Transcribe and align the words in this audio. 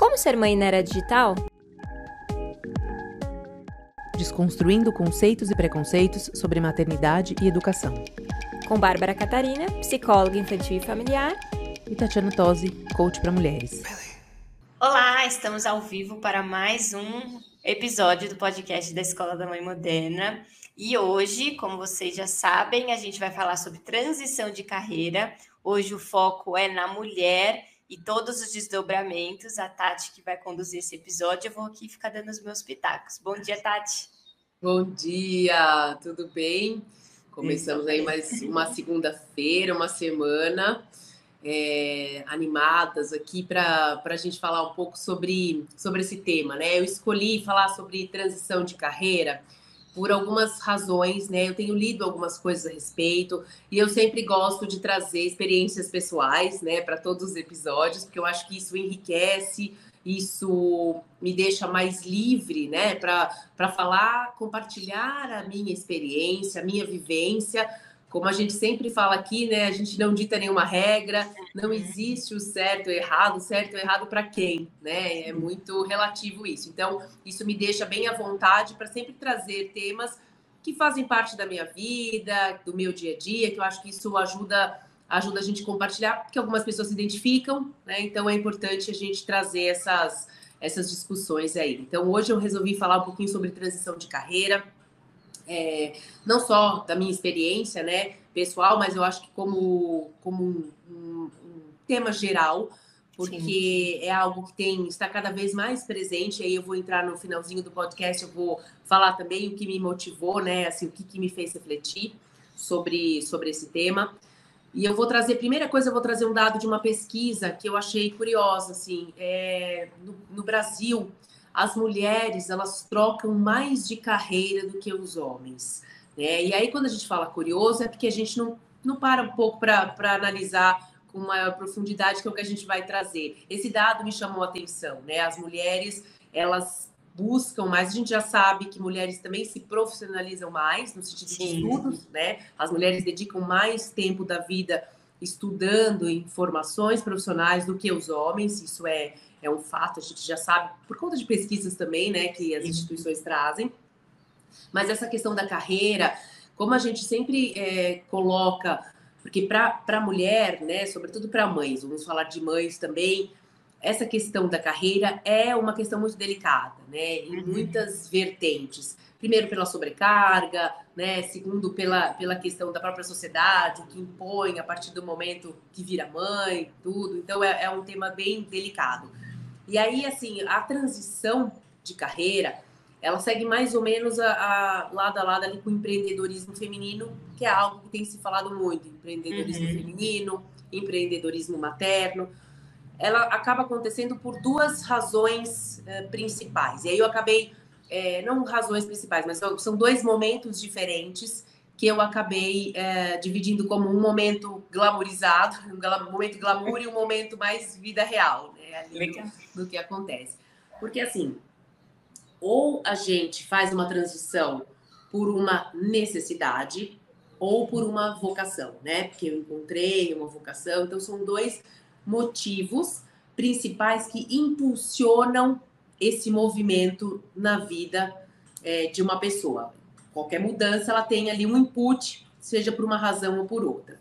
Como 0.00 0.16
ser 0.16 0.34
mãe 0.34 0.56
na 0.56 0.64
era 0.64 0.82
digital? 0.82 1.34
Desconstruindo 4.16 4.90
conceitos 4.94 5.50
e 5.50 5.54
preconceitos 5.54 6.30
sobre 6.32 6.58
maternidade 6.58 7.36
e 7.42 7.46
educação. 7.46 7.92
Com 8.66 8.80
Bárbara 8.80 9.14
Catarina, 9.14 9.66
psicóloga 9.80 10.38
infantil 10.38 10.78
e 10.78 10.80
familiar. 10.80 11.34
E 11.86 11.94
Tatiana 11.94 12.30
Tosi, 12.34 12.70
coach 12.96 13.20
para 13.20 13.30
mulheres. 13.30 13.82
Olá, 14.80 15.26
estamos 15.26 15.66
ao 15.66 15.82
vivo 15.82 16.16
para 16.16 16.42
mais 16.42 16.94
um 16.94 17.38
episódio 17.62 18.30
do 18.30 18.36
podcast 18.36 18.94
da 18.94 19.02
Escola 19.02 19.36
da 19.36 19.46
Mãe 19.46 19.60
Moderna. 19.60 20.46
E 20.78 20.96
hoje, 20.96 21.56
como 21.56 21.76
vocês 21.76 22.16
já 22.16 22.26
sabem, 22.26 22.90
a 22.90 22.96
gente 22.96 23.20
vai 23.20 23.30
falar 23.30 23.58
sobre 23.58 23.80
transição 23.80 24.50
de 24.50 24.64
carreira. 24.64 25.34
Hoje 25.62 25.94
o 25.94 25.98
foco 25.98 26.56
é 26.56 26.68
na 26.68 26.88
mulher 26.88 27.68
e 27.90 27.98
todos 27.98 28.40
os 28.40 28.52
desdobramentos. 28.52 29.58
A 29.58 29.68
Tati 29.68 30.12
que 30.12 30.22
vai 30.22 30.36
conduzir 30.36 30.78
esse 30.78 30.94
episódio, 30.94 31.48
eu 31.48 31.52
vou 31.52 31.64
aqui 31.64 31.88
ficar 31.88 32.10
dando 32.10 32.28
os 32.28 32.40
meus 32.40 32.62
pitacos. 32.62 33.18
Bom 33.22 33.34
dia, 33.34 33.60
Tati. 33.60 34.08
Bom 34.62 34.84
dia, 34.84 35.98
tudo 36.00 36.28
bem? 36.28 36.82
Começamos 37.32 37.86
aí 37.86 38.02
mais 38.02 38.42
uma 38.42 38.72
segunda-feira, 38.72 39.74
uma 39.74 39.88
semana 39.88 40.86
é, 41.44 42.22
animadas 42.26 43.12
aqui 43.12 43.42
para 43.42 44.02
a 44.04 44.16
gente 44.16 44.38
falar 44.38 44.70
um 44.70 44.74
pouco 44.74 44.98
sobre, 44.98 45.66
sobre 45.76 46.02
esse 46.02 46.18
tema, 46.18 46.56
né? 46.56 46.78
Eu 46.78 46.84
escolhi 46.84 47.42
falar 47.44 47.70
sobre 47.70 48.06
transição 48.08 48.64
de 48.64 48.74
carreira 48.74 49.42
por 49.94 50.12
algumas 50.12 50.60
razões, 50.60 51.28
né? 51.28 51.48
Eu 51.48 51.54
tenho 51.54 51.74
lido 51.74 52.04
algumas 52.04 52.38
coisas 52.38 52.66
a 52.66 52.74
respeito 52.74 53.44
e 53.70 53.78
eu 53.78 53.88
sempre 53.88 54.22
gosto 54.22 54.66
de 54.66 54.78
trazer 54.78 55.20
experiências 55.20 55.88
pessoais, 55.88 56.62
né, 56.62 56.80
para 56.80 56.96
todos 56.96 57.30
os 57.30 57.36
episódios, 57.36 58.04
porque 58.04 58.18
eu 58.18 58.24
acho 58.24 58.46
que 58.48 58.56
isso 58.56 58.76
enriquece, 58.76 59.74
isso 60.04 61.00
me 61.20 61.32
deixa 61.32 61.66
mais 61.66 62.06
livre, 62.06 62.68
né, 62.68 62.94
para 62.94 63.68
falar, 63.76 64.34
compartilhar 64.38 65.30
a 65.32 65.48
minha 65.48 65.72
experiência, 65.72 66.62
a 66.62 66.64
minha 66.64 66.86
vivência 66.86 67.68
como 68.10 68.26
a 68.26 68.32
gente 68.32 68.52
sempre 68.52 68.90
fala 68.90 69.14
aqui, 69.14 69.46
né? 69.46 69.68
A 69.68 69.70
gente 69.70 69.96
não 69.96 70.12
dita 70.12 70.36
nenhuma 70.36 70.64
regra, 70.64 71.30
não 71.54 71.68
uhum. 71.68 71.74
existe 71.74 72.34
o 72.34 72.40
certo 72.40 72.88
ou 72.88 72.92
errado, 72.92 73.40
certo 73.40 73.74
ou 73.74 73.80
errado 73.80 74.06
para 74.08 74.24
quem, 74.24 74.68
né? 74.82 75.28
É 75.28 75.32
muito 75.32 75.82
relativo 75.84 76.44
isso. 76.44 76.68
Então, 76.68 77.00
isso 77.24 77.46
me 77.46 77.54
deixa 77.54 77.86
bem 77.86 78.08
à 78.08 78.12
vontade 78.12 78.74
para 78.74 78.88
sempre 78.88 79.12
trazer 79.12 79.70
temas 79.72 80.18
que 80.60 80.74
fazem 80.74 81.06
parte 81.06 81.36
da 81.36 81.46
minha 81.46 81.64
vida, 81.64 82.60
do 82.66 82.74
meu 82.74 82.92
dia 82.92 83.14
a 83.14 83.16
dia, 83.16 83.50
que 83.50 83.58
eu 83.58 83.62
acho 83.62 83.80
que 83.80 83.88
isso 83.88 84.14
ajuda 84.16 84.78
ajuda 85.08 85.40
a 85.40 85.42
gente 85.42 85.62
a 85.62 85.66
compartilhar, 85.66 86.22
porque 86.22 86.38
algumas 86.38 86.62
pessoas 86.62 86.86
se 86.86 86.94
identificam, 86.94 87.72
né? 87.84 88.00
Então 88.00 88.30
é 88.30 88.34
importante 88.34 88.90
a 88.90 88.94
gente 88.94 89.24
trazer 89.24 89.64
essas 89.64 90.28
essas 90.60 90.90
discussões 90.90 91.56
aí. 91.56 91.76
Então, 91.80 92.10
hoje 92.10 92.30
eu 92.30 92.38
resolvi 92.38 92.76
falar 92.76 92.98
um 92.98 93.04
pouquinho 93.04 93.28
sobre 93.28 93.50
transição 93.50 93.96
de 93.96 94.06
carreira 94.08 94.62
é, 95.50 95.92
não 96.24 96.38
só 96.38 96.84
da 96.86 96.94
minha 96.94 97.10
experiência, 97.10 97.82
né, 97.82 98.14
pessoal, 98.32 98.78
mas 98.78 98.94
eu 98.94 99.02
acho 99.02 99.22
que 99.22 99.30
como, 99.34 100.10
como 100.22 100.44
um, 100.44 100.70
um, 100.88 101.30
um 101.44 101.60
tema 101.86 102.12
geral, 102.12 102.70
porque 103.16 103.40
Sim. 103.40 103.98
é 104.00 104.10
algo 104.10 104.46
que 104.46 104.54
tem 104.54 104.86
está 104.86 105.06
cada 105.08 105.30
vez 105.30 105.52
mais 105.52 105.84
presente. 105.84 106.42
Aí 106.42 106.54
eu 106.54 106.62
vou 106.62 106.74
entrar 106.74 107.04
no 107.04 107.18
finalzinho 107.18 107.62
do 107.62 107.70
podcast, 107.70 108.22
eu 108.22 108.30
vou 108.30 108.60
falar 108.84 109.12
também 109.12 109.48
o 109.48 109.56
que 109.56 109.66
me 109.66 109.78
motivou, 109.78 110.42
né, 110.42 110.68
assim, 110.68 110.86
o 110.86 110.90
que, 110.90 111.02
que 111.02 111.18
me 111.18 111.28
fez 111.28 111.52
refletir 111.52 112.14
sobre, 112.56 113.20
sobre 113.22 113.50
esse 113.50 113.66
tema. 113.66 114.16
E 114.72 114.84
eu 114.84 114.94
vou 114.94 115.06
trazer, 115.06 115.34
primeira 115.34 115.68
coisa, 115.68 115.88
eu 115.88 115.92
vou 115.92 116.00
trazer 116.00 116.26
um 116.26 116.32
dado 116.32 116.58
de 116.58 116.66
uma 116.66 116.78
pesquisa 116.78 117.50
que 117.50 117.68
eu 117.68 117.76
achei 117.76 118.12
curiosa, 118.12 118.70
assim, 118.70 119.12
é, 119.18 119.88
no, 120.04 120.14
no 120.30 120.42
Brasil, 120.44 121.10
as 121.52 121.76
mulheres 121.76 122.50
elas 122.50 122.84
trocam 122.88 123.34
mais 123.34 123.86
de 123.86 123.96
carreira 123.96 124.68
do 124.68 124.78
que 124.78 124.92
os 124.92 125.16
homens. 125.16 125.82
Né? 126.16 126.44
E 126.44 126.54
aí, 126.54 126.70
quando 126.70 126.86
a 126.86 126.88
gente 126.88 127.06
fala 127.06 127.26
curioso, 127.26 127.82
é 127.82 127.88
porque 127.88 128.06
a 128.06 128.12
gente 128.12 128.38
não, 128.38 128.58
não 128.84 128.96
para 128.96 129.22
um 129.22 129.32
pouco 129.32 129.58
para 129.58 129.94
analisar 130.14 130.90
com 131.08 131.18
maior 131.18 131.56
profundidade, 131.56 132.22
que 132.22 132.28
é 132.28 132.30
o 132.30 132.34
que 132.34 132.40
a 132.40 132.44
gente 132.44 132.64
vai 132.64 132.84
trazer. 132.86 133.44
Esse 133.50 133.68
dado 133.68 134.04
me 134.04 134.12
chamou 134.12 134.42
a 134.42 134.46
atenção, 134.46 135.00
né? 135.06 135.20
As 135.20 135.36
mulheres, 135.36 136.04
elas 136.32 136.88
buscam 137.14 137.66
mais, 137.66 137.88
a 137.88 137.92
gente 137.92 138.10
já 138.10 138.20
sabe 138.20 138.66
que 138.66 138.80
mulheres 138.80 139.18
também 139.18 139.44
se 139.44 139.60
profissionalizam 139.60 140.50
mais, 140.50 140.94
no 140.94 141.02
sentido 141.02 141.28
Sim. 141.28 141.36
de 141.36 141.54
estudos, 141.56 142.08
né? 142.08 142.38
As 142.58 142.70
mulheres 142.70 143.04
dedicam 143.04 143.40
mais 143.40 143.90
tempo 143.90 144.24
da 144.24 144.38
vida 144.38 144.84
estudando 145.20 146.08
em 146.08 146.24
formações 146.24 147.02
profissionais 147.02 147.66
do 147.66 147.76
que 147.76 147.92
os 147.92 148.08
homens, 148.08 148.62
isso 148.62 148.86
é, 148.86 149.14
é 149.42 149.50
um 149.50 149.60
fato, 149.60 150.00
a 150.00 150.02
gente 150.02 150.26
já 150.26 150.36
sabe, 150.36 150.70
por 150.86 150.96
conta 150.96 151.16
de 151.16 151.24
pesquisas 151.24 151.74
também, 151.74 152.10
né, 152.10 152.28
que 152.28 152.54
as 152.54 152.64
instituições 152.64 153.20
trazem. 153.20 153.72
Mas 154.72 154.90
essa 154.90 155.06
questão 155.06 155.34
da 155.34 155.46
carreira, 155.46 156.16
como 156.56 156.74
a 156.74 156.78
gente 156.78 157.04
sempre 157.04 157.52
é, 157.56 158.02
coloca, 158.10 158.84
porque 159.22 159.42
para 159.42 159.82
a 159.86 160.00
mulher, 160.00 160.60
né, 160.60 160.86
sobretudo 160.86 161.28
para 161.28 161.46
mães, 161.46 161.82
vamos 161.82 162.04
falar 162.04 162.24
de 162.24 162.40
mães 162.40 162.78
também, 162.78 163.32
essa 163.80 164.04
questão 164.04 164.46
da 164.46 164.58
carreira 164.58 165.20
é 165.24 165.56
uma 165.56 165.72
questão 165.72 165.98
muito 165.98 166.16
delicada, 166.16 166.74
né, 166.88 167.20
em 167.20 167.38
uhum. 167.38 167.46
muitas 167.46 168.08
vertentes. 168.08 168.96
Primeiro 169.18 169.48
pela 169.48 169.66
sobrecarga, 169.66 170.74
né, 170.96 171.22
segundo 171.22 171.70
pela, 171.70 172.14
pela 172.14 172.36
questão 172.36 172.72
da 172.72 172.80
própria 172.80 173.04
sociedade, 173.04 173.82
o 173.82 173.86
que 173.86 173.98
impõe 173.98 174.58
a 174.58 174.62
partir 174.62 174.92
do 174.92 175.02
momento 175.02 175.54
que 175.72 175.82
vira 175.82 176.06
mãe, 176.06 176.70
tudo. 176.82 177.16
Então 177.16 177.42
é, 177.42 177.64
é 177.64 177.70
um 177.70 177.82
tema 177.82 178.10
bem 178.10 178.42
delicado. 178.42 179.10
E 179.70 179.78
aí, 179.78 180.04
assim, 180.04 180.42
a 180.42 180.60
transição 180.62 181.52
de 181.84 181.94
carreira, 181.94 182.58
ela 183.00 183.20
segue 183.20 183.44
mais 183.44 183.72
ou 183.72 183.80
menos 183.80 184.18
a, 184.18 184.32
a 184.32 184.92
lado 184.92 185.18
a 185.18 185.22
lado 185.22 185.44
ali 185.44 185.58
com 185.58 185.70
o 185.70 185.72
empreendedorismo 185.72 186.56
feminino, 186.56 187.16
que 187.36 187.44
é 187.46 187.48
algo 187.48 187.78
que 187.84 187.88
tem 187.88 188.04
se 188.04 188.18
falado 188.18 188.52
muito, 188.52 188.88
empreendedorismo 188.88 189.68
uhum. 189.68 189.74
feminino, 189.74 190.44
empreendedorismo 190.72 191.56
materno. 191.56 192.28
Ela 192.98 193.22
acaba 193.26 193.62
acontecendo 193.62 194.16
por 194.16 194.42
duas 194.42 194.82
razões 194.82 195.84
uh, 195.86 196.10
principais. 196.10 196.84
E 196.84 196.88
aí 196.88 196.98
eu 196.98 197.06
acabei, 197.06 197.52
é, 197.88 198.22
não 198.22 198.42
razões 198.42 198.84
principais, 198.84 199.24
mas 199.24 199.40
são 199.58 199.76
dois 199.76 200.02
momentos 200.02 200.60
diferentes 200.60 201.46
que 201.76 201.86
eu 201.86 201.98
acabei 201.98 202.72
é, 202.74 203.16
dividindo 203.18 203.66
como 203.66 203.88
um 203.88 204.00
momento 204.00 204.62
glamourizado, 204.68 205.56
um 205.72 206.10
momento 206.10 206.38
glamour 206.40 206.78
e 206.82 206.88
um 206.88 206.92
momento 206.92 207.38
mais 207.38 207.76
vida 207.76 208.02
real, 208.02 208.52
né? 208.52 208.59
Do 209.54 209.66
que 209.66 209.76
acontece. 209.76 210.36
Porque 210.78 211.00
assim, 211.00 211.36
ou 212.40 212.82
a 212.84 212.94
gente 212.94 213.46
faz 213.46 213.72
uma 213.72 213.88
transição 213.88 214.64
por 215.10 215.28
uma 215.28 215.70
necessidade 215.74 216.98
ou 217.38 217.66
por 217.66 217.82
uma 217.82 218.14
vocação, 218.14 218.74
né? 218.82 219.04
Porque 219.04 219.26
eu 219.26 219.38
encontrei 219.38 220.14
uma 220.14 220.26
vocação, 220.26 220.84
então 220.84 221.00
são 221.00 221.24
dois 221.24 221.62
motivos 222.06 223.02
principais 223.34 224.06
que 224.06 224.26
impulsionam 224.30 225.60
esse 226.00 226.30
movimento 226.30 227.22
na 227.34 227.58
vida 227.58 228.14
é, 228.62 228.86
de 228.86 229.02
uma 229.02 229.18
pessoa 229.18 229.72
qualquer 230.12 230.40
mudança 230.40 230.90
ela 230.90 231.02
tem 231.02 231.30
ali 231.30 231.46
um 231.46 231.56
input, 231.56 232.26
seja 232.38 232.72
por 232.72 232.84
uma 232.84 232.96
razão 232.96 233.38
ou 233.38 233.44
por 233.46 233.64
outra. 233.64 233.98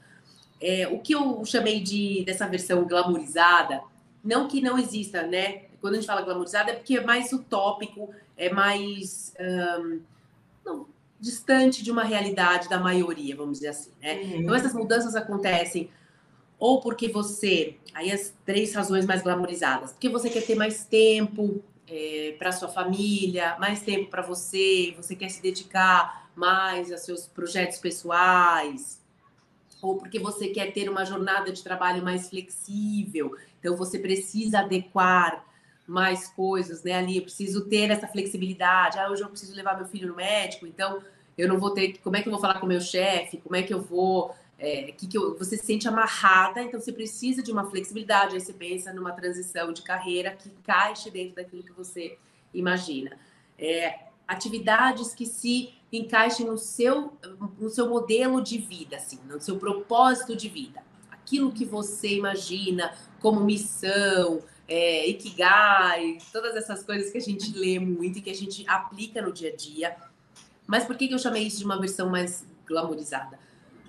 É, 0.61 0.87
o 0.87 0.99
que 0.99 1.13
eu 1.13 1.43
chamei 1.45 1.79
de 1.79 2.23
dessa 2.25 2.47
versão 2.47 2.85
glamourizada, 2.85 3.81
não 4.23 4.47
que 4.47 4.61
não 4.61 4.77
exista, 4.77 5.23
né? 5.23 5.63
Quando 5.81 5.93
a 5.93 5.97
gente 5.97 6.07
fala 6.07 6.21
glamourizada 6.21 6.71
é 6.71 6.75
porque 6.75 6.97
é 6.97 7.03
mais 7.03 7.31
utópico, 7.31 8.09
é 8.37 8.49
mais 8.51 9.33
um, 9.39 10.01
não, 10.65 10.85
distante 11.19 11.83
de 11.83 11.91
uma 11.91 12.03
realidade 12.03 12.69
da 12.69 12.79
maioria, 12.79 13.35
vamos 13.35 13.59
dizer 13.59 13.69
assim, 13.69 13.91
né? 14.01 14.15
Uhum. 14.15 14.41
Então 14.41 14.55
essas 14.55 14.73
mudanças 14.73 15.15
acontecem 15.15 15.89
ou 16.57 16.81
porque 16.81 17.07
você, 17.07 17.77
aí 17.93 18.11
as 18.11 18.33
três 18.45 18.73
razões 18.75 19.05
mais 19.05 19.21
glamorizadas, 19.21 19.93
porque 19.93 20.09
você 20.09 20.29
quer 20.29 20.45
ter 20.45 20.55
mais 20.55 20.83
tempo, 20.83 21.63
é, 21.87 22.35
para 22.37 22.51
sua 22.51 22.67
família, 22.67 23.57
mais 23.59 23.81
tempo 23.81 24.09
para 24.09 24.21
você, 24.21 24.93
você 24.95 25.15
quer 25.15 25.29
se 25.29 25.41
dedicar 25.41 26.29
mais 26.35 26.91
a 26.91 26.97
seus 26.97 27.25
projetos 27.25 27.79
pessoais, 27.79 29.01
ou 29.81 29.97
porque 29.97 30.19
você 30.19 30.49
quer 30.49 30.71
ter 30.73 30.89
uma 30.89 31.05
jornada 31.05 31.51
de 31.51 31.63
trabalho 31.63 32.03
mais 32.03 32.29
flexível, 32.29 33.35
então 33.59 33.75
você 33.75 33.99
precisa 33.99 34.59
adequar 34.59 35.45
mais 35.87 36.27
coisas, 36.27 36.83
né? 36.83 36.93
Ali 36.93 37.17
eu 37.17 37.23
preciso 37.23 37.65
ter 37.65 37.89
essa 37.89 38.07
flexibilidade. 38.07 38.99
Ah, 38.99 39.09
hoje 39.09 39.23
eu 39.23 39.29
preciso 39.29 39.55
levar 39.55 39.75
meu 39.75 39.87
filho 39.87 40.07
no 40.07 40.15
médico, 40.15 40.65
então 40.67 41.01
eu 41.37 41.47
não 41.47 41.59
vou 41.59 41.71
ter. 41.71 41.97
Como 41.99 42.15
é 42.15 42.21
que 42.21 42.27
eu 42.27 42.31
vou 42.31 42.41
falar 42.41 42.59
com 42.59 42.67
meu 42.67 42.81
chefe? 42.81 43.37
Como 43.37 43.55
é 43.55 43.63
que 43.63 43.73
eu 43.73 43.81
vou 43.81 44.35
é, 44.59 44.91
que, 44.91 45.07
que 45.07 45.17
eu, 45.17 45.37
você 45.37 45.57
se 45.57 45.65
sente 45.65 45.87
amarrada, 45.87 46.61
então 46.61 46.79
você 46.79 46.91
precisa 46.91 47.41
de 47.41 47.51
uma 47.51 47.69
flexibilidade. 47.69 48.35
Aí 48.35 48.41
você 48.41 48.53
pensa 48.53 48.93
numa 48.93 49.13
transição 49.13 49.71
de 49.71 49.81
carreira 49.81 50.31
que 50.31 50.49
encaixe 50.49 51.09
dentro 51.09 51.35
daquilo 51.35 51.63
que 51.63 51.71
você 51.71 52.17
imagina. 52.53 53.17
É, 53.57 53.99
atividades 54.27 55.15
que 55.15 55.25
se 55.25 55.73
encaixem 55.91 56.45
no 56.45 56.57
seu, 56.57 57.13
no 57.57 57.69
seu 57.69 57.89
modelo 57.89 58.43
de 58.43 58.57
vida, 58.57 58.97
assim, 58.97 59.19
no 59.25 59.41
seu 59.41 59.57
propósito 59.57 60.35
de 60.35 60.49
vida. 60.49 60.83
Aquilo 61.29 61.51
que 61.51 61.63
você 61.63 62.15
imagina 62.15 62.91
como 63.19 63.39
missão, 63.41 64.41
é, 64.67 65.07
Ikigai, 65.07 66.17
todas 66.33 66.55
essas 66.55 66.81
coisas 66.81 67.11
que 67.11 67.19
a 67.19 67.21
gente 67.21 67.55
lê 67.55 67.77
muito 67.77 68.17
e 68.17 68.21
que 68.21 68.31
a 68.31 68.35
gente 68.35 68.67
aplica 68.67 69.21
no 69.21 69.31
dia 69.31 69.53
a 69.53 69.55
dia. 69.55 69.95
Mas 70.65 70.85
por 70.85 70.97
que, 70.97 71.07
que 71.07 71.13
eu 71.13 71.19
chamei 71.19 71.43
isso 71.43 71.59
de 71.59 71.65
uma 71.65 71.79
versão 71.79 72.09
mais 72.09 72.43
glamorizada? 72.65 73.37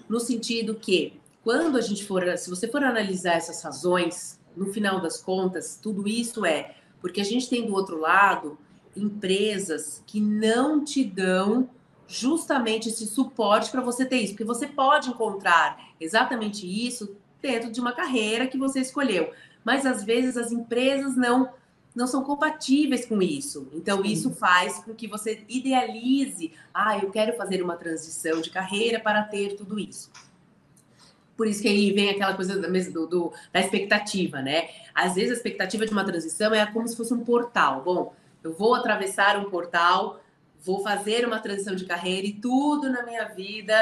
No 0.06 0.20
sentido 0.20 0.75
que, 0.75 1.19
quando 1.42 1.78
a 1.78 1.81
gente 1.81 2.04
for, 2.04 2.37
se 2.37 2.50
você 2.50 2.69
for 2.69 2.84
analisar 2.84 3.37
essas 3.37 3.62
razões, 3.62 4.38
no 4.54 4.70
final 4.70 5.00
das 5.00 5.22
contas, 5.22 5.78
tudo 5.82 6.06
isso 6.06 6.44
é 6.44 6.75
porque 7.00 7.22
a 7.22 7.25
gente 7.25 7.48
tem 7.48 7.66
do 7.66 7.72
outro 7.75 7.98
lado 7.98 8.58
empresas 8.94 10.02
que 10.06 10.20
não 10.20 10.84
te 10.84 11.02
dão 11.02 11.70
justamente 12.06 12.90
esse 12.90 13.06
suporte 13.06 13.70
para 13.70 13.81
você 13.81 14.04
ter 14.04 14.19
isso, 14.19 14.34
porque 14.34 14.44
você 14.44 14.66
pode 14.66 15.08
encontrar 15.08 15.94
exatamente 15.98 16.66
isso 16.66 17.16
dentro 17.40 17.70
de 17.70 17.81
uma 17.81 17.92
carreira 17.92 18.46
que 18.46 18.58
você 18.58 18.81
escolheu, 18.81 19.32
mas 19.64 19.87
às 19.87 20.04
vezes 20.04 20.37
as 20.37 20.52
empresas 20.52 21.16
não 21.16 21.50
não 21.94 22.06
são 22.06 22.22
compatíveis 22.22 23.04
com 23.04 23.20
isso. 23.20 23.69
Então 23.72 24.02
Sim. 24.02 24.12
isso 24.12 24.31
faz 24.31 24.78
com 24.78 24.94
que 24.94 25.08
você 25.08 25.44
idealize, 25.48 26.52
ah, 26.72 26.96
eu 26.96 27.10
quero 27.10 27.37
fazer 27.37 27.62
uma 27.62 27.76
transição 27.76 28.40
de 28.40 28.48
carreira 28.48 29.00
para 29.00 29.25
ter 29.25 29.56
tudo 29.56 29.78
isso. 29.78 30.10
Por 31.37 31.46
isso 31.46 31.62
que 31.62 31.69
aí 31.69 31.92
vem 31.92 32.10
aquela 32.10 32.34
coisa 32.34 32.60
do, 32.60 33.06
do, 33.06 33.32
da 33.52 33.60
expectativa, 33.60 34.42
né? 34.42 34.69
Às 34.94 35.14
vezes 35.14 35.31
a 35.31 35.34
expectativa 35.34 35.87
de 35.87 35.92
uma 35.92 36.04
transição 36.04 36.54
é 36.54 36.64
como 36.66 36.87
se 36.87 36.96
fosse 36.96 37.14
um 37.14 37.25
portal. 37.25 37.82
Bom, 37.82 38.14
eu 38.44 38.52
vou 38.52 38.75
atravessar 38.75 39.38
um 39.38 39.48
portal, 39.48 40.20
vou 40.62 40.82
fazer 40.82 41.26
uma 41.26 41.38
transição 41.38 41.75
de 41.75 41.87
carreira 41.87 42.26
e 42.26 42.34
tudo 42.34 42.90
na 42.90 43.02
minha 43.02 43.25
vida 43.25 43.75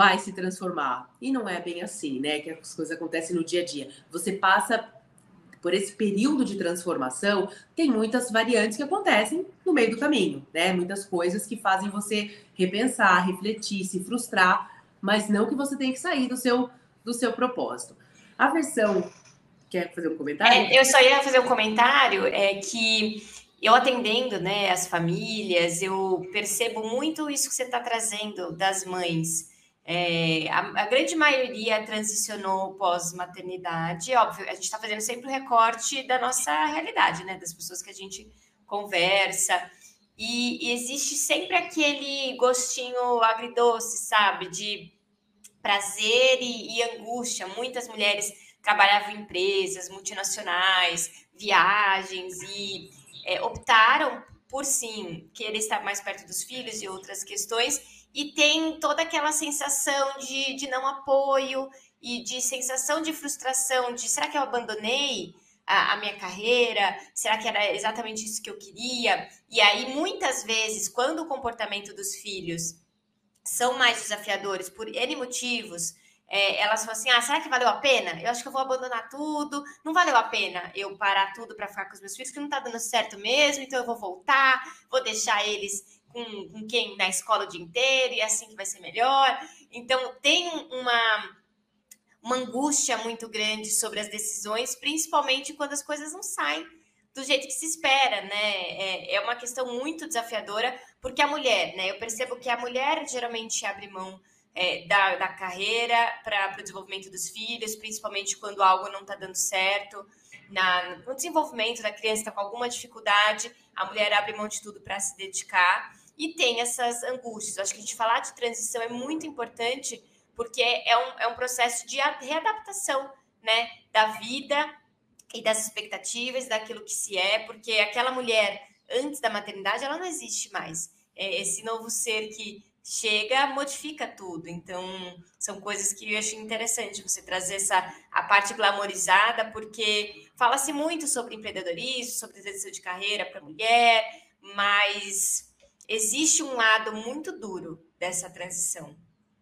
vai 0.00 0.18
se 0.18 0.32
transformar. 0.32 1.10
E 1.20 1.30
não 1.30 1.46
é 1.46 1.60
bem 1.60 1.82
assim, 1.82 2.20
né? 2.20 2.38
Que 2.38 2.52
as 2.52 2.74
coisas 2.74 2.96
acontecem 2.96 3.36
no 3.36 3.44
dia 3.44 3.60
a 3.60 3.64
dia. 3.66 3.90
Você 4.10 4.32
passa 4.32 4.82
por 5.60 5.74
esse 5.74 5.92
período 5.92 6.42
de 6.42 6.56
transformação, 6.56 7.50
tem 7.76 7.90
muitas 7.90 8.30
variantes 8.30 8.78
que 8.78 8.82
acontecem 8.82 9.46
no 9.62 9.74
meio 9.74 9.90
do 9.90 9.98
caminho, 9.98 10.46
né? 10.54 10.72
Muitas 10.72 11.04
coisas 11.04 11.46
que 11.46 11.54
fazem 11.54 11.90
você 11.90 12.34
repensar, 12.54 13.26
refletir, 13.26 13.84
se 13.84 14.02
frustrar, 14.02 14.82
mas 15.02 15.28
não 15.28 15.46
que 15.46 15.54
você 15.54 15.76
tenha 15.76 15.92
que 15.92 16.00
sair 16.00 16.28
do 16.28 16.36
seu 16.38 16.70
do 17.04 17.12
seu 17.12 17.34
propósito. 17.34 17.94
A 18.38 18.48
versão 18.48 19.06
quer 19.68 19.94
fazer 19.94 20.08
um 20.08 20.16
comentário? 20.16 20.54
É, 20.54 20.80
eu 20.80 20.84
só 20.86 20.98
ia 20.98 21.22
fazer 21.22 21.40
um 21.40 21.46
comentário 21.46 22.24
é 22.24 22.54
que 22.54 23.22
eu 23.60 23.74
atendendo 23.74 24.40
né, 24.40 24.70
as 24.70 24.86
famílias, 24.86 25.82
eu 25.82 26.26
percebo 26.32 26.88
muito 26.88 27.28
isso 27.28 27.50
que 27.50 27.54
você 27.54 27.64
está 27.64 27.80
trazendo 27.80 28.50
das 28.52 28.86
mães. 28.86 29.50
É, 29.84 30.48
a, 30.50 30.82
a, 30.82 30.86
grande 30.86 31.16
maioria 31.16 31.84
transicionou 31.84 32.74
pós-maternidade. 32.74 34.14
Óbvio, 34.14 34.48
a 34.48 34.54
gente 34.54 34.64
está 34.64 34.78
fazendo 34.78 35.00
sempre 35.00 35.26
o 35.26 35.30
recorte 35.30 36.06
da 36.06 36.18
nossa 36.18 36.66
realidade, 36.66 37.24
né? 37.24 37.38
Das 37.38 37.52
pessoas 37.52 37.82
que 37.82 37.90
a 37.90 37.94
gente 37.94 38.30
conversa. 38.66 39.70
E, 40.16 40.66
e 40.66 40.72
existe 40.72 41.14
sempre 41.14 41.56
aquele 41.56 42.36
gostinho 42.36 43.22
agridoce, 43.22 43.98
sabe? 44.06 44.48
De 44.50 44.92
prazer 45.62 46.38
e, 46.40 46.76
e 46.76 46.82
angústia. 46.82 47.48
Muitas 47.48 47.88
mulheres 47.88 48.32
trabalhavam 48.62 49.12
em 49.14 49.22
empresas 49.22 49.88
multinacionais, 49.88 51.26
viagens 51.34 52.42
e 52.42 52.90
é, 53.24 53.40
optaram 53.40 54.22
por 54.48 54.64
sim 54.64 55.30
querer 55.32 55.58
estar 55.58 55.82
mais 55.82 56.00
perto 56.00 56.26
dos 56.26 56.42
filhos 56.42 56.82
e 56.82 56.88
outras 56.88 57.22
questões, 57.22 57.99
e 58.14 58.32
tem 58.32 58.78
toda 58.80 59.02
aquela 59.02 59.32
sensação 59.32 60.18
de, 60.18 60.54
de 60.54 60.68
não 60.68 60.86
apoio 60.86 61.68
e 62.00 62.22
de 62.22 62.40
sensação 62.40 63.02
de 63.02 63.12
frustração, 63.12 63.94
de 63.94 64.08
será 64.08 64.28
que 64.28 64.36
eu 64.36 64.42
abandonei 64.42 65.34
a, 65.66 65.92
a 65.92 65.96
minha 65.98 66.18
carreira? 66.18 66.96
Será 67.14 67.38
que 67.38 67.46
era 67.46 67.72
exatamente 67.74 68.24
isso 68.24 68.42
que 68.42 68.50
eu 68.50 68.58
queria? 68.58 69.28
E 69.48 69.60
aí, 69.60 69.94
muitas 69.94 70.42
vezes, 70.42 70.88
quando 70.88 71.20
o 71.20 71.26
comportamento 71.28 71.94
dos 71.94 72.16
filhos 72.16 72.74
são 73.44 73.78
mais 73.78 74.00
desafiadores 74.02 74.68
por 74.68 74.88
N 74.88 75.16
motivos, 75.16 75.94
é, 76.28 76.60
elas 76.60 76.80
falam 76.80 76.92
assim: 76.92 77.10
ah, 77.10 77.20
será 77.20 77.40
que 77.40 77.48
valeu 77.48 77.68
a 77.68 77.78
pena? 77.78 78.20
Eu 78.22 78.30
acho 78.30 78.42
que 78.42 78.48
eu 78.48 78.52
vou 78.52 78.60
abandonar 78.60 79.08
tudo. 79.08 79.62
Não 79.84 79.92
valeu 79.92 80.16
a 80.16 80.22
pena 80.22 80.70
eu 80.74 80.96
parar 80.96 81.32
tudo 81.32 81.56
para 81.56 81.66
ficar 81.66 81.86
com 81.86 81.94
os 81.94 82.00
meus 82.00 82.14
filhos, 82.16 82.30
que 82.30 82.38
não 82.38 82.46
está 82.46 82.60
dando 82.60 82.78
certo 82.78 83.18
mesmo, 83.18 83.64
então 83.64 83.80
eu 83.80 83.86
vou 83.86 83.96
voltar, 83.96 84.62
vou 84.88 85.02
deixar 85.02 85.46
eles 85.46 85.99
com, 86.12 86.48
com 86.48 86.66
quem 86.66 86.96
na 86.96 87.08
escola 87.08 87.44
o 87.44 87.48
dia 87.48 87.60
inteiro 87.60 88.14
e 88.14 88.20
é 88.20 88.24
assim 88.24 88.48
que 88.48 88.56
vai 88.56 88.66
ser 88.66 88.80
melhor. 88.80 89.38
Então 89.70 90.14
tem 90.20 90.48
uma, 90.48 91.36
uma 92.22 92.36
angústia 92.36 92.98
muito 92.98 93.28
grande 93.28 93.70
sobre 93.70 94.00
as 94.00 94.08
decisões, 94.08 94.74
principalmente 94.74 95.54
quando 95.54 95.72
as 95.72 95.82
coisas 95.82 96.12
não 96.12 96.22
saem 96.22 96.66
do 97.14 97.24
jeito 97.24 97.46
que 97.46 97.52
se 97.52 97.66
espera, 97.66 98.22
né? 98.22 98.52
É, 98.78 99.14
é 99.16 99.20
uma 99.20 99.34
questão 99.34 99.66
muito 99.78 100.06
desafiadora, 100.06 100.78
porque 101.00 101.20
a 101.20 101.26
mulher, 101.26 101.74
né? 101.76 101.90
Eu 101.90 101.98
percebo 101.98 102.36
que 102.36 102.48
a 102.48 102.56
mulher 102.56 103.06
geralmente 103.08 103.66
abre 103.66 103.88
mão 103.88 104.20
é, 104.54 104.86
da, 104.86 105.16
da 105.16 105.28
carreira 105.28 105.96
para 106.24 106.56
o 106.58 106.62
desenvolvimento 106.62 107.10
dos 107.10 107.28
filhos, 107.28 107.74
principalmente 107.76 108.36
quando 108.36 108.62
algo 108.62 108.88
não 108.90 109.00
está 109.00 109.16
dando 109.16 109.34
certo. 109.34 110.06
Na, 110.50 110.96
no 110.98 111.14
desenvolvimento 111.14 111.82
da 111.82 111.92
criança 111.92 112.22
está 112.22 112.30
com 112.32 112.40
alguma 112.40 112.68
dificuldade, 112.68 113.54
a 113.74 113.86
mulher 113.86 114.12
abre 114.12 114.34
mão 114.36 114.48
de 114.48 114.60
tudo 114.60 114.80
para 114.80 114.98
se 114.98 115.16
dedicar 115.16 115.92
e 116.16 116.34
tem 116.34 116.60
essas 116.60 117.02
angústias. 117.02 117.58
Acho 117.58 117.72
que 117.72 117.78
a 117.78 117.82
gente 117.82 117.96
falar 117.96 118.20
de 118.20 118.34
transição 118.34 118.82
é 118.82 118.88
muito 118.88 119.26
importante 119.26 120.02
porque 120.34 120.62
é 120.62 120.96
um, 120.96 121.18
é 121.18 121.26
um 121.26 121.34
processo 121.34 121.86
de 121.86 121.96
readaptação 121.96 123.12
né, 123.42 123.68
da 123.92 124.06
vida 124.12 124.74
e 125.34 125.42
das 125.42 125.66
expectativas, 125.66 126.48
daquilo 126.48 126.84
que 126.84 126.92
se 126.92 127.16
é, 127.16 127.40
porque 127.40 127.72
aquela 127.72 128.10
mulher 128.10 128.66
antes 128.90 129.20
da 129.20 129.30
maternidade 129.30 129.84
ela 129.84 129.98
não 129.98 130.06
existe 130.06 130.52
mais. 130.52 130.90
É 131.14 131.40
esse 131.40 131.62
novo 131.62 131.90
ser 131.90 132.28
que 132.28 132.64
chega, 132.82 133.46
modifica 133.48 134.06
tudo. 134.06 134.48
Então, 134.48 134.82
são 135.38 135.60
coisas 135.60 135.92
que 135.92 136.12
eu 136.12 136.18
acho 136.18 136.34
interessante 136.36 137.02
você 137.02 137.22
trazer 137.22 137.56
essa 137.56 137.78
a 138.10 138.22
parte 138.22 138.54
glamorizada, 138.54 139.50
porque 139.52 140.26
fala-se 140.36 140.72
muito 140.72 141.06
sobre 141.06 141.36
empreendedorismo, 141.36 142.12
sobre 142.12 142.40
transição 142.40 142.70
de 142.70 142.80
carreira 142.80 143.26
para 143.26 143.40
mulher, 143.40 144.04
mas 144.40 145.49
existe 145.90 146.40
um 146.42 146.54
lado 146.54 146.92
muito 146.94 147.36
duro 147.36 147.84
dessa 147.98 148.30
transição. 148.30 148.94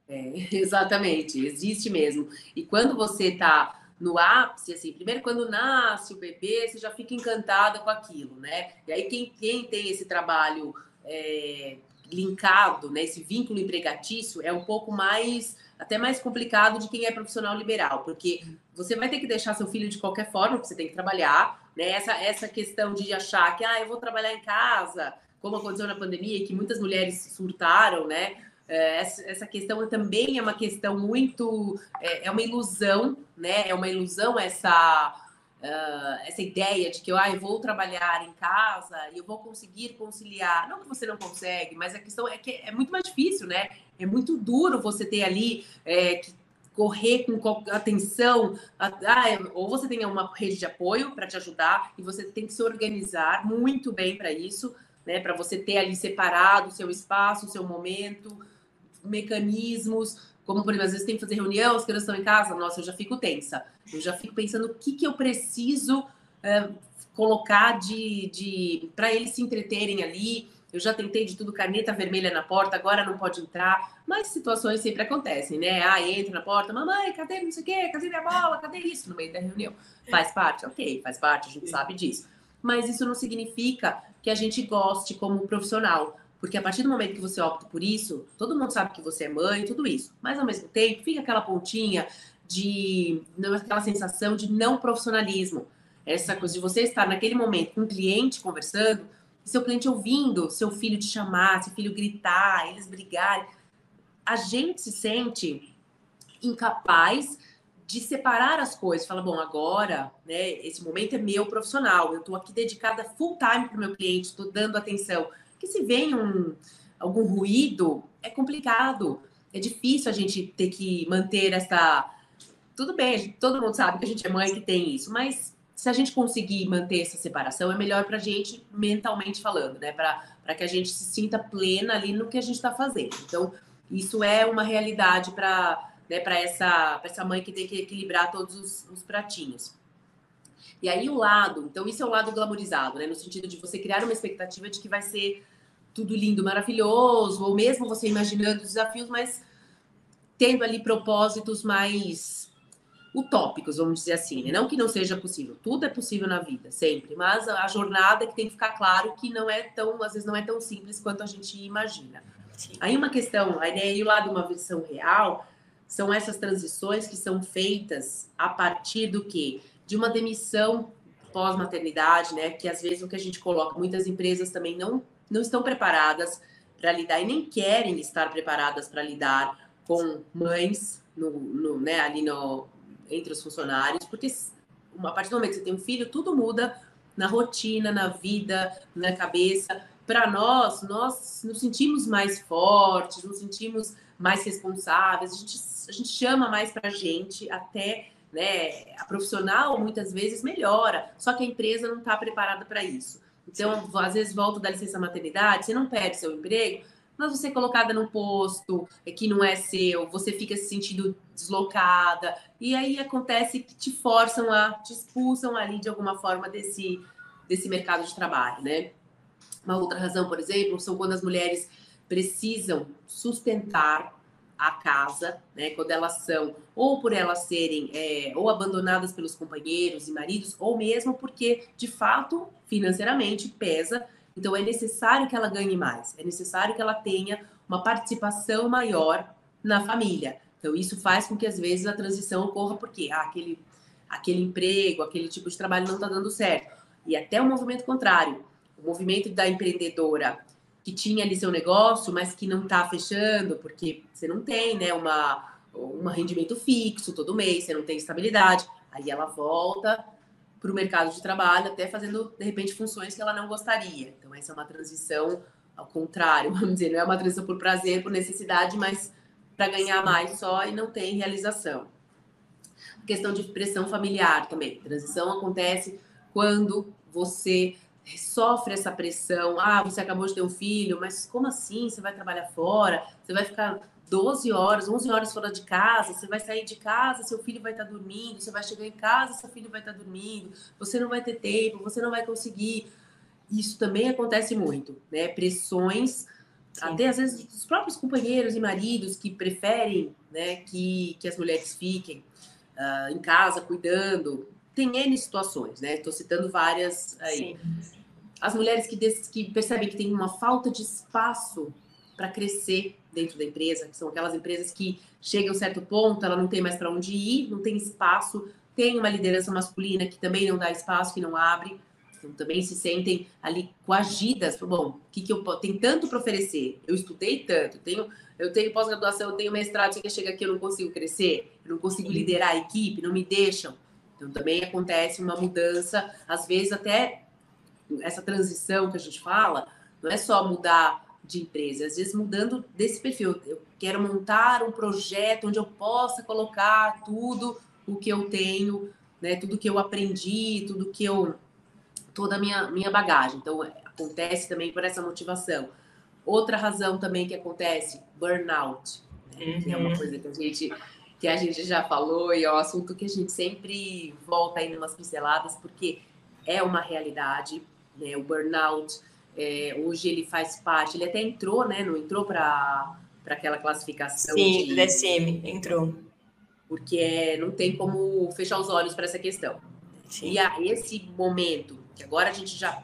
É, 0.09 0.33
exatamente, 0.57 1.47
existe 1.47 1.91
mesmo. 1.91 2.29
E 2.57 2.65
quando 2.65 2.97
você 2.97 3.29
está 3.29 3.75
no 4.01 4.19
ápice, 4.19 4.73
assim, 4.73 4.93
primeiro 4.93 5.21
quando 5.21 5.49
nasce 5.49 6.15
o 6.15 6.19
bebê, 6.19 6.67
você 6.67 6.79
já 6.79 6.91
fica 6.91 7.15
encantada 7.15 7.81
com 7.81 7.91
aquilo, 7.91 8.37
né? 8.41 8.73
E 8.87 8.93
aí 8.93 9.03
quem, 9.05 9.31
quem 9.39 9.65
tem 9.65 9.91
esse 9.91 10.07
trabalho 10.07 10.75
é, 11.05 11.77
linkado, 12.11 12.91
né, 12.91 13.03
esse 13.03 13.23
vínculo 13.23 13.59
empregatício, 13.59 14.41
é 14.43 14.53
um 14.53 14.65
pouco 14.65 14.91
mais, 14.91 15.57
até 15.79 15.99
mais 15.99 16.21
complicado 16.21 16.79
de 16.79 16.89
quem 16.89 17.05
é 17.05 17.11
profissional 17.11 17.57
liberal, 17.57 18.05
porque 18.05 18.41
você 18.75 18.97
vai 18.97 19.11
ter 19.11 19.21
que 19.21 19.27
deixar 19.27 19.55
seu 19.55 19.67
filho 19.67 19.89
de 19.89 19.99
qualquer 19.99 20.31
forma, 20.31 20.57
porque 20.57 20.69
você 20.69 20.77
tem 20.77 20.89
que 20.89 20.95
trabalhar, 20.95 21.71
né? 21.77 21.91
Essa, 21.91 22.13
essa 22.13 22.49
questão 22.49 22.95
de 22.95 23.13
achar 23.13 23.57
que, 23.57 23.65
ah, 23.65 23.81
eu 23.81 23.89
vou 23.89 23.99
trabalhar 23.99 24.33
em 24.33 24.41
casa, 24.41 25.13
como 25.41 25.57
aconteceu 25.57 25.87
na 25.87 25.95
pandemia, 25.95 26.47
que 26.47 26.55
muitas 26.55 26.81
mulheres 26.81 27.33
surtaram, 27.35 28.07
né? 28.07 28.37
É, 28.69 29.01
essa 29.01 29.47
questão 29.47 29.89
também 29.89 30.39
é 30.39 30.43
uma 30.43 30.55
questão 30.55 30.99
muito. 30.99 31.81
É, 32.01 32.27
é 32.27 32.31
uma 32.31 32.43
ilusão, 32.43 33.17
né? 33.37 33.69
É 33.69 33.75
uma 33.75 33.89
ilusão 33.89 34.39
essa 34.39 35.15
uh, 35.63 36.27
essa 36.27 36.43
ideia 36.43 36.91
de 36.91 37.01
que 37.01 37.11
ah, 37.13 37.31
eu 37.31 37.41
vou 37.41 37.59
trabalhar 37.61 38.27
em 38.27 38.33
casa 38.33 38.97
e 39.13 39.19
eu 39.19 39.25
vou 39.25 39.39
conseguir 39.39 39.91
conciliar. 39.91 40.69
Não 40.69 40.81
que 40.81 40.89
você 40.89 41.07
não 41.07 41.17
consegue, 41.17 41.75
mas 41.75 41.95
a 41.95 41.99
questão 41.99 42.29
é 42.29 42.37
que 42.39 42.61
é 42.63 42.71
muito 42.71 42.91
mais 42.91 43.05
difícil, 43.05 43.47
né? 43.47 43.71
É 43.99 44.07
muito 44.07 44.37
duro 44.37 44.81
você 44.81 45.05
ter 45.05 45.25
ali 45.25 45.67
é, 45.85 46.17
que 46.17 46.33
correr 46.75 47.25
com 47.25 47.65
atenção, 47.73 48.57
ah, 48.79 48.93
ou 49.53 49.69
você 49.69 49.89
tem 49.89 50.07
uma 50.07 50.33
rede 50.33 50.59
de 50.59 50.65
apoio 50.65 51.11
para 51.11 51.27
te 51.27 51.37
ajudar 51.37 51.93
e 51.99 52.03
você 52.03 52.23
tem 52.23 52.47
que 52.47 52.53
se 52.53 52.63
organizar 52.63 53.45
muito 53.45 53.93
bem 53.93 54.17
para 54.17 54.31
isso, 54.31 54.77
né? 55.09 55.19
Para 55.19 55.35
você 55.35 55.59
ter 55.59 55.79
ali 55.79 55.97
separado 55.97 56.69
o 56.69 56.71
seu 56.71 56.89
espaço, 56.89 57.47
o 57.47 57.49
seu 57.49 57.65
momento, 57.65 58.39
mecanismos 59.03 60.37
como, 60.49 60.65
por 60.65 60.71
exemplo, 60.71 60.87
às 60.87 60.93
vezes 60.93 61.07
tem 61.07 61.15
que 61.15 61.21
fazer 61.21 61.35
reunião, 61.35 61.77
as 61.77 61.85
crianças 61.85 62.09
estão 62.09 62.19
em 62.19 62.25
casa, 62.25 62.55
nossa, 62.55 62.81
eu 62.81 62.85
já 62.85 62.95
fico 62.95 63.19
tensa. 63.19 63.63
Eu 63.93 64.01
já 64.01 64.15
fico 64.15 64.35
pensando 64.35 64.65
o 64.65 64.75
que, 64.75 64.93
que 64.93 65.07
eu 65.07 65.13
preciso 65.13 66.07
é, 66.43 66.71
colocar 67.15 67.79
de, 67.79 68.31
de 68.33 68.89
para 68.97 69.13
eles 69.13 69.33
se 69.33 69.43
entreterem 69.43 70.03
ali. 70.03 70.49
Eu 70.73 70.81
já 70.81 70.95
tentei 70.95 71.27
de 71.27 71.37
tudo, 71.37 71.53
caneta 71.53 71.93
vermelha 71.93 72.33
na 72.33 72.43
porta, 72.43 72.77
agora 72.77 73.05
não 73.05 73.19
pode 73.19 73.43
entrar. 73.43 74.01
Mas 74.07 74.29
situações 74.29 74.81
sempre 74.81 75.03
acontecem, 75.03 75.59
né? 75.59 75.83
Ah, 75.83 76.01
entra 76.01 76.33
na 76.33 76.41
porta, 76.41 76.73
mamãe, 76.73 77.13
cadê 77.13 77.43
não 77.43 77.53
sei 77.53 77.63
o 77.63 77.67
quê? 77.67 77.91
Cadê 77.93 78.09
minha 78.09 78.23
bola? 78.23 78.57
Cadê 78.57 78.79
isso? 78.79 79.11
No 79.11 79.17
meio 79.17 79.31
da 79.31 79.41
reunião. 79.41 79.75
Faz 80.11 80.33
parte? 80.33 80.65
Ok, 80.65 81.03
faz 81.03 81.19
parte, 81.19 81.51
a 81.51 81.53
gente 81.53 81.69
sabe 81.69 81.93
disso. 81.93 82.27
Mas 82.63 82.89
isso 82.89 83.05
não 83.05 83.15
significa 83.15 84.03
que 84.29 84.33
a 84.33 84.35
gente 84.35 84.61
goste 84.61 85.15
como 85.15 85.49
profissional. 85.49 86.19
Porque 86.39 86.59
a 86.59 86.63
partir 86.63 86.83
do 86.83 86.89
momento 86.91 87.15
que 87.15 87.21
você 87.21 87.41
opta 87.41 87.65
por 87.65 87.83
isso, 87.83 88.27
todo 88.37 88.57
mundo 88.57 88.71
sabe 88.71 88.93
que 88.93 89.01
você 89.01 89.25
é 89.25 89.29
mãe, 89.31 89.65
tudo 89.65 89.87
isso. 89.87 90.13
Mas 90.21 90.39
ao 90.39 90.45
mesmo 90.45 90.69
tempo, 90.69 91.03
fica 91.03 91.23
aquela 91.23 91.41
pontinha 91.41 92.07
de. 92.47 93.23
aquela 93.57 93.81
sensação 93.81 94.37
de 94.37 94.53
não 94.53 94.77
profissionalismo. 94.77 95.67
essa 96.05 96.37
coisa 96.37 96.55
de 96.55 96.61
você 96.61 96.83
estar 96.83 97.09
naquele 97.09 97.35
momento 97.35 97.73
com 97.73 97.83
o 97.83 97.87
cliente 97.87 98.41
conversando, 98.41 99.07
seu 99.45 99.63
cliente 99.63 99.89
ouvindo 99.89 100.51
seu 100.51 100.71
filho 100.71 100.99
te 100.99 101.07
chamar, 101.07 101.65
seu 101.65 101.73
filho 101.73 101.95
gritar, 101.95 102.69
eles 102.69 102.87
brigarem, 102.87 103.47
a 104.27 104.37
gente 104.37 104.83
se 104.83 104.93
sente 104.93 105.75
incapaz 106.43 107.39
de 107.89 108.01
separar 108.01 108.61
as 108.61 108.75
coisas. 108.75 109.07
Fala, 109.07 109.23
bom, 109.23 109.41
agora, 109.41 110.13
né, 110.27 110.51
esse 110.51 110.85
momento 110.85 111.15
é 111.15 111.19
meu 111.19 111.47
profissional, 111.47 112.13
eu 112.13 112.21
estou 112.21 112.37
aqui 112.37 112.53
dedicada 112.53 113.03
full 113.03 113.39
time 113.39 113.67
para 113.67 113.77
o 113.79 113.81
meu 113.81 113.97
cliente, 113.97 114.29
estou 114.29 114.53
dando 114.53 114.77
atenção. 114.77 115.27
Porque 115.53 115.67
se 115.67 115.83
vem 115.83 116.15
um, 116.15 116.55
algum 117.01 117.25
ruído, 117.25 118.05
é 118.23 118.29
complicado. 118.29 119.23
É 119.55 119.59
difícil 119.59 120.11
a 120.11 120.15
gente 120.15 120.47
ter 120.55 120.69
que 120.69 121.09
manter 121.09 121.55
essa. 121.55 122.15
Tudo 122.77 122.95
bem, 122.95 123.35
todo 123.41 123.61
mundo 123.61 123.75
sabe 123.75 123.99
que 123.99 124.05
a 124.05 124.09
gente 124.09 124.27
é 124.27 124.31
mãe 124.31 124.53
que 124.53 124.61
tem 124.61 124.95
isso, 124.95 125.11
mas 125.11 125.57
se 125.75 125.89
a 125.89 125.93
gente 125.95 126.13
conseguir 126.13 126.69
manter 126.69 127.01
essa 127.01 127.17
separação, 127.17 127.73
é 127.73 127.79
melhor 127.79 128.05
para 128.05 128.19
a 128.19 128.21
gente, 128.21 128.63
mentalmente 128.71 129.41
falando, 129.41 129.79
né? 129.79 129.93
Para 129.93 130.55
que 130.55 130.63
a 130.63 130.67
gente 130.67 130.91
se 130.91 131.05
sinta 131.05 131.39
plena 131.39 131.95
ali 131.95 132.13
no 132.13 132.29
que 132.29 132.37
a 132.37 132.43
gente 132.43 132.57
está 132.57 132.71
fazendo. 132.71 133.17
Então, 133.25 133.55
isso 133.91 134.23
é 134.23 134.45
uma 134.45 134.63
realidade 134.63 135.31
para 135.31 135.95
né, 136.09 136.23
essa, 136.43 137.01
essa 137.05 137.25
mãe 137.25 137.43
que 137.43 137.53
tem 137.53 137.67
que 137.67 137.81
equilibrar 137.81 138.31
todos 138.31 138.55
os, 138.57 138.89
os 138.91 139.03
pratinhos. 139.03 139.75
E 140.81 140.89
aí 140.89 141.09
o 141.09 141.17
lado, 141.17 141.69
então 141.71 141.87
isso 141.89 142.03
é 142.03 142.07
o 142.07 142.11
lado 142.11 142.31
glamorizado, 142.31 142.99
né? 142.99 143.07
No 143.07 143.15
sentido 143.15 143.49
de 143.49 143.57
você 143.57 143.79
criar 143.79 144.05
uma 144.05 144.13
expectativa 144.13 144.71
de 144.71 144.81
que 144.81 144.89
vai 144.89 145.03
ser 145.03 145.45
tudo 145.93 146.15
lindo, 146.15 146.45
maravilhoso, 146.45 147.45
ou 147.45 147.55
mesmo 147.55 147.89
você 147.89 148.07
imaginando 148.07 148.59
os 148.59 148.69
desafios, 148.69 149.09
mas 149.09 149.43
tendo 150.37 150.63
ali 150.63 150.81
propósitos 150.81 151.65
mais 151.65 152.49
utópicos, 153.13 153.79
vamos 153.79 154.01
dizer 154.01 154.13
assim, 154.13 154.45
né? 154.45 154.53
Não 154.53 154.69
que 154.69 154.77
não 154.77 154.89
seja 154.89 155.17
possível, 155.17 155.57
tudo 155.61 155.85
é 155.85 155.89
possível 155.89 156.29
na 156.29 156.39
vida, 156.39 156.71
sempre, 156.71 157.17
mas 157.17 157.49
a 157.49 157.67
jornada 157.67 158.27
que 158.27 158.37
tem 158.37 158.45
que 158.45 158.53
ficar 158.53 158.77
claro 158.79 159.15
que 159.15 159.31
não 159.31 159.51
é 159.51 159.63
tão, 159.63 160.01
às 160.03 160.13
vezes 160.13 160.27
não 160.27 160.37
é 160.37 160.43
tão 160.43 160.61
simples 160.61 161.01
quanto 161.01 161.25
a 161.25 161.27
gente 161.27 161.61
imagina. 161.61 162.23
Sim. 162.53 162.75
Aí 162.79 162.97
uma 162.97 163.09
questão, 163.09 163.59
a 163.61 163.69
ideia 163.69 164.05
lá 164.05 164.21
de 164.21 164.29
uma 164.29 164.47
visão 164.47 164.85
real 164.89 165.47
são 165.89 166.13
essas 166.13 166.37
transições 166.37 167.09
que 167.09 167.17
são 167.17 167.43
feitas 167.43 168.31
a 168.37 168.51
partir 168.51 169.07
do 169.09 169.25
que? 169.25 169.63
De 169.87 169.97
uma 169.97 170.11
demissão 170.11 170.93
pós-maternidade, 171.33 172.35
né? 172.35 172.51
Que 172.51 172.69
às 172.69 172.83
vezes 172.83 173.03
o 173.03 173.09
que 173.09 173.17
a 173.17 173.19
gente 173.19 173.41
coloca, 173.41 173.79
muitas 173.79 174.07
empresas 174.07 174.51
também 174.51 174.77
não, 174.77 175.03
não 175.31 175.41
estão 175.41 175.63
preparadas 175.63 176.41
para 176.79 176.93
lidar 176.93 177.21
e 177.21 177.27
nem 177.27 177.45
querem 177.45 177.99
estar 177.99 178.31
preparadas 178.31 178.87
para 178.87 179.03
lidar 179.03 179.71
com 179.85 180.21
mães 180.33 181.03
no, 181.17 181.31
no, 181.31 181.81
né, 181.81 182.01
ali 182.01 182.23
no, 182.23 182.69
entre 183.11 183.33
os 183.33 183.43
funcionários, 183.43 184.05
porque 184.05 184.29
a 185.03 185.11
partir 185.11 185.31
do 185.31 185.37
momento 185.37 185.51
que 185.51 185.57
você 185.57 185.65
tem 185.65 185.75
um 185.75 185.79
filho, 185.79 186.09
tudo 186.09 186.37
muda 186.37 186.79
na 187.17 187.27
rotina, 187.27 187.91
na 187.91 188.09
vida, 188.09 188.73
na 188.95 189.13
cabeça. 189.13 189.83
Para 190.07 190.31
nós, 190.31 190.83
nós 190.83 191.43
nos 191.45 191.59
sentimos 191.59 192.07
mais 192.07 192.39
fortes, 192.41 193.25
nos 193.25 193.39
sentimos 193.39 193.97
mais 194.19 194.45
responsáveis, 194.45 195.33
a 195.33 195.37
gente, 195.37 195.59
a 195.89 195.93
gente 195.93 196.09
chama 196.09 196.49
mais 196.49 196.73
para 196.73 196.89
a 196.89 196.91
gente, 196.91 197.51
até 197.51 198.11
né, 198.33 198.93
a 198.99 199.05
profissional 199.05 199.79
muitas 199.79 200.13
vezes 200.13 200.43
melhora, 200.43 201.11
só 201.17 201.33
que 201.33 201.45
a 201.45 201.47
empresa 201.47 201.89
não 201.89 201.99
está 201.99 202.17
preparada 202.17 202.65
para 202.65 202.83
isso. 202.83 203.21
Então, 203.47 203.89
às 203.95 204.15
vezes, 204.15 204.35
volta 204.35 204.61
da 204.61 204.71
licença 204.71 204.99
maternidade, 204.99 205.65
você 205.65 205.73
não 205.73 205.87
perde 205.87 206.19
seu 206.19 206.33
emprego, 206.33 206.85
mas 207.17 207.33
você 207.33 207.49
é 207.49 207.51
colocada 207.51 207.95
num 207.95 208.07
posto 208.07 208.89
que 209.17 209.27
não 209.27 209.43
é 209.43 209.57
seu, 209.57 210.09
você 210.09 210.33
fica 210.33 210.57
se 210.57 210.69
sentindo 210.69 211.17
deslocada, 211.35 212.37
e 212.61 212.75
aí 212.75 212.99
acontece 212.99 213.61
que 213.61 213.75
te 213.75 213.93
forçam 213.93 214.53
a, 214.53 214.73
te 214.73 214.93
expulsam 214.93 215.57
ali 215.57 215.81
de 215.81 215.89
alguma 215.89 216.19
forma 216.19 216.49
desse, 216.49 217.01
desse 217.49 217.69
mercado 217.69 218.05
de 218.05 218.15
trabalho, 218.15 218.63
né? 218.63 218.91
Uma 219.65 219.79
outra 219.79 219.99
razão, 219.99 220.29
por 220.29 220.39
exemplo, 220.39 220.79
são 220.79 220.97
quando 220.97 221.13
as 221.13 221.23
mulheres 221.23 221.69
precisam 222.09 222.87
sustentar 223.07 224.17
a 224.59 224.73
casa, 224.73 225.39
né? 225.55 225.71
Quando 225.71 225.91
elas 225.91 226.25
são, 226.25 226.57
ou 226.75 227.01
por 227.01 227.13
elas 227.13 227.45
serem 227.45 227.91
é, 227.95 228.33
ou 228.35 228.51
abandonadas 228.51 229.13
pelos 229.13 229.35
companheiros 229.35 230.09
e 230.09 230.13
maridos, 230.13 230.57
ou 230.59 230.77
mesmo 230.77 231.15
porque, 231.15 231.69
de 231.77 231.87
fato, 231.87 232.49
financeiramente 232.67 233.49
pesa 233.49 234.05
então 234.39 234.55
é 234.55 234.63
necessário 234.63 235.27
que 235.27 235.35
ela 235.35 235.49
ganhe 235.49 235.77
mais, 235.77 236.15
é 236.17 236.23
necessário 236.23 236.77
que 236.77 236.81
ela 236.81 236.95
tenha 236.95 237.45
uma 237.69 237.83
participação 237.83 238.69
maior 238.69 239.29
na 239.63 239.85
família. 239.85 240.37
Então 240.61 240.77
isso 240.77 241.01
faz 241.01 241.27
com 241.27 241.37
que 241.37 241.47
às 241.47 241.59
vezes 241.59 241.87
a 241.87 241.93
transição 241.93 242.45
ocorra 242.45 242.77
porque 242.77 243.11
ah, 243.13 243.23
aquele 243.23 243.59
aquele 244.09 244.41
emprego, 244.41 245.03
aquele 245.03 245.29
tipo 245.29 245.51
de 245.51 245.59
trabalho 245.59 245.89
não 245.89 245.97
está 245.97 246.09
dando 246.09 246.31
certo. 246.31 246.73
E 247.05 247.17
até 247.17 247.43
o 247.43 247.45
movimento 247.45 247.85
contrário, 247.85 248.45
o 248.79 248.87
movimento 248.87 249.29
da 249.29 249.47
empreendedora 249.47 250.39
que 250.83 250.93
tinha 250.93 251.25
ali 251.25 251.37
seu 251.37 251.51
negócio, 251.51 252.13
mas 252.13 252.35
que 252.35 252.47
não 252.47 252.63
está 252.63 252.89
fechando 252.89 253.57
porque 253.57 254.05
você 254.13 254.27
não 254.27 254.41
tem, 254.41 254.79
né, 254.79 254.93
uma 254.93 255.59
um 255.75 256.09
rendimento 256.09 256.57
fixo 256.57 257.13
todo 257.13 257.35
mês, 257.35 257.65
você 257.65 257.75
não 257.75 257.83
tem 257.83 257.97
estabilidade. 257.97 258.69
Aí 258.91 259.11
ela 259.11 259.27
volta 259.27 260.05
para 260.61 260.71
o 260.71 260.75
mercado 260.75 261.15
de 261.15 261.23
trabalho, 261.23 261.69
até 261.69 261.87
fazendo, 261.87 262.35
de 262.37 262.45
repente, 262.45 262.75
funções 262.75 263.15
que 263.15 263.23
ela 263.23 263.33
não 263.33 263.47
gostaria. 263.47 264.09
Então, 264.19 264.35
essa 264.35 264.53
é 264.53 264.55
uma 264.55 264.65
transição 264.65 265.43
ao 265.77 265.87
contrário, 265.87 266.51
vamos 266.55 266.75
dizer, 266.75 266.91
não 266.91 266.99
é 266.99 267.05
uma 267.05 267.17
transição 267.17 267.47
por 267.47 267.59
prazer, 267.59 268.03
por 268.03 268.11
necessidade, 268.11 268.77
mas 268.77 269.13
para 269.57 269.69
ganhar 269.69 270.05
mais 270.05 270.39
só 270.39 270.65
e 270.67 270.73
não 270.73 270.91
tem 270.91 271.17
realização. 271.17 271.87
questão 273.07 273.33
de 273.33 273.45
pressão 273.45 273.89
familiar 273.89 274.49
também. 274.49 274.81
Transição 274.81 275.31
acontece 275.39 275.99
quando 276.33 276.93
você 277.13 277.77
sofre 278.17 278.75
essa 278.75 278.91
pressão. 278.91 279.59
Ah, 279.59 279.83
você 279.83 280.01
acabou 280.01 280.27
de 280.27 280.35
ter 280.35 280.43
um 280.43 280.49
filho, 280.49 280.99
mas 281.01 281.27
como 281.27 281.47
assim? 281.47 281.91
Você 281.91 282.01
vai 282.01 282.15
trabalhar 282.15 282.47
fora? 282.47 283.05
Você 283.23 283.33
vai 283.33 283.45
ficar 283.45 283.81
12 284.09 284.51
horas, 284.53 284.89
11 284.89 285.11
horas 285.11 285.33
fora 285.33 285.53
de 285.53 285.63
casa, 285.63 286.13
você 286.13 286.27
vai 286.27 286.41
sair 286.41 286.65
de 286.65 286.77
casa, 286.77 287.23
seu 287.23 287.39
filho 287.43 287.61
vai 287.61 287.73
estar 287.73 287.85
tá 287.85 287.91
dormindo, 287.91 288.41
você 288.41 288.51
vai 288.51 288.63
chegar 288.63 288.87
em 288.87 288.93
casa, 288.93 289.35
seu 289.35 289.49
filho 289.49 289.71
vai 289.71 289.81
estar 289.81 289.93
tá 289.93 289.99
dormindo, 289.99 290.51
você 290.79 290.99
não 290.99 291.09
vai 291.09 291.23
ter 291.23 291.35
tempo, 291.35 291.83
você 291.83 292.01
não 292.01 292.11
vai 292.11 292.25
conseguir. 292.25 292.87
Isso 293.51 293.79
também 293.79 294.09
acontece 294.09 294.55
muito, 294.57 294.97
né? 295.11 295.29
Pressões, 295.29 296.27
Sim. 296.73 296.83
até 296.83 297.09
às 297.09 297.17
vezes 297.17 297.45
dos 297.45 297.65
próprios 297.65 297.97
companheiros 297.97 298.55
e 298.55 298.61
maridos 298.61 299.17
que 299.17 299.31
preferem, 299.31 300.15
né, 300.31 300.57
que, 300.57 301.17
que 301.19 301.27
as 301.27 301.37
mulheres 301.37 301.75
fiquem 301.75 302.23
uh, 302.77 303.13
em 303.13 303.19
casa 303.19 303.61
cuidando. 303.61 304.49
Tem 304.75 304.97
N 304.97 305.17
situações, 305.19 305.81
né? 305.81 305.95
Estou 305.95 306.13
citando 306.13 306.51
várias 306.51 307.17
aí. 307.21 307.57
Sim. 307.57 307.98
As 308.41 308.55
mulheres 308.55 308.87
que, 308.87 308.97
que 308.97 309.51
percebem 309.51 309.89
que 309.89 309.97
tem 309.97 310.13
uma 310.13 310.29
falta 310.29 310.71
de 310.71 310.83
espaço 310.83 311.73
para 312.17 312.29
crescer 312.29 312.97
dentro 313.13 313.39
da 313.39 313.45
empresa, 313.45 313.87
que 313.87 313.97
são 313.97 314.09
aquelas 314.09 314.35
empresas 314.35 314.73
que 314.73 315.01
chegam 315.21 315.53
a 315.53 315.57
um 315.57 315.59
certo 315.59 315.81
ponto, 315.81 316.25
ela 316.25 316.37
não 316.37 316.47
tem 316.47 316.61
mais 316.61 316.77
para 316.77 316.91
onde 316.91 317.13
ir, 317.13 317.49
não 317.49 317.61
tem 317.61 317.77
espaço, 317.77 318.49
tem 318.75 318.99
uma 318.99 319.09
liderança 319.09 319.51
masculina 319.51 320.07
que 320.07 320.19
também 320.19 320.49
não 320.49 320.57
dá 320.57 320.71
espaço, 320.71 321.15
que 321.15 321.21
não 321.21 321.37
abre, 321.37 321.79
então 322.19 322.33
também 322.33 322.63
se 322.63 322.75
sentem 322.75 323.27
ali 323.43 323.71
coagidas. 323.87 324.57
Bom, 324.57 324.99
que, 325.11 325.21
que 325.21 325.33
eu 325.33 325.43
tenho 325.59 325.79
tanto 325.79 326.09
para 326.09 326.19
oferecer? 326.19 326.81
Eu 326.87 326.95
estudei 326.95 327.41
tanto, 327.41 327.79
tenho, 327.79 328.09
eu 328.39 328.53
tenho 328.53 328.73
pós-graduação, 328.73 329.31
eu 329.31 329.37
tenho 329.37 329.53
mestrado, 329.53 330.01
que 330.01 330.11
chega 330.11 330.31
aqui 330.31 330.45
eu 330.45 330.53
não 330.53 330.59
consigo 330.59 330.93
crescer, 330.93 331.53
eu 331.65 331.73
não 331.73 331.79
consigo 331.79 332.11
liderar 332.11 332.51
a 332.51 332.57
equipe, 332.57 333.03
não 333.03 333.13
me 333.13 333.25
deixam. 333.25 333.75
Então 334.17 334.31
também 334.31 334.63
acontece 334.63 335.23
uma 335.23 335.37
mudança, 335.37 336.13
às 336.27 336.47
vezes 336.47 336.73
até 336.73 337.28
essa 338.01 338.23
transição 338.23 338.91
que 338.91 338.97
a 338.97 339.01
gente 339.01 339.21
fala, 339.21 339.67
não 340.03 340.11
é 340.11 340.17
só 340.17 340.47
mudar 340.47 341.07
de 341.25 341.43
empresa, 341.43 341.87
às 341.87 341.97
vezes 341.97 342.15
mudando 342.15 342.65
desse 342.75 343.01
perfil. 343.01 343.41
Eu 343.47 343.61
quero 343.79 344.01
montar 344.01 344.63
um 344.63 344.73
projeto 344.73 345.47
onde 345.47 345.59
eu 345.59 345.65
possa 345.65 346.23
colocar 346.23 347.03
tudo 347.05 347.61
o 347.87 347.97
que 347.97 348.11
eu 348.11 348.29
tenho, 348.29 348.91
né, 349.21 349.37
tudo 349.37 349.59
que 349.59 349.69
eu 349.69 349.79
aprendi, 349.79 350.65
tudo 350.67 350.91
que 350.91 351.05
eu 351.05 351.35
toda 352.15 352.37
a 352.37 352.39
minha 352.39 352.71
minha 352.71 352.91
bagagem. 352.91 353.39
Então 353.39 353.63
acontece 353.85 354.49
também 354.49 354.73
por 354.73 354.85
essa 354.85 355.03
motivação. 355.03 355.69
Outra 356.25 356.57
razão 356.57 356.99
também 356.99 357.27
que 357.27 357.35
acontece, 357.35 358.01
burnout, 358.17 359.03
né, 359.37 359.45
uhum. 359.45 359.63
que 359.63 359.73
é 359.73 359.77
uma 359.77 359.91
uhum. 359.91 359.97
coisa 359.97 360.19
que 360.19 360.29
a 360.29 360.35
gente 360.35 360.73
que 361.19 361.27
a 361.27 361.37
gente 361.37 361.65
já 361.65 361.83
falou 361.83 362.33
e 362.33 362.45
é 362.45 362.53
um 362.53 362.57
assunto 362.57 362.95
que 362.95 363.05
a 363.05 363.09
gente 363.09 363.33
sempre 363.33 364.15
volta 364.25 364.61
aí 364.61 364.77
umas 364.77 364.95
pinceladas 364.95 365.57
porque 365.57 365.99
é 366.47 366.63
uma 366.63 366.81
realidade, 366.81 367.61
né? 367.99 368.17
O 368.17 368.23
burnout 368.23 369.01
é, 369.37 369.81
hoje 369.85 370.09
ele 370.09 370.25
faz 370.25 370.61
parte, 370.61 370.97
ele 370.97 371.05
até 371.05 371.23
entrou, 371.23 371.67
né? 371.67 371.85
Não 371.85 371.97
entrou 371.97 372.25
para 372.25 372.97
aquela 373.27 373.59
classificação. 373.59 374.35
Sim, 374.35 374.67
de, 374.67 374.75
DSM, 374.75 375.43
entrou. 375.45 375.95
Porque 376.69 376.99
é, 376.99 377.37
não 377.37 377.51
tem 377.51 377.77
como 377.77 378.31
fechar 378.33 378.59
os 378.59 378.69
olhos 378.69 378.95
para 378.95 379.05
essa 379.05 379.19
questão. 379.19 379.61
Sim. 380.09 380.33
E 380.33 380.39
a, 380.39 380.61
esse 380.61 381.09
momento, 381.17 381.79
que 381.95 382.03
agora 382.03 382.31
a 382.31 382.33
gente 382.33 382.57
já 382.57 382.83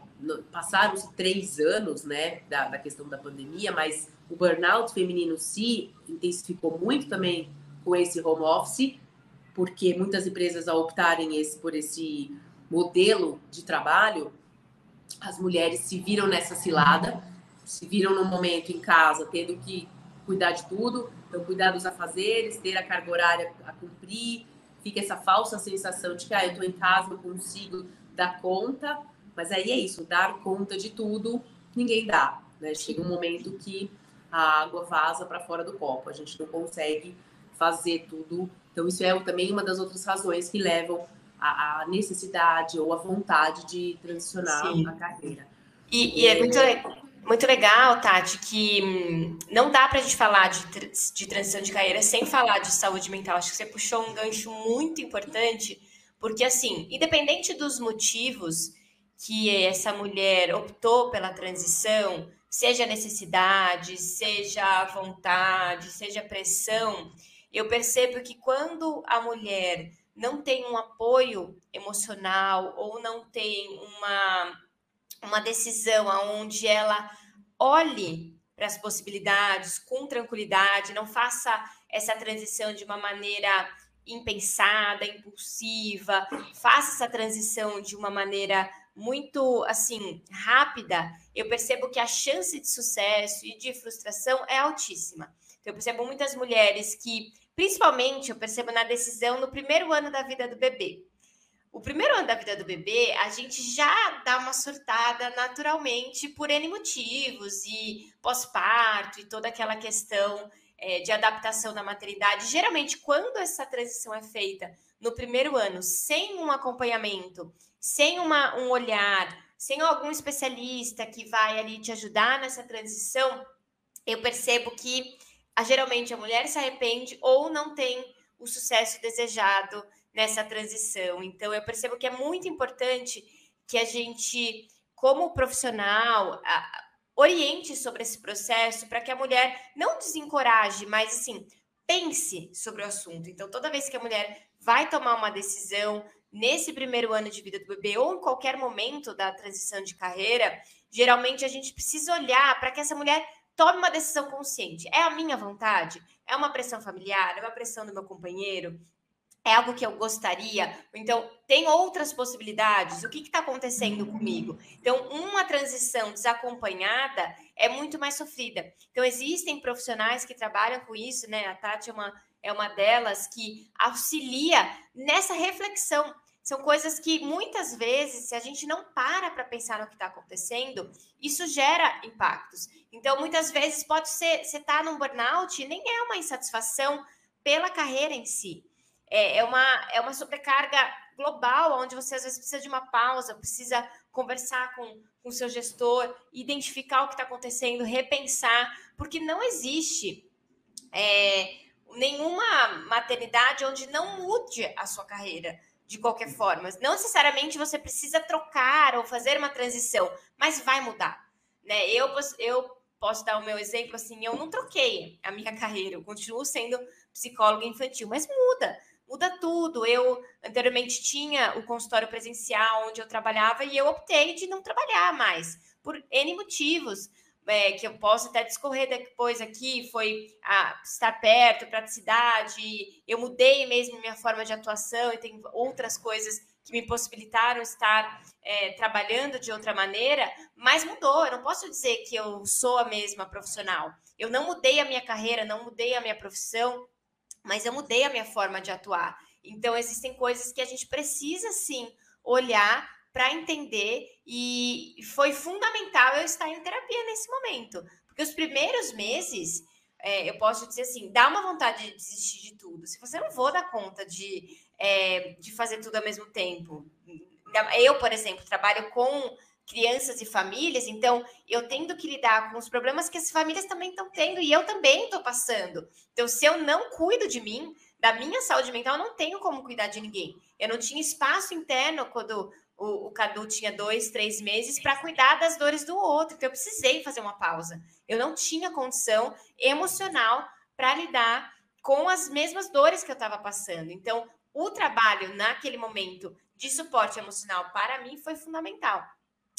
passaram 0.50 0.94
os 0.94 1.04
três 1.16 1.59
anos, 1.59 2.04
né, 2.04 2.40
da, 2.49 2.68
da 2.68 2.78
questão 2.78 3.09
da 3.09 3.18
pandemia, 3.18 3.73
mas 3.73 4.09
o 4.30 4.37
burnout 4.37 4.92
feminino 4.92 5.37
se 5.38 5.90
intensificou 6.09 6.78
muito 6.78 7.09
também 7.09 7.50
com 7.85 7.94
esse 7.94 8.21
home 8.21 8.42
office, 8.42 8.99
porque 9.54 9.94
muitas 9.94 10.26
empresas 10.26 10.66
ao 10.66 10.80
optarem 10.80 11.37
esse, 11.37 11.59
por 11.59 11.75
esse 11.75 12.35
modelo 12.71 13.40
de 13.50 13.64
trabalho, 13.64 14.33
as 15.20 15.38
mulheres 15.38 15.80
se 15.80 15.99
viram 15.99 16.26
nessa 16.26 16.54
cilada, 16.54 17.23
se 17.64 17.87
viram 17.87 18.14
no 18.14 18.25
momento 18.25 18.70
em 18.70 18.80
casa 18.80 19.26
tendo 19.26 19.56
que 19.58 19.88
cuidar 20.26 20.52
de 20.52 20.66
tudo, 20.66 21.11
então 21.28 21.44
cuidar 21.44 21.73
dos 21.73 21.87
afazeres, 21.87 22.56
ter 22.58 22.76
a 22.76 22.82
carga 22.82 23.11
horária 23.11 23.52
a 23.66 23.73
cumprir, 23.73 24.46
fica 24.82 25.00
essa 25.00 25.16
falsa 25.16 25.58
sensação 25.58 26.14
de 26.16 26.26
que 26.26 26.34
ah, 26.34 26.44
eu 26.44 26.52
estou 26.52 26.64
em 26.64 26.73
casa, 26.73 27.12
eu 27.12 27.18
consigo 27.18 27.87
dar 28.14 28.40
conta, 28.40 28.99
mas 29.34 29.50
aí 29.50 29.70
é 29.70 29.76
isso, 29.76 30.04
dar 30.04 30.38
conta 30.40 30.76
de 30.76 30.90
tudo, 30.90 31.42
ninguém 31.75 32.06
dá. 32.06 32.42
Né? 32.61 32.75
Chega 32.75 33.02
um 33.02 33.08
momento 33.08 33.52
que 33.52 33.90
a 34.30 34.62
água 34.62 34.84
vaza 34.84 35.25
para 35.25 35.40
fora 35.40 35.64
do 35.64 35.75
copo, 35.75 36.11
a 36.11 36.12
gente 36.12 36.38
não 36.38 36.46
consegue 36.46 37.16
fazer 37.56 38.06
tudo. 38.08 38.50
Então, 38.73 38.88
isso 38.88 39.04
é 39.04 39.18
também 39.20 39.52
uma 39.52 39.62
das 39.62 39.78
outras 39.78 40.04
razões 40.04 40.49
que 40.49 40.58
levam 40.58 41.06
à 41.44 41.86
necessidade 41.88 42.78
ou 42.78 42.92
à 42.92 42.96
vontade 42.96 43.66
de 43.66 43.98
transicionar 44.00 44.72
Sim. 44.72 44.86
a 44.88 44.92
carreira. 44.92 45.46
E, 45.90 46.22
e 46.22 46.26
é 46.26 46.38
muito, 46.38 46.58
muito 47.24 47.46
legal, 47.46 48.00
Tati, 48.00 48.38
que 48.38 48.82
hum, 48.82 49.38
não 49.50 49.70
dá 49.70 49.88
para 49.88 49.98
a 49.98 50.02
gente 50.02 50.16
falar 50.16 50.48
de, 50.48 50.90
de 51.14 51.26
transição 51.26 51.60
de 51.60 51.72
carreira 51.72 52.02
sem 52.02 52.24
falar 52.26 52.58
de 52.58 52.72
saúde 52.72 53.10
mental. 53.10 53.36
Acho 53.36 53.50
que 53.50 53.56
você 53.56 53.66
puxou 53.66 54.08
um 54.08 54.14
gancho 54.14 54.50
muito 54.50 55.00
importante, 55.00 55.80
porque, 56.18 56.44
assim, 56.44 56.88
independente 56.90 57.54
dos 57.54 57.78
motivos 57.78 58.72
que 59.18 59.50
essa 59.64 59.92
mulher 59.92 60.54
optou 60.54 61.10
pela 61.10 61.32
transição, 61.32 62.28
seja 62.50 62.86
necessidade, 62.86 63.96
seja 63.96 64.84
vontade, 64.86 65.90
seja 65.90 66.22
pressão, 66.22 67.12
eu 67.52 67.68
percebo 67.68 68.20
que 68.20 68.34
quando 68.34 69.02
a 69.06 69.20
mulher 69.20 69.92
não 70.14 70.42
tem 70.42 70.64
um 70.66 70.76
apoio 70.76 71.59
emocional 71.73 72.75
ou 72.76 73.00
não 73.00 73.25
tem 73.25 73.68
uma, 73.78 74.62
uma 75.23 75.40
decisão 75.40 76.06
onde 76.40 76.66
ela 76.66 77.11
olhe 77.59 78.38
para 78.54 78.66
as 78.66 78.78
possibilidades 78.78 79.78
com 79.78 80.06
tranquilidade, 80.06 80.92
não 80.92 81.06
faça 81.06 81.52
essa 81.90 82.14
transição 82.16 82.73
de 82.73 82.85
uma 82.85 82.97
maneira 82.97 83.68
impensada, 84.06 85.04
impulsiva, 85.04 86.26
faça 86.54 86.92
essa 86.92 87.09
transição 87.11 87.80
de 87.80 87.97
uma 87.97 88.11
maneira 88.11 88.71
muito 88.94 89.64
assim 89.64 90.23
rápida, 90.30 91.11
eu 91.35 91.49
percebo 91.49 91.90
que 91.90 91.99
a 91.99 92.06
chance 92.06 92.61
de 92.61 92.68
sucesso 92.68 93.44
e 93.44 93.59
de 93.59 93.75
frustração 93.75 94.44
é 94.49 94.59
altíssima. 94.59 95.35
Então, 95.61 95.71
eu 95.71 95.75
percebo 95.75 96.06
muitas 96.06 96.35
mulheres 96.35 96.94
que, 96.94 97.33
principalmente, 97.54 98.30
eu 98.30 98.37
percebo 98.37 98.73
na 98.73 98.84
decisão 98.84 99.40
no 99.40 99.49
primeiro 99.49 99.92
ano 99.92 100.11
da 100.11 100.23
vida 100.23 100.49
do 100.49 100.56
bebê. 100.56 101.04
O 101.73 101.80
primeiro 101.80 102.14
ano 102.16 102.26
da 102.26 102.34
vida 102.34 102.56
do 102.56 102.64
bebê, 102.64 103.12
a 103.12 103.30
gente 103.30 103.61
já 103.75 104.23
dá 104.25 104.38
uma 104.38 104.52
surtada 104.52 105.30
naturalmente 105.30 106.28
por 106.28 106.50
N 106.50 106.68
motivos 106.68 107.64
e 107.64 108.12
pós-parto 108.23 109.20
e 109.20 109.25
toda 109.25 109.49
aquela 109.49 109.75
questão 109.76 110.50
é, 110.78 111.00
de 111.00 111.11
adaptação 111.11 111.75
na 111.75 111.82
maternidade. 111.82 112.46
Geralmente, 112.46 112.99
quando 112.99 113.38
essa 113.38 113.66
transição 113.66 114.14
é 114.14 114.23
feita 114.23 114.70
no 115.00 115.12
primeiro 115.12 115.56
ano, 115.56 115.82
sem 115.82 116.37
um 116.37 116.50
acompanhamento 116.50 117.52
sem 117.84 118.18
uma, 118.18 118.56
um 118.56 118.70
olhar, 118.70 119.28
sem 119.58 119.78
algum 119.82 120.11
especialista 120.11 121.04
que 121.04 121.28
vai 121.28 121.61
ali 121.61 121.78
te 121.78 121.92
ajudar 121.92 122.40
nessa 122.40 122.62
transição, 122.62 123.44
eu 124.06 124.23
percebo 124.23 124.70
que 124.70 125.18
a, 125.54 125.64
geralmente 125.64 126.12
a 126.12 126.16
mulher 126.16 126.46
se 126.49 126.58
arrepende 126.58 127.18
ou 127.20 127.50
não 127.50 127.75
tem 127.75 128.04
o 128.38 128.46
sucesso 128.46 129.00
desejado 129.00 129.84
nessa 130.12 130.44
transição. 130.44 131.23
Então, 131.23 131.52
eu 131.52 131.64
percebo 131.64 131.96
que 131.96 132.06
é 132.06 132.11
muito 132.11 132.49
importante 132.49 133.25
que 133.66 133.78
a 133.78 133.84
gente, 133.84 134.68
como 134.94 135.32
profissional, 135.32 136.40
a, 136.44 136.84
oriente 137.16 137.76
sobre 137.76 138.02
esse 138.02 138.20
processo 138.20 138.88
para 138.88 139.00
que 139.00 139.11
a 139.11 139.16
mulher 139.16 139.70
não 139.76 139.98
desencoraje, 139.98 140.85
mas 140.87 141.20
assim, 141.20 141.46
pense 141.87 142.50
sobre 142.55 142.83
o 142.83 142.87
assunto. 142.87 143.31
Então, 143.31 143.50
toda 143.50 143.70
vez 143.70 143.88
que 143.88 143.96
a 143.96 144.00
mulher 144.00 144.48
vai 144.61 144.88
tomar 144.88 145.14
uma 145.14 145.31
decisão, 145.31 146.05
nesse 146.35 146.72
primeiro 146.72 147.12
ano 147.12 147.31
de 147.31 147.40
vida 147.40 147.61
do 147.61 147.66
bebê 147.66 147.96
ou 147.96 148.14
em 148.14 148.20
qualquer 148.20 148.57
momento 148.57 149.14
da 149.14 149.31
transição 149.31 149.83
de 149.85 149.94
carreira, 149.94 150.61
geralmente 150.90 151.44
a 151.44 151.48
gente 151.48 151.72
precisa 151.72 152.12
olhar 152.12 152.59
para 152.59 152.72
que 152.72 152.81
essa 152.81 152.96
mulher 152.96 153.24
tome 153.56 153.78
uma 153.78 153.90
decisão 153.90 154.30
consciente. 154.30 154.88
É 154.92 155.02
a 155.02 155.10
minha 155.10 155.36
vontade? 155.36 156.02
É 156.26 156.36
uma 156.36 156.50
pressão 156.50 156.80
familiar? 156.80 157.36
É 157.36 157.40
uma 157.40 157.50
pressão 157.50 157.86
do 157.86 157.92
meu 157.92 158.04
companheiro? 158.04 158.80
É 159.46 159.54
algo 159.54 159.74
que 159.74 159.84
eu 159.84 159.94
gostaria? 159.96 160.74
Então, 160.94 161.30
tem 161.46 161.68
outras 161.68 162.14
possibilidades? 162.14 163.04
O 163.04 163.10
que 163.10 163.20
está 163.20 163.40
acontecendo 163.40 164.06
comigo? 164.06 164.58
Então, 164.80 165.08
uma 165.08 165.44
transição 165.44 166.12
desacompanhada 166.12 167.36
é 167.54 167.68
muito 167.68 167.98
mais 167.98 168.14
sofrida. 168.14 168.72
Então, 168.90 169.04
existem 169.04 169.60
profissionais 169.60 170.24
que 170.24 170.34
trabalham 170.34 170.80
com 170.80 170.96
isso, 170.96 171.28
né? 171.28 171.46
A 171.46 171.54
Tati 171.54 171.90
é 171.90 171.92
uma, 171.92 172.22
é 172.42 172.52
uma 172.52 172.68
delas 172.68 173.26
que 173.26 173.70
auxilia 173.78 174.66
nessa 174.94 175.34
reflexão 175.34 176.14
são 176.44 176.61
coisas 176.61 176.98
que 176.98 177.20
muitas 177.20 177.74
vezes, 177.74 178.28
se 178.28 178.35
a 178.35 178.38
gente 178.38 178.66
não 178.66 178.85
para 178.92 179.30
para 179.30 179.44
pensar 179.44 179.80
no 179.80 179.87
que 179.87 179.94
está 179.94 180.07
acontecendo, 180.07 180.92
isso 181.18 181.46
gera 181.46 182.02
impactos. 182.04 182.68
Então, 182.92 183.18
muitas 183.18 183.50
vezes 183.50 183.83
pode 183.83 184.11
ser, 184.11 184.44
você 184.44 184.59
está 184.59 184.83
num 184.83 184.98
burnout 184.98 185.61
e 185.62 185.66
nem 185.66 185.83
é 185.83 186.02
uma 186.02 186.18
insatisfação 186.18 187.02
pela 187.42 187.70
carreira 187.70 188.12
em 188.12 188.26
si. 188.26 188.62
É, 189.11 189.38
é, 189.38 189.44
uma, 189.44 189.64
é 189.90 189.98
uma 190.02 190.12
sobrecarga 190.12 190.78
global, 191.16 191.80
onde 191.80 191.94
você 191.94 192.16
às 192.16 192.24
vezes 192.24 192.37
precisa 192.37 192.61
de 192.61 192.68
uma 192.68 192.90
pausa, 192.90 193.35
precisa 193.35 193.88
conversar 194.12 194.74
com 194.74 195.02
o 195.24 195.33
seu 195.33 195.48
gestor, 195.48 196.14
identificar 196.30 197.04
o 197.04 197.09
que 197.09 197.14
está 197.14 197.22
acontecendo, 197.22 197.85
repensar, 197.85 198.70
porque 198.98 199.18
não 199.18 199.42
existe 199.42 200.30
é, 200.92 201.57
nenhuma 201.96 202.85
maternidade 202.87 203.64
onde 203.64 203.87
não 203.87 204.18
mude 204.18 204.70
a 204.76 204.87
sua 204.87 205.07
carreira 205.07 205.59
de 205.87 205.99
qualquer 205.99 206.29
forma. 206.29 206.68
Não 206.81 206.92
necessariamente 206.92 207.59
você 207.59 207.79
precisa 207.79 208.20
trocar 208.20 208.97
ou 208.97 209.05
fazer 209.05 209.37
uma 209.37 209.49
transição, 209.49 210.11
mas 210.37 210.61
vai 210.61 210.81
mudar. 210.81 211.29
Né? 211.62 211.90
Eu, 211.90 212.09
eu 212.38 212.70
posso 212.99 213.25
dar 213.25 213.38
o 213.38 213.44
meu 213.44 213.59
exemplo 213.59 213.97
assim, 213.97 214.25
eu 214.25 214.37
não 214.37 214.49
troquei 214.49 215.18
a 215.23 215.31
minha 215.31 215.55
carreira, 215.59 215.97
eu 215.97 216.05
continuo 216.05 216.44
sendo 216.44 216.79
psicóloga 217.12 217.66
infantil, 217.66 218.09
mas 218.09 218.27
muda, 218.27 218.79
muda 219.09 219.38
tudo. 219.38 219.87
Eu 219.87 220.23
anteriormente 220.42 221.03
tinha 221.03 221.59
o 221.59 221.64
consultório 221.64 222.09
presencial 222.09 222.88
onde 222.88 223.01
eu 223.01 223.09
trabalhava 223.09 223.64
e 223.64 223.77
eu 223.77 223.87
optei 223.87 224.35
de 224.35 224.47
não 224.47 224.62
trabalhar 224.62 225.12
mais, 225.12 225.77
por 225.83 226.03
N 226.11 226.35
motivos 226.35 227.11
é, 227.46 227.72
que 227.72 227.87
eu 227.87 227.98
posso 227.98 228.28
até 228.28 228.42
discorrer 228.42 228.88
depois 228.88 229.40
aqui, 229.40 229.88
foi 229.90 230.26
a, 230.42 230.80
estar 230.83 231.12
perto, 231.20 231.66
praticidade. 231.66 233.02
Eu 233.07 233.18
mudei 233.18 233.66
mesmo 233.66 234.00
minha 234.00 234.16
forma 234.16 234.44
de 234.44 234.52
atuação 234.52 235.12
e 235.12 235.18
tem 235.18 235.40
outras 235.52 235.98
coisas 235.98 236.40
que 236.64 236.72
me 236.72 236.87
possibilitaram 236.87 237.61
estar 237.61 238.22
é, 238.42 238.72
trabalhando 238.72 239.38
de 239.38 239.52
outra 239.52 239.74
maneira, 239.74 240.30
mas 240.57 240.85
mudou. 240.85 241.26
Eu 241.26 241.33
não 241.33 241.42
posso 241.42 241.68
dizer 241.68 241.98
que 242.09 242.16
eu 242.16 242.44
sou 242.46 242.78
a 242.78 242.87
mesma 242.87 243.26
profissional. 243.26 243.92
Eu 244.18 244.30
não 244.30 244.46
mudei 244.46 244.80
a 244.80 244.85
minha 244.85 245.02
carreira, 245.02 245.44
não 245.44 245.64
mudei 245.64 245.94
a 245.94 246.00
minha 246.00 246.16
profissão, 246.16 246.88
mas 247.42 247.66
eu 247.66 247.72
mudei 247.72 248.04
a 248.04 248.11
minha 248.11 248.24
forma 248.24 248.61
de 248.61 248.70
atuar. 248.70 249.18
Então, 249.42 249.76
existem 249.76 250.14
coisas 250.14 250.52
que 250.52 250.62
a 250.62 250.64
gente 250.64 250.87
precisa 250.87 251.52
sim 251.52 251.94
olhar 252.22 252.88
para 253.14 253.33
entender 253.33 254.09
e 254.27 254.96
foi 255.14 255.33
fundamental 255.33 256.16
eu 256.16 256.24
estar 256.24 256.48
em 256.48 256.61
terapia 256.61 257.05
nesse 257.07 257.31
momento, 257.31 257.83
porque 258.09 258.22
os 258.22 258.33
primeiros 258.33 258.92
meses 258.92 259.62
é, 260.03 260.29
eu 260.29 260.37
posso 260.37 260.66
dizer 260.66 260.83
assim, 260.83 261.11
dá 261.12 261.29
uma 261.29 261.40
vontade 261.40 261.85
de 261.85 261.92
desistir 261.92 262.42
de 262.42 262.59
tudo. 262.59 262.87
Se 262.87 263.00
você 263.00 263.18
não 263.18 263.31
vou 263.31 263.50
dar 263.50 263.70
conta 263.70 264.05
de, 264.05 264.59
é, 264.79 265.37
de 265.40 265.55
fazer 265.55 265.79
tudo 265.79 265.96
ao 265.96 266.05
mesmo 266.05 266.27
tempo. 266.27 266.85
Eu, 267.79 267.98
por 267.98 268.12
exemplo, 268.12 268.44
trabalho 268.44 268.90
com 268.90 269.35
crianças 269.66 270.20
e 270.20 270.27
famílias, 270.27 270.87
então 270.87 271.24
eu 271.48 271.66
tendo 271.68 271.96
que 271.96 272.11
lidar 272.11 272.50
com 272.50 272.59
os 272.59 272.68
problemas 272.68 273.09
que 273.09 273.16
as 273.16 273.31
famílias 273.31 273.64
também 273.64 273.90
estão 273.90 274.11
tendo 274.11 274.40
e 274.40 274.53
eu 274.53 274.66
também 274.66 275.05
estou 275.05 275.22
passando. 275.22 275.88
Então, 276.12 276.29
se 276.29 276.44
eu 276.44 276.59
não 276.59 276.90
cuido 276.90 277.27
de 277.27 277.40
mim, 277.40 277.74
da 277.98 278.12
minha 278.12 278.42
saúde 278.42 278.70
mental, 278.70 278.98
eu 278.98 279.05
não 279.05 279.14
tenho 279.14 279.40
como 279.40 279.62
cuidar 279.62 279.87
de 279.87 280.03
ninguém. 280.03 280.37
Eu 280.59 280.68
não 280.68 280.77
tinha 280.77 281.00
espaço 281.00 281.55
interno 281.55 282.05
quando 282.07 282.53
o, 282.76 283.06
o 283.06 283.10
Cadu 283.10 283.46
tinha 283.46 283.72
dois, 283.72 284.10
três 284.10 284.40
meses 284.40 284.80
para 284.80 284.96
cuidar 284.96 285.38
das 285.38 285.56
dores 285.56 285.84
do 285.84 285.96
outro. 285.96 286.37
Então, 286.37 286.46
eu 286.46 286.52
precisei 286.52 287.02
fazer 287.02 287.20
uma 287.20 287.38
pausa. 287.38 287.82
Eu 288.08 288.18
não 288.18 288.34
tinha 288.34 288.70
condição 288.70 289.34
emocional 289.58 290.46
para 290.76 290.94
lidar 290.94 291.52
com 291.82 292.08
as 292.08 292.28
mesmas 292.28 292.70
dores 292.70 293.04
que 293.04 293.10
eu 293.10 293.14
estava 293.14 293.38
passando. 293.38 293.90
Então, 293.90 294.28
o 294.52 294.70
trabalho 294.70 295.34
naquele 295.34 295.76
momento 295.76 296.37
de 296.56 296.70
suporte 296.70 297.18
emocional 297.18 297.70
para 297.70 298.02
mim 298.02 298.16
foi 298.16 298.37
fundamental. 298.37 299.04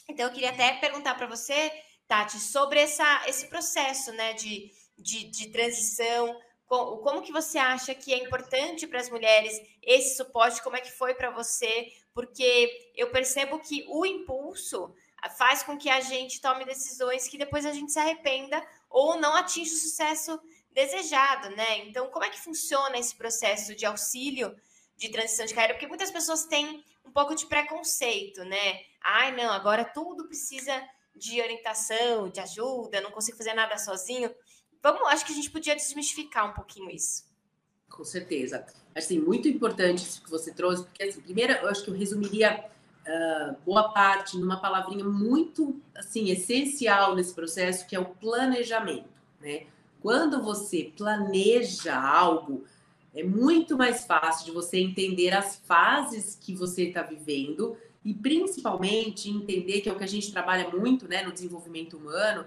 Então, 0.08 0.26
eu 0.28 0.34
queria 0.34 0.52
até 0.52 0.74
perguntar 0.74 1.16
para 1.16 1.28
você, 1.28 1.72
Tati, 2.08 2.40
sobre 2.40 2.80
essa, 2.80 3.24
esse 3.28 3.48
processo 3.48 4.12
né, 4.14 4.34
de, 4.34 4.72
de, 4.98 5.26
de 5.26 5.50
transição 5.50 6.40
como 6.68 7.22
que 7.22 7.32
você 7.32 7.58
acha 7.58 7.94
que 7.94 8.14
é 8.14 8.18
importante 8.18 8.88
para 8.88 9.00
as 9.00 9.10
mulheres 9.10 9.62
esse 9.82 10.18
suporte? 10.18 10.62
Como 10.62 10.76
é 10.76 10.82
que 10.82 10.92
foi 10.92 11.14
para 11.14 11.30
você? 11.30 11.88
Porque 12.16 12.92
eu 12.96 13.12
percebo 13.12 13.60
que 13.60 13.86
o 13.90 14.06
impulso 14.06 14.96
faz 15.38 15.62
com 15.62 15.78
que 15.78 15.90
a 15.90 16.00
gente 16.00 16.40
tome 16.40 16.64
decisões 16.64 17.28
que 17.28 17.38
depois 17.38 17.66
a 17.66 17.74
gente 17.74 17.92
se 17.92 18.00
arrependa 18.00 18.66
ou 18.90 19.20
não 19.20 19.36
atinja 19.36 19.74
o 19.74 19.78
sucesso 19.78 20.40
desejado, 20.72 21.50
né? 21.50 21.80
Então, 21.80 22.10
como 22.10 22.24
é 22.24 22.30
que 22.30 22.40
funciona 22.40 22.98
esse 22.98 23.16
processo 23.16 23.76
de 23.76 23.86
auxílio 23.86 24.56
de 24.96 25.10
transição 25.10 25.46
de 25.46 25.54
carreira? 25.54 25.74
Porque 25.74 25.88
muitas 25.88 26.10
pessoas 26.10 26.46
têm 26.46 26.84
um 27.04 27.12
pouco 27.12 27.36
de 27.36 27.46
preconceito, 27.48 28.46
né? 28.46 28.82
Ai, 29.02 29.36
não, 29.36 29.52
agora 29.52 29.84
tudo 29.84 30.26
precisa 30.26 30.82
de 31.14 31.42
orientação, 31.42 32.30
de 32.30 32.40
ajuda, 32.40 33.02
não 33.02 33.12
consigo 33.12 33.38
fazer 33.38 33.54
nada 33.54 33.78
sozinho. 33.78 34.34
Vamos, 34.82 35.02
acho 35.10 35.26
que 35.26 35.34
a 35.34 35.36
gente 35.36 35.52
podia 35.52 35.76
desmistificar 35.76 36.50
um 36.50 36.54
pouquinho 36.54 36.90
isso. 36.90 37.35
Com 37.90 38.04
certeza. 38.04 38.66
Assim, 38.94 39.20
muito 39.20 39.48
importante 39.48 40.04
isso 40.04 40.22
que 40.22 40.30
você 40.30 40.54
trouxe, 40.54 40.84
porque, 40.84 41.04
assim, 41.04 41.22
primeiro, 41.22 41.54
eu 41.54 41.68
acho 41.68 41.84
que 41.84 41.90
eu 41.90 41.96
resumiria 41.96 42.64
uh, 43.06 43.56
boa 43.66 43.90
parte 43.90 44.38
numa 44.38 44.60
palavrinha 44.60 45.04
muito, 45.04 45.80
assim, 45.96 46.30
essencial 46.30 47.16
nesse 47.16 47.34
processo, 47.34 47.88
que 47.88 47.96
é 47.96 48.00
o 48.00 48.06
planejamento, 48.06 49.10
né? 49.40 49.68
Quando 50.02 50.42
você 50.42 50.94
planeja 50.96 52.00
algo, 52.00 52.64
é 53.14 53.24
muito 53.24 53.78
mais 53.78 54.06
fácil 54.06 54.46
de 54.46 54.52
você 54.52 54.78
entender 54.78 55.34
as 55.34 55.56
fases 55.56 56.38
que 56.40 56.54
você 56.54 56.84
está 56.84 57.02
vivendo 57.02 57.76
e 58.04 58.14
principalmente 58.14 59.30
entender 59.30 59.82
que 59.82 59.90
é 59.90 59.92
o 59.92 59.98
que 59.98 60.04
a 60.04 60.08
gente 60.08 60.32
trabalha 60.32 60.70
muito 60.70 61.08
né, 61.08 61.24
no 61.24 61.32
desenvolvimento 61.32 61.98
humano, 61.98 62.46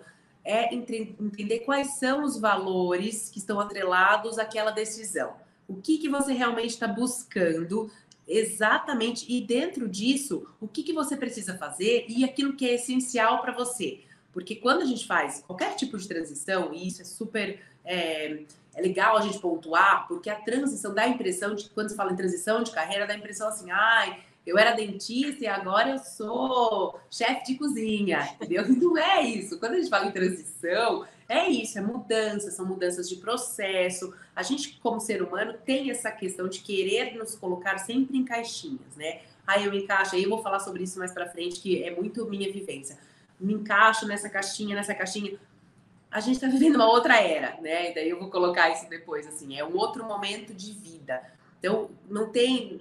é 0.49 0.75
entender 0.75 1.59
quais 1.61 1.99
são 1.99 2.25
os 2.25 2.41
valores 2.41 3.29
que 3.29 3.39
estão 3.39 3.61
atrelados 3.61 4.39
àquela 4.39 4.71
decisão. 4.71 5.35
O 5.69 5.77
que, 5.77 5.99
que 5.99 6.09
você 6.09 6.33
realmente 6.33 6.71
está 6.71 6.89
buscando 6.89 7.91
exatamente 8.27 9.27
e 9.29 9.43
dentro 9.43 9.87
disso, 9.87 10.47
o 10.59 10.67
que, 10.67 10.83
que 10.83 10.95
você 10.95 11.19
precisa 11.19 11.59
fazer 11.59 12.07
e 12.09 12.25
aquilo 12.25 12.55
que 12.55 12.67
é 12.67 12.75
essencial 12.75 13.43
para 13.43 13.53
você. 13.53 14.01
Porque 14.33 14.57
quando 14.57 14.81
a 14.81 14.87
gente 14.87 15.07
faz 15.07 15.45
qualquer 15.47 15.77
tipo 15.77 15.99
de 15.99 16.09
transição, 16.09 16.73
e 16.73 16.89
isso 16.89 17.03
é 17.03 17.05
super 17.05 17.61
é, 17.85 18.45
é, 18.75 18.81
legal 18.81 19.19
a 19.19 19.21
gente 19.21 19.39
pontuar, 19.39 20.09
porque 20.09 20.31
a 20.31 20.37
transição 20.37 20.95
dá 20.95 21.03
a 21.03 21.09
impressão 21.09 21.55
de, 21.55 21.69
quando 21.69 21.91
se 21.91 21.97
fala 21.97 22.13
em 22.13 22.17
transição 22.17 22.63
de 22.63 22.71
carreira, 22.71 23.07
dá 23.07 23.13
a 23.13 23.19
impressão 23.19 23.49
assim, 23.49 23.71
ai, 23.71 24.23
eu 24.49 24.59
era 24.59 24.73
dentista 24.73 25.45
e 25.45 25.47
agora 25.47 25.91
eu 25.91 25.99
sou 25.99 26.99
chefe 27.11 27.45
de 27.53 27.59
cozinha, 27.59 28.29
entendeu? 28.35 28.67
Não 28.69 28.97
é 28.97 29.23
isso. 29.23 29.59
Quando 29.59 29.73
a 29.73 29.77
gente 29.77 29.91
fala 29.91 30.07
em 30.07 30.13
transição, 30.13 31.07
é 31.29 31.49
isso, 31.49 31.79
é 31.79 31.83
mudança, 31.83 32.51
são 32.51 32.65
mudanças 32.67 33.09
de 33.09 33.17
processo. 33.17 34.15
A 34.35 34.43
gente, 34.43 34.79
como 34.83 35.01
ser 35.01 35.23
humano, 35.23 35.55
tem 35.65 35.91
essa 35.91 36.11
questão 36.11 36.49
de 36.49 36.61
querer 36.61 37.17
nos 37.17 37.35
colocar 37.35 37.79
sempre 37.79 38.17
em 38.17 38.25
caixinhas, 38.25 38.97
né? 38.97 39.21
Aí 39.47 39.65
eu 39.65 39.73
encaixo, 39.73 40.15
aí 40.15 40.23
eu 40.23 40.31
vou 40.31 40.43
falar 40.43 40.61
sobre 40.61 40.83
isso 40.83 40.99
mais 40.99 41.13
para 41.13 41.29
frente, 41.29 41.61
que 41.61 41.83
é 41.83 41.95
muito 41.95 42.27
minha 42.27 42.53
vivência 42.53 42.99
me 43.41 43.55
encaixo 43.55 44.07
nessa 44.07 44.29
caixinha, 44.29 44.75
nessa 44.75 44.95
caixinha. 44.95 45.39
A 46.11 46.21
gente 46.21 46.37
está 46.37 46.49
vivendo 46.49 46.77
uma 46.77 46.87
outra 46.87 47.21
era, 47.21 47.61
né? 47.61 47.91
E 47.91 47.95
daí 47.95 48.09
eu 48.09 48.19
vou 48.19 48.31
colocar 48.31 48.71
isso 48.71 48.89
depois, 48.89 49.27
assim, 49.27 49.59
é 49.59 49.65
um 49.65 49.77
outro 49.77 50.05
momento 50.05 50.55
de 50.55 50.73
vida. 50.73 51.23
Então, 51.59 51.91
não 52.09 52.31
tem. 52.31 52.81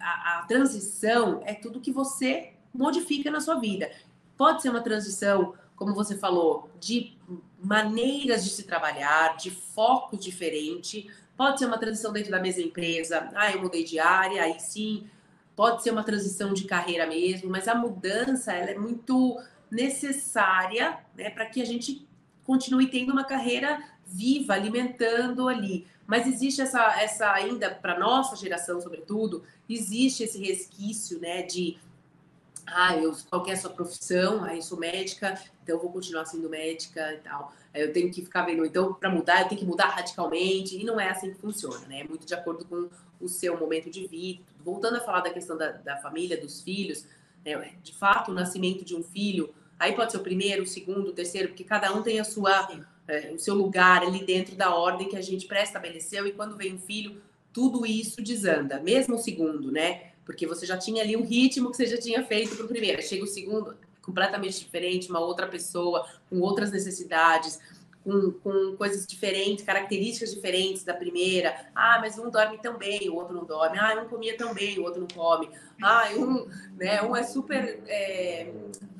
A, 0.00 0.04
a, 0.04 0.38
a 0.38 0.42
transição 0.42 1.42
é 1.44 1.54
tudo 1.54 1.80
que 1.80 1.92
você 1.92 2.52
modifica 2.74 3.30
na 3.30 3.40
sua 3.40 3.56
vida. 3.56 3.90
Pode 4.36 4.62
ser 4.62 4.70
uma 4.70 4.80
transição, 4.80 5.54
como 5.76 5.94
você 5.94 6.16
falou, 6.16 6.70
de 6.78 7.16
maneiras 7.60 8.44
de 8.44 8.50
se 8.50 8.64
trabalhar, 8.64 9.36
de 9.36 9.50
foco 9.50 10.16
diferente. 10.16 11.10
Pode 11.36 11.58
ser 11.58 11.66
uma 11.66 11.78
transição 11.78 12.12
dentro 12.12 12.30
da 12.30 12.40
mesma 12.40 12.62
empresa. 12.62 13.30
Ah, 13.34 13.50
eu 13.50 13.62
mudei 13.62 13.84
de 13.84 13.98
área, 13.98 14.42
aí 14.42 14.58
sim. 14.60 15.08
Pode 15.56 15.82
ser 15.82 15.90
uma 15.90 16.04
transição 16.04 16.54
de 16.54 16.64
carreira 16.64 17.06
mesmo, 17.06 17.50
mas 17.50 17.66
a 17.66 17.74
mudança 17.74 18.52
ela 18.52 18.70
é 18.70 18.78
muito 18.78 19.36
necessária 19.70 20.98
né, 21.16 21.30
para 21.30 21.46
que 21.46 21.60
a 21.60 21.64
gente 21.64 22.06
continue 22.44 22.86
tendo 22.86 23.12
uma 23.12 23.24
carreira 23.24 23.82
viva, 24.06 24.54
alimentando 24.54 25.48
ali. 25.48 25.86
Mas 26.08 26.26
existe 26.26 26.62
essa, 26.62 27.00
essa 27.00 27.30
ainda, 27.30 27.70
para 27.70 27.98
nossa 27.98 28.34
geração, 28.34 28.80
sobretudo, 28.80 29.44
existe 29.68 30.24
esse 30.24 30.42
resquício 30.42 31.20
né, 31.20 31.42
de 31.42 31.78
ah, 32.66 32.96
eu, 32.96 33.14
qual 33.28 33.46
é 33.46 33.52
a 33.52 33.56
sua 33.56 33.70
profissão? 33.70 34.42
Ah, 34.42 34.56
eu 34.56 34.62
sou 34.62 34.78
médica, 34.78 35.38
então 35.62 35.76
eu 35.76 35.82
vou 35.82 35.92
continuar 35.92 36.24
sendo 36.24 36.48
médica 36.48 37.12
e 37.12 37.18
tal. 37.18 37.52
Eu 37.74 37.92
tenho 37.92 38.10
que 38.10 38.22
ficar 38.22 38.46
vendo, 38.46 38.64
então, 38.64 38.94
para 38.94 39.10
mudar, 39.10 39.42
eu 39.42 39.48
tenho 39.48 39.60
que 39.60 39.66
mudar 39.66 39.88
radicalmente, 39.88 40.76
e 40.76 40.82
não 40.82 40.98
é 40.98 41.10
assim 41.10 41.30
que 41.30 41.38
funciona, 41.38 41.86
né? 41.86 42.00
É 42.00 42.04
muito 42.04 42.26
de 42.26 42.34
acordo 42.34 42.64
com 42.64 42.88
o 43.20 43.28
seu 43.28 43.58
momento 43.58 43.90
de 43.90 44.06
vida. 44.06 44.42
Voltando 44.64 44.96
a 44.96 45.00
falar 45.00 45.20
da 45.20 45.30
questão 45.30 45.58
da, 45.58 45.72
da 45.72 45.98
família, 45.98 46.40
dos 46.40 46.62
filhos, 46.62 47.04
né? 47.44 47.74
de 47.82 47.94
fato, 47.94 48.30
o 48.30 48.34
nascimento 48.34 48.82
de 48.82 48.96
um 48.96 49.02
filho 49.02 49.54
Aí 49.78 49.92
pode 49.92 50.10
ser 50.10 50.18
o 50.18 50.22
primeiro, 50.22 50.64
o 50.64 50.66
segundo, 50.66 51.10
o 51.10 51.12
terceiro, 51.12 51.48
porque 51.48 51.62
cada 51.62 51.92
um 51.92 52.02
tem 52.02 52.18
a 52.18 52.24
sua, 52.24 52.68
é, 53.08 53.32
o 53.32 53.38
seu 53.38 53.54
lugar 53.54 54.02
ali 54.02 54.24
dentro 54.24 54.54
da 54.54 54.74
ordem 54.74 55.08
que 55.08 55.16
a 55.16 55.22
gente 55.22 55.46
pré-estabeleceu. 55.46 56.26
E 56.26 56.32
quando 56.32 56.56
vem 56.56 56.74
um 56.74 56.78
filho, 56.78 57.20
tudo 57.52 57.84
isso 57.84 58.22
desanda, 58.22 58.80
mesmo 58.80 59.16
o 59.16 59.18
segundo, 59.18 59.72
né? 59.72 60.12
Porque 60.24 60.46
você 60.46 60.66
já 60.66 60.76
tinha 60.76 61.02
ali 61.02 61.16
um 61.16 61.24
ritmo 61.24 61.70
que 61.70 61.76
você 61.76 61.86
já 61.86 61.98
tinha 61.98 62.22
feito 62.22 62.54
para 62.54 62.64
o 62.66 62.68
primeiro. 62.68 63.02
Chega 63.02 63.24
o 63.24 63.26
segundo, 63.26 63.76
completamente 64.02 64.58
diferente, 64.60 65.08
uma 65.10 65.20
outra 65.20 65.46
pessoa, 65.48 66.06
com 66.28 66.38
outras 66.40 66.70
necessidades 66.70 67.58
com, 68.08 68.32
com 68.42 68.76
coisas 68.76 69.06
diferentes, 69.06 69.64
características 69.64 70.34
diferentes 70.34 70.82
da 70.82 70.94
primeira. 70.94 71.54
Ah, 71.74 71.98
mas 72.00 72.18
um 72.18 72.30
dorme 72.30 72.58
tão 72.58 72.78
bem, 72.78 73.08
o 73.10 73.16
outro 73.16 73.34
não 73.34 73.44
dorme. 73.44 73.78
Ah, 73.78 74.02
um 74.02 74.08
comia 74.08 74.36
tão 74.36 74.54
bem, 74.54 74.78
o 74.78 74.82
outro 74.82 75.00
não 75.00 75.08
come. 75.08 75.50
Ah, 75.82 76.08
um, 76.16 76.48
né, 76.76 77.02
um 77.02 77.14
é 77.14 77.22
super. 77.22 77.80
É, 77.86 78.50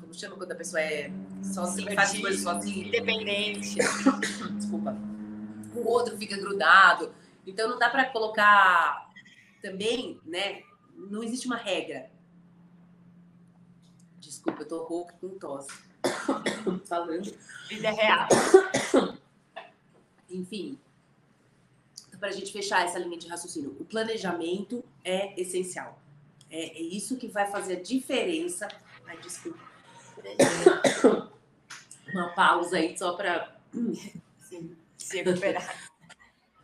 como 0.09 0.19
chama 0.19 0.35
quando 0.37 0.51
a 0.53 0.55
pessoa 0.55 0.81
é 0.81 1.11
sozinha, 1.43 1.93
faz 1.93 2.13
as 2.13 2.19
coisas 2.19 2.41
sozinha? 2.41 2.87
Independente. 2.87 3.75
Desculpa. 4.57 4.97
O 5.75 5.87
outro 5.87 6.17
fica 6.17 6.35
grudado. 6.35 7.13
Então 7.45 7.69
não 7.69 7.77
dá 7.77 7.91
para 7.91 8.05
colocar 8.05 9.07
também, 9.61 10.19
né? 10.25 10.63
Não 10.95 11.23
existe 11.23 11.45
uma 11.45 11.57
regra. 11.57 12.09
Desculpa, 14.19 14.63
eu 14.63 14.67
tô 14.67 14.83
rouca 14.83 15.13
com 15.21 15.29
tosse. 15.37 15.69
falando. 16.89 17.31
Vida 17.67 17.91
real. 17.91 18.27
Enfim, 20.27 20.79
então, 22.07 22.19
para 22.19 22.29
a 22.29 22.31
gente 22.31 22.51
fechar 22.51 22.83
essa 22.83 22.97
linha 22.97 23.17
de 23.17 23.27
raciocínio, 23.27 23.75
o 23.79 23.85
planejamento 23.85 24.83
é 25.03 25.39
essencial. 25.39 26.01
É, 26.49 26.79
é 26.79 26.81
isso 26.81 27.15
que 27.17 27.27
vai 27.27 27.45
fazer 27.51 27.77
a 27.77 27.81
diferença. 27.81 28.67
Ai, 29.05 29.17
desculpa. 29.19 29.68
Uma 32.13 32.29
pausa 32.29 32.77
aí 32.77 32.97
só 32.97 33.13
para 33.13 33.55
se 34.97 35.21
recuperar. 35.21 35.89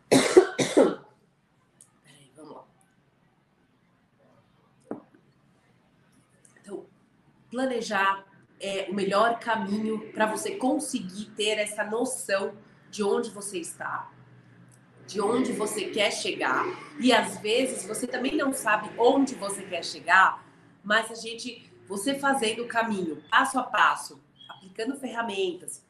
Peraí, 0.08 1.00
vamos 2.36 2.54
lá. 2.54 2.64
Então, 6.60 6.86
planejar 7.50 8.26
é 8.60 8.88
o 8.90 8.94
melhor 8.94 9.38
caminho 9.38 10.12
para 10.12 10.26
você 10.26 10.56
conseguir 10.56 11.26
ter 11.36 11.58
essa 11.58 11.84
noção 11.84 12.56
de 12.90 13.02
onde 13.02 13.30
você 13.30 13.58
está, 13.58 14.10
de 15.06 15.20
onde 15.20 15.52
você 15.52 15.90
quer 15.90 16.10
chegar. 16.10 16.64
E 16.98 17.12
às 17.12 17.38
vezes 17.38 17.84
você 17.84 18.06
também 18.06 18.36
não 18.36 18.52
sabe 18.52 18.90
onde 18.98 19.34
você 19.34 19.62
quer 19.62 19.84
chegar, 19.84 20.44
mas 20.82 21.10
a 21.10 21.14
gente, 21.14 21.65
você 21.88 22.18
fazendo 22.18 22.62
o 22.62 22.68
caminho 22.68 23.22
passo 23.30 23.58
a 23.58 23.62
passo, 23.62 24.20
aplicando 24.48 24.96
ferramentas, 24.96 25.84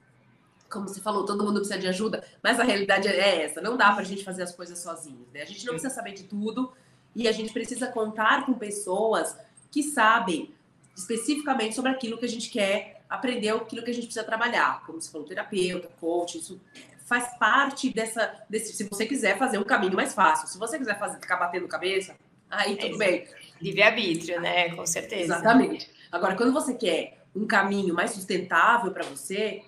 como 0.69 0.89
você 0.89 1.01
falou, 1.01 1.25
todo 1.25 1.45
mundo 1.45 1.61
precisa 1.61 1.79
de 1.79 1.87
ajuda, 1.87 2.25
mas 2.43 2.59
a 2.59 2.65
realidade 2.65 3.09
é 3.09 3.45
essa, 3.45 3.61
não 3.61 3.77
dá 3.77 3.93
para 3.93 4.03
a 4.03 4.05
gente 4.05 4.25
fazer 4.25 4.43
as 4.43 4.55
coisas 4.55 4.79
sozinhos. 4.79 5.29
Né? 5.33 5.43
A 5.43 5.47
gente 5.47 5.65
não 5.65 5.75
precisa 5.75 5.95
saber 5.95 6.13
de 6.13 6.25
tudo 6.25 6.73
e 7.15 7.29
a 7.29 7.33
gente 7.33 7.53
precisa 7.53 7.87
contar 7.87 8.45
com 8.45 8.55
pessoas 8.55 9.37
que 9.71 9.83
sabem 9.83 10.55
especificamente 10.95 11.75
sobre 11.75 11.91
aquilo 11.91 12.19
que 12.19 12.25
a 12.25 12.29
gente 12.29 12.51
quer 12.51 13.03
aprender, 13.09 13.51
aquilo 13.51 13.83
que 13.83 13.91
a 13.91 13.95
gente 13.95 14.07
precisa 14.07 14.25
trabalhar, 14.25 14.85
como 14.85 15.01
se 15.01 15.11
falou, 15.11 15.27
terapeuta, 15.27 15.89
coach, 16.01 16.39
isso 16.39 16.61
faz 17.05 17.37
parte 17.39 17.91
dessa, 17.91 18.35
desse, 18.51 18.73
se 18.73 18.85
você 18.85 19.07
quiser 19.07 19.39
fazer 19.39 19.59
um 19.59 19.65
caminho 19.65 19.95
mais 19.95 20.13
fácil. 20.13 20.49
Se 20.49 20.59
você 20.59 20.77
quiser 20.77 20.99
fazer, 20.99 21.21
ficar 21.21 21.37
batendo 21.37 21.69
cabeça, 21.69 22.17
aí 22.51 22.77
tudo 22.77 22.97
é, 22.97 22.99
bem. 22.99 23.29
Livre-arbítrio, 23.61 24.41
né? 24.41 24.75
Com 24.75 24.87
certeza. 24.87 25.35
Exatamente. 25.35 25.91
Agora, 26.11 26.37
quando 26.37 26.53
você 26.53 26.75
quer 26.75 27.25
um 27.35 27.47
caminho 27.47 27.95
mais 27.95 28.13
sustentável 28.13 28.91
para 28.93 29.05
você, 29.05 29.63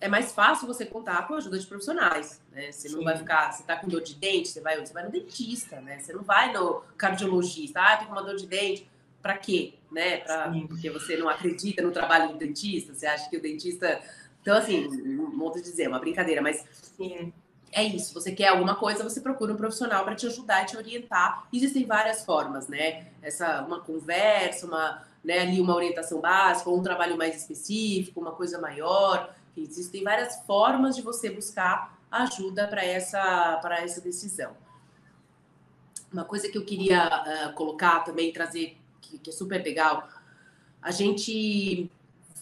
é 0.00 0.08
mais 0.08 0.32
fácil 0.32 0.66
você 0.66 0.86
contar 0.86 1.26
com 1.26 1.34
a 1.34 1.38
ajuda 1.38 1.58
de 1.58 1.66
profissionais, 1.66 2.40
né? 2.52 2.70
Você 2.70 2.88
não 2.88 3.00
Sim. 3.00 3.04
vai 3.04 3.16
ficar, 3.16 3.52
você 3.52 3.62
tá 3.64 3.76
com 3.76 3.88
dor 3.88 4.02
de 4.02 4.14
dente, 4.14 4.48
você 4.48 4.60
vai, 4.60 4.78
você 4.78 4.92
vai 4.92 5.04
no 5.04 5.10
dentista, 5.10 5.80
né? 5.80 5.98
Você 5.98 6.12
não 6.12 6.22
vai 6.22 6.52
no 6.52 6.82
cardiologista, 6.96 7.80
ah, 7.80 7.96
tô 7.96 8.06
com 8.06 8.12
uma 8.12 8.22
dor 8.22 8.36
de 8.36 8.46
dente 8.46 8.88
para 9.20 9.36
quê? 9.36 9.74
Né? 9.90 10.18
Pra, 10.18 10.52
porque 10.68 10.90
você 10.90 11.16
não 11.16 11.28
acredita 11.28 11.82
no 11.82 11.90
trabalho 11.90 12.32
do 12.32 12.38
dentista, 12.38 12.94
você 12.94 13.06
acha 13.06 13.28
que 13.28 13.36
o 13.36 13.42
dentista. 13.42 14.00
Então, 14.40 14.56
assim, 14.56 14.86
não 15.04 15.36
vou 15.36 15.52
dizer, 15.52 15.84
é 15.84 15.88
uma 15.88 15.98
brincadeira, 15.98 16.40
mas. 16.40 16.64
Sim. 16.96 17.32
É 17.72 17.82
isso. 17.84 18.14
Você 18.14 18.32
quer 18.32 18.48
alguma 18.48 18.74
coisa, 18.74 19.02
você 19.02 19.20
procura 19.20 19.52
um 19.52 19.56
profissional 19.56 20.04
para 20.04 20.14
te 20.14 20.26
ajudar 20.26 20.66
te 20.66 20.76
orientar. 20.76 21.46
Existem 21.52 21.84
várias 21.84 22.24
formas, 22.24 22.68
né? 22.68 23.06
Essa 23.22 23.62
uma 23.62 23.80
conversa, 23.80 24.66
uma 24.66 25.02
né, 25.24 25.40
ali 25.40 25.60
uma 25.60 25.74
orientação 25.74 26.20
básica, 26.20 26.70
ou 26.70 26.78
um 26.78 26.82
trabalho 26.82 27.16
mais 27.16 27.36
específico, 27.36 28.20
uma 28.20 28.32
coisa 28.32 28.58
maior. 28.58 29.34
Existem 29.56 30.02
várias 30.02 30.36
formas 30.46 30.96
de 30.96 31.02
você 31.02 31.28
buscar 31.30 31.98
ajuda 32.10 32.66
para 32.66 32.84
essa 32.84 33.58
para 33.60 33.80
essa 33.80 34.00
decisão. 34.00 34.52
Uma 36.12 36.24
coisa 36.24 36.48
que 36.48 36.56
eu 36.56 36.64
queria 36.64 37.06
uh, 37.06 37.52
colocar 37.54 38.00
também, 38.00 38.32
trazer, 38.32 38.78
que, 39.00 39.18
que 39.18 39.30
é 39.30 39.32
super 39.32 39.62
legal, 39.62 40.08
a 40.80 40.90
gente. 40.90 41.90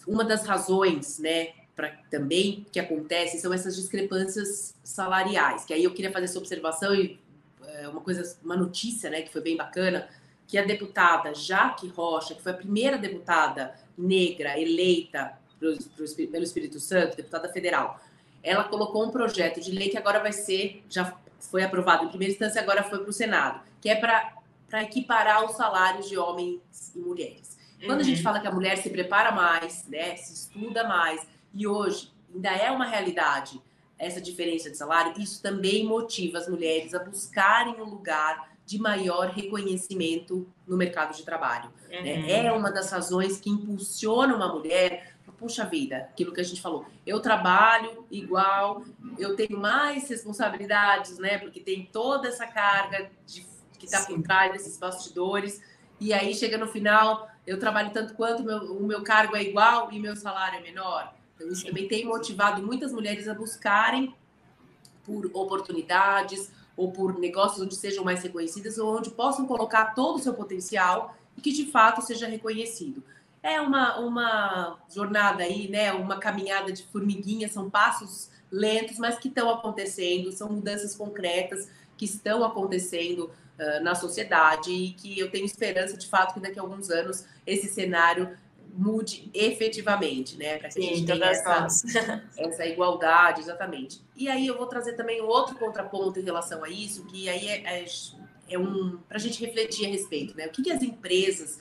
Uma 0.07 0.23
das 0.23 0.47
razões, 0.47 1.19
né, 1.19 1.53
para 1.77 1.91
também 2.11 2.67
que 2.73 2.81
acontece 2.81 3.39
são 3.39 3.53
essas 3.53 3.77
discrepâncias 3.77 4.75
salariais. 4.83 5.65
Que 5.67 5.75
aí 5.75 5.85
eu 5.85 5.93
queria 5.93 6.11
fazer 6.11 6.25
essa 6.25 6.39
observação 6.39 6.95
e 6.95 7.21
é, 7.67 7.87
uma 7.87 8.01
coisa, 8.01 8.37
uma 8.43 8.57
notícia, 8.57 9.11
né, 9.11 9.21
que 9.21 9.31
foi 9.31 9.43
bem 9.43 9.57
bacana, 9.57 10.09
que 10.49 10.57
a 10.57 10.65
deputada 10.65 11.35
Jaque 11.35 11.89
Rocha, 11.89 12.35
que 12.35 12.43
foi 12.43 12.53
a 12.53 12.57
primeira 12.57 12.97
deputada 12.97 13.75
negra 13.97 14.59
eleita 14.59 15.39
pro, 15.59 15.77
pro, 15.97 16.07
pelo 16.29 16.45
Espírito 16.45 16.81
Santo, 16.81 17.17
deputada 17.17 17.49
federal, 17.51 18.01
ela 18.43 18.65
colocou 18.65 19.05
um 19.05 19.11
projeto 19.11 19.61
de 19.61 19.73
lei 19.73 19.89
que 19.89 19.99
agora 19.99 20.21
vai 20.21 20.33
ser, 20.33 20.85
já 20.89 21.17
foi 21.41 21.63
aprovado 21.63 22.05
em 22.05 22.09
primeira 22.09 22.33
instância, 22.33 22.61
agora 22.61 22.83
foi 22.83 23.01
para 23.01 23.11
o 23.11 23.13
Senado, 23.13 23.61
que 23.81 23.89
é 23.89 23.97
para 23.97 24.83
equiparar 24.83 25.45
os 25.45 25.57
salários 25.57 26.09
de 26.09 26.17
homens 26.17 26.61
e 26.95 26.99
mulheres. 26.99 27.57
Quando 27.85 28.01
a 28.01 28.05
gente 28.05 28.19
uhum. 28.19 28.23
fala 28.23 28.41
que 28.41 28.47
a 28.47 28.51
mulher 28.51 28.79
se 28.79 28.89
prepara 28.89 29.33
mais, 29.33 29.87
né, 29.89 30.17
se 30.17 30.33
estuda 30.33 30.85
mais, 30.85 31.27
e 31.57 31.67
hoje 31.67 32.13
ainda 32.33 32.51
é 32.51 32.71
uma 32.71 32.85
realidade 32.85 33.61
essa 33.99 34.21
diferença 34.21 34.71
de 34.71 34.77
salário, 34.77 35.19
isso 35.19 35.43
também 35.43 35.87
motiva 35.87 36.37
as 36.37 36.47
mulheres 36.47 36.93
a 36.93 36.99
buscarem 36.99 37.81
um 37.81 37.85
lugar 37.85 38.55
de 38.67 38.79
maior 38.79 39.29
reconhecimento 39.29 40.47
no 40.67 40.77
mercado 40.77 41.17
de 41.17 41.23
trabalho. 41.23 41.73
Né? 41.89 41.99
Uhum. 41.99 42.05
Né? 42.05 42.47
É 42.47 42.53
uma 42.53 42.71
das 42.71 42.91
razões 42.91 43.41
que 43.41 43.49
impulsiona 43.49 44.37
uma 44.37 44.53
mulher 44.53 45.17
puxa 45.39 45.65
vida, 45.65 45.99
aquilo 45.99 46.33
que 46.33 46.41
a 46.41 46.45
gente 46.45 46.61
falou, 46.61 46.87
eu 47.07 47.21
trabalho 47.21 48.07
igual, 48.11 48.83
eu 49.19 49.37
tenho 49.37 49.59
mais 49.59 50.09
responsabilidades, 50.09 51.19
né? 51.19 51.39
Porque 51.39 51.61
tem 51.61 51.89
toda 51.93 52.29
essa 52.29 52.47
carga 52.47 53.11
de, 53.27 53.47
que 53.79 53.87
está 53.87 54.03
por 54.03 54.21
trás 54.23 54.53
desses 54.53 54.79
bastidores. 54.79 55.63
E 56.01 56.13
aí 56.13 56.35
chega 56.35 56.59
no 56.59 56.67
final, 56.67 57.29
eu 57.47 57.59
trabalho 57.59 57.91
tanto 57.91 58.15
quanto 58.15 58.43
meu, 58.43 58.59
o 58.77 58.87
meu 58.87 59.03
cargo 59.03 59.37
é 59.37 59.43
igual 59.43 59.91
e 59.93 59.99
meu 59.99 60.17
salário 60.17 60.59
é 60.59 60.63
menor. 60.63 61.15
Então, 61.37 61.49
isso 61.49 61.65
também 61.65 61.87
tem 61.87 62.05
motivado 62.05 62.63
muitas 62.63 62.93
mulheres 62.93 63.29
a 63.29 63.35
buscarem 63.35 64.15
por 65.05 65.31
oportunidades 65.33 66.51
ou 66.77 66.91
por 66.91 67.19
negócios 67.19 67.63
onde 67.63 67.77
sejam 67.77 68.05
mais 68.05 68.23
reconhecidas 68.23 68.77
ou 68.79 68.97
onde 68.97 69.11
possam 69.11 69.47
colocar 69.47 69.95
todo 69.95 70.17
o 70.17 70.19
seu 70.19 70.35
potencial 70.35 71.17
e 71.37 71.41
que 71.41 71.53
de 71.53 71.71
fato 71.71 72.03
seja 72.03 72.27
reconhecido. 72.27 73.03
É 73.43 73.61
uma, 73.61 73.99
uma 73.99 74.79
jornada 74.93 75.45
aí, 75.45 75.69
né? 75.69 75.93
Uma 75.93 76.19
caminhada 76.19 76.73
de 76.73 76.83
formiguinha, 76.85 77.49
são 77.49 77.71
passos 77.71 78.31
lentos, 78.51 78.99
mas 78.99 79.19
que 79.19 79.29
estão 79.29 79.49
acontecendo, 79.51 80.33
são 80.33 80.49
mudanças 80.49 80.97
concretas 80.97 81.69
que 81.97 82.05
estão 82.05 82.45
acontecendo 82.45 83.31
uh, 83.59 83.83
na 83.83 83.95
sociedade 83.95 84.71
e 84.71 84.93
que 84.93 85.19
eu 85.19 85.31
tenho 85.31 85.45
esperança 85.45 85.97
de 85.97 86.07
fato 86.07 86.35
que 86.35 86.41
daqui 86.41 86.59
a 86.59 86.63
alguns 86.63 86.91
anos 86.91 87.25
esse 87.47 87.69
cenário 87.69 88.37
mude 88.77 89.31
efetivamente, 89.33 90.37
né? 90.37 90.59
Para 90.59 90.69
que 90.69 90.75
Sim, 90.75 90.91
a 90.91 90.95
gente 90.95 91.07
tenha 91.07 91.27
essa, 91.27 91.67
essa, 92.37 92.67
igualdade, 92.67 93.41
exatamente. 93.41 94.01
E 94.15 94.29
aí 94.29 94.47
eu 94.47 94.57
vou 94.57 94.67
trazer 94.67 94.93
também 94.93 95.21
outro 95.21 95.57
contraponto 95.57 96.21
em 96.21 96.23
relação 96.23 96.63
a 96.63 96.69
isso, 96.69 97.05
que 97.07 97.29
aí 97.29 97.49
é, 97.49 97.83
é, 97.83 97.87
é 98.51 98.59
um 98.59 98.99
para 99.09 99.17
a 99.17 99.21
gente 99.21 99.45
refletir 99.45 99.87
a 99.87 99.89
respeito, 99.89 100.37
né? 100.37 100.47
O 100.47 100.51
que, 100.51 100.63
que 100.63 100.71
as 100.71 100.83
empresas 100.83 101.61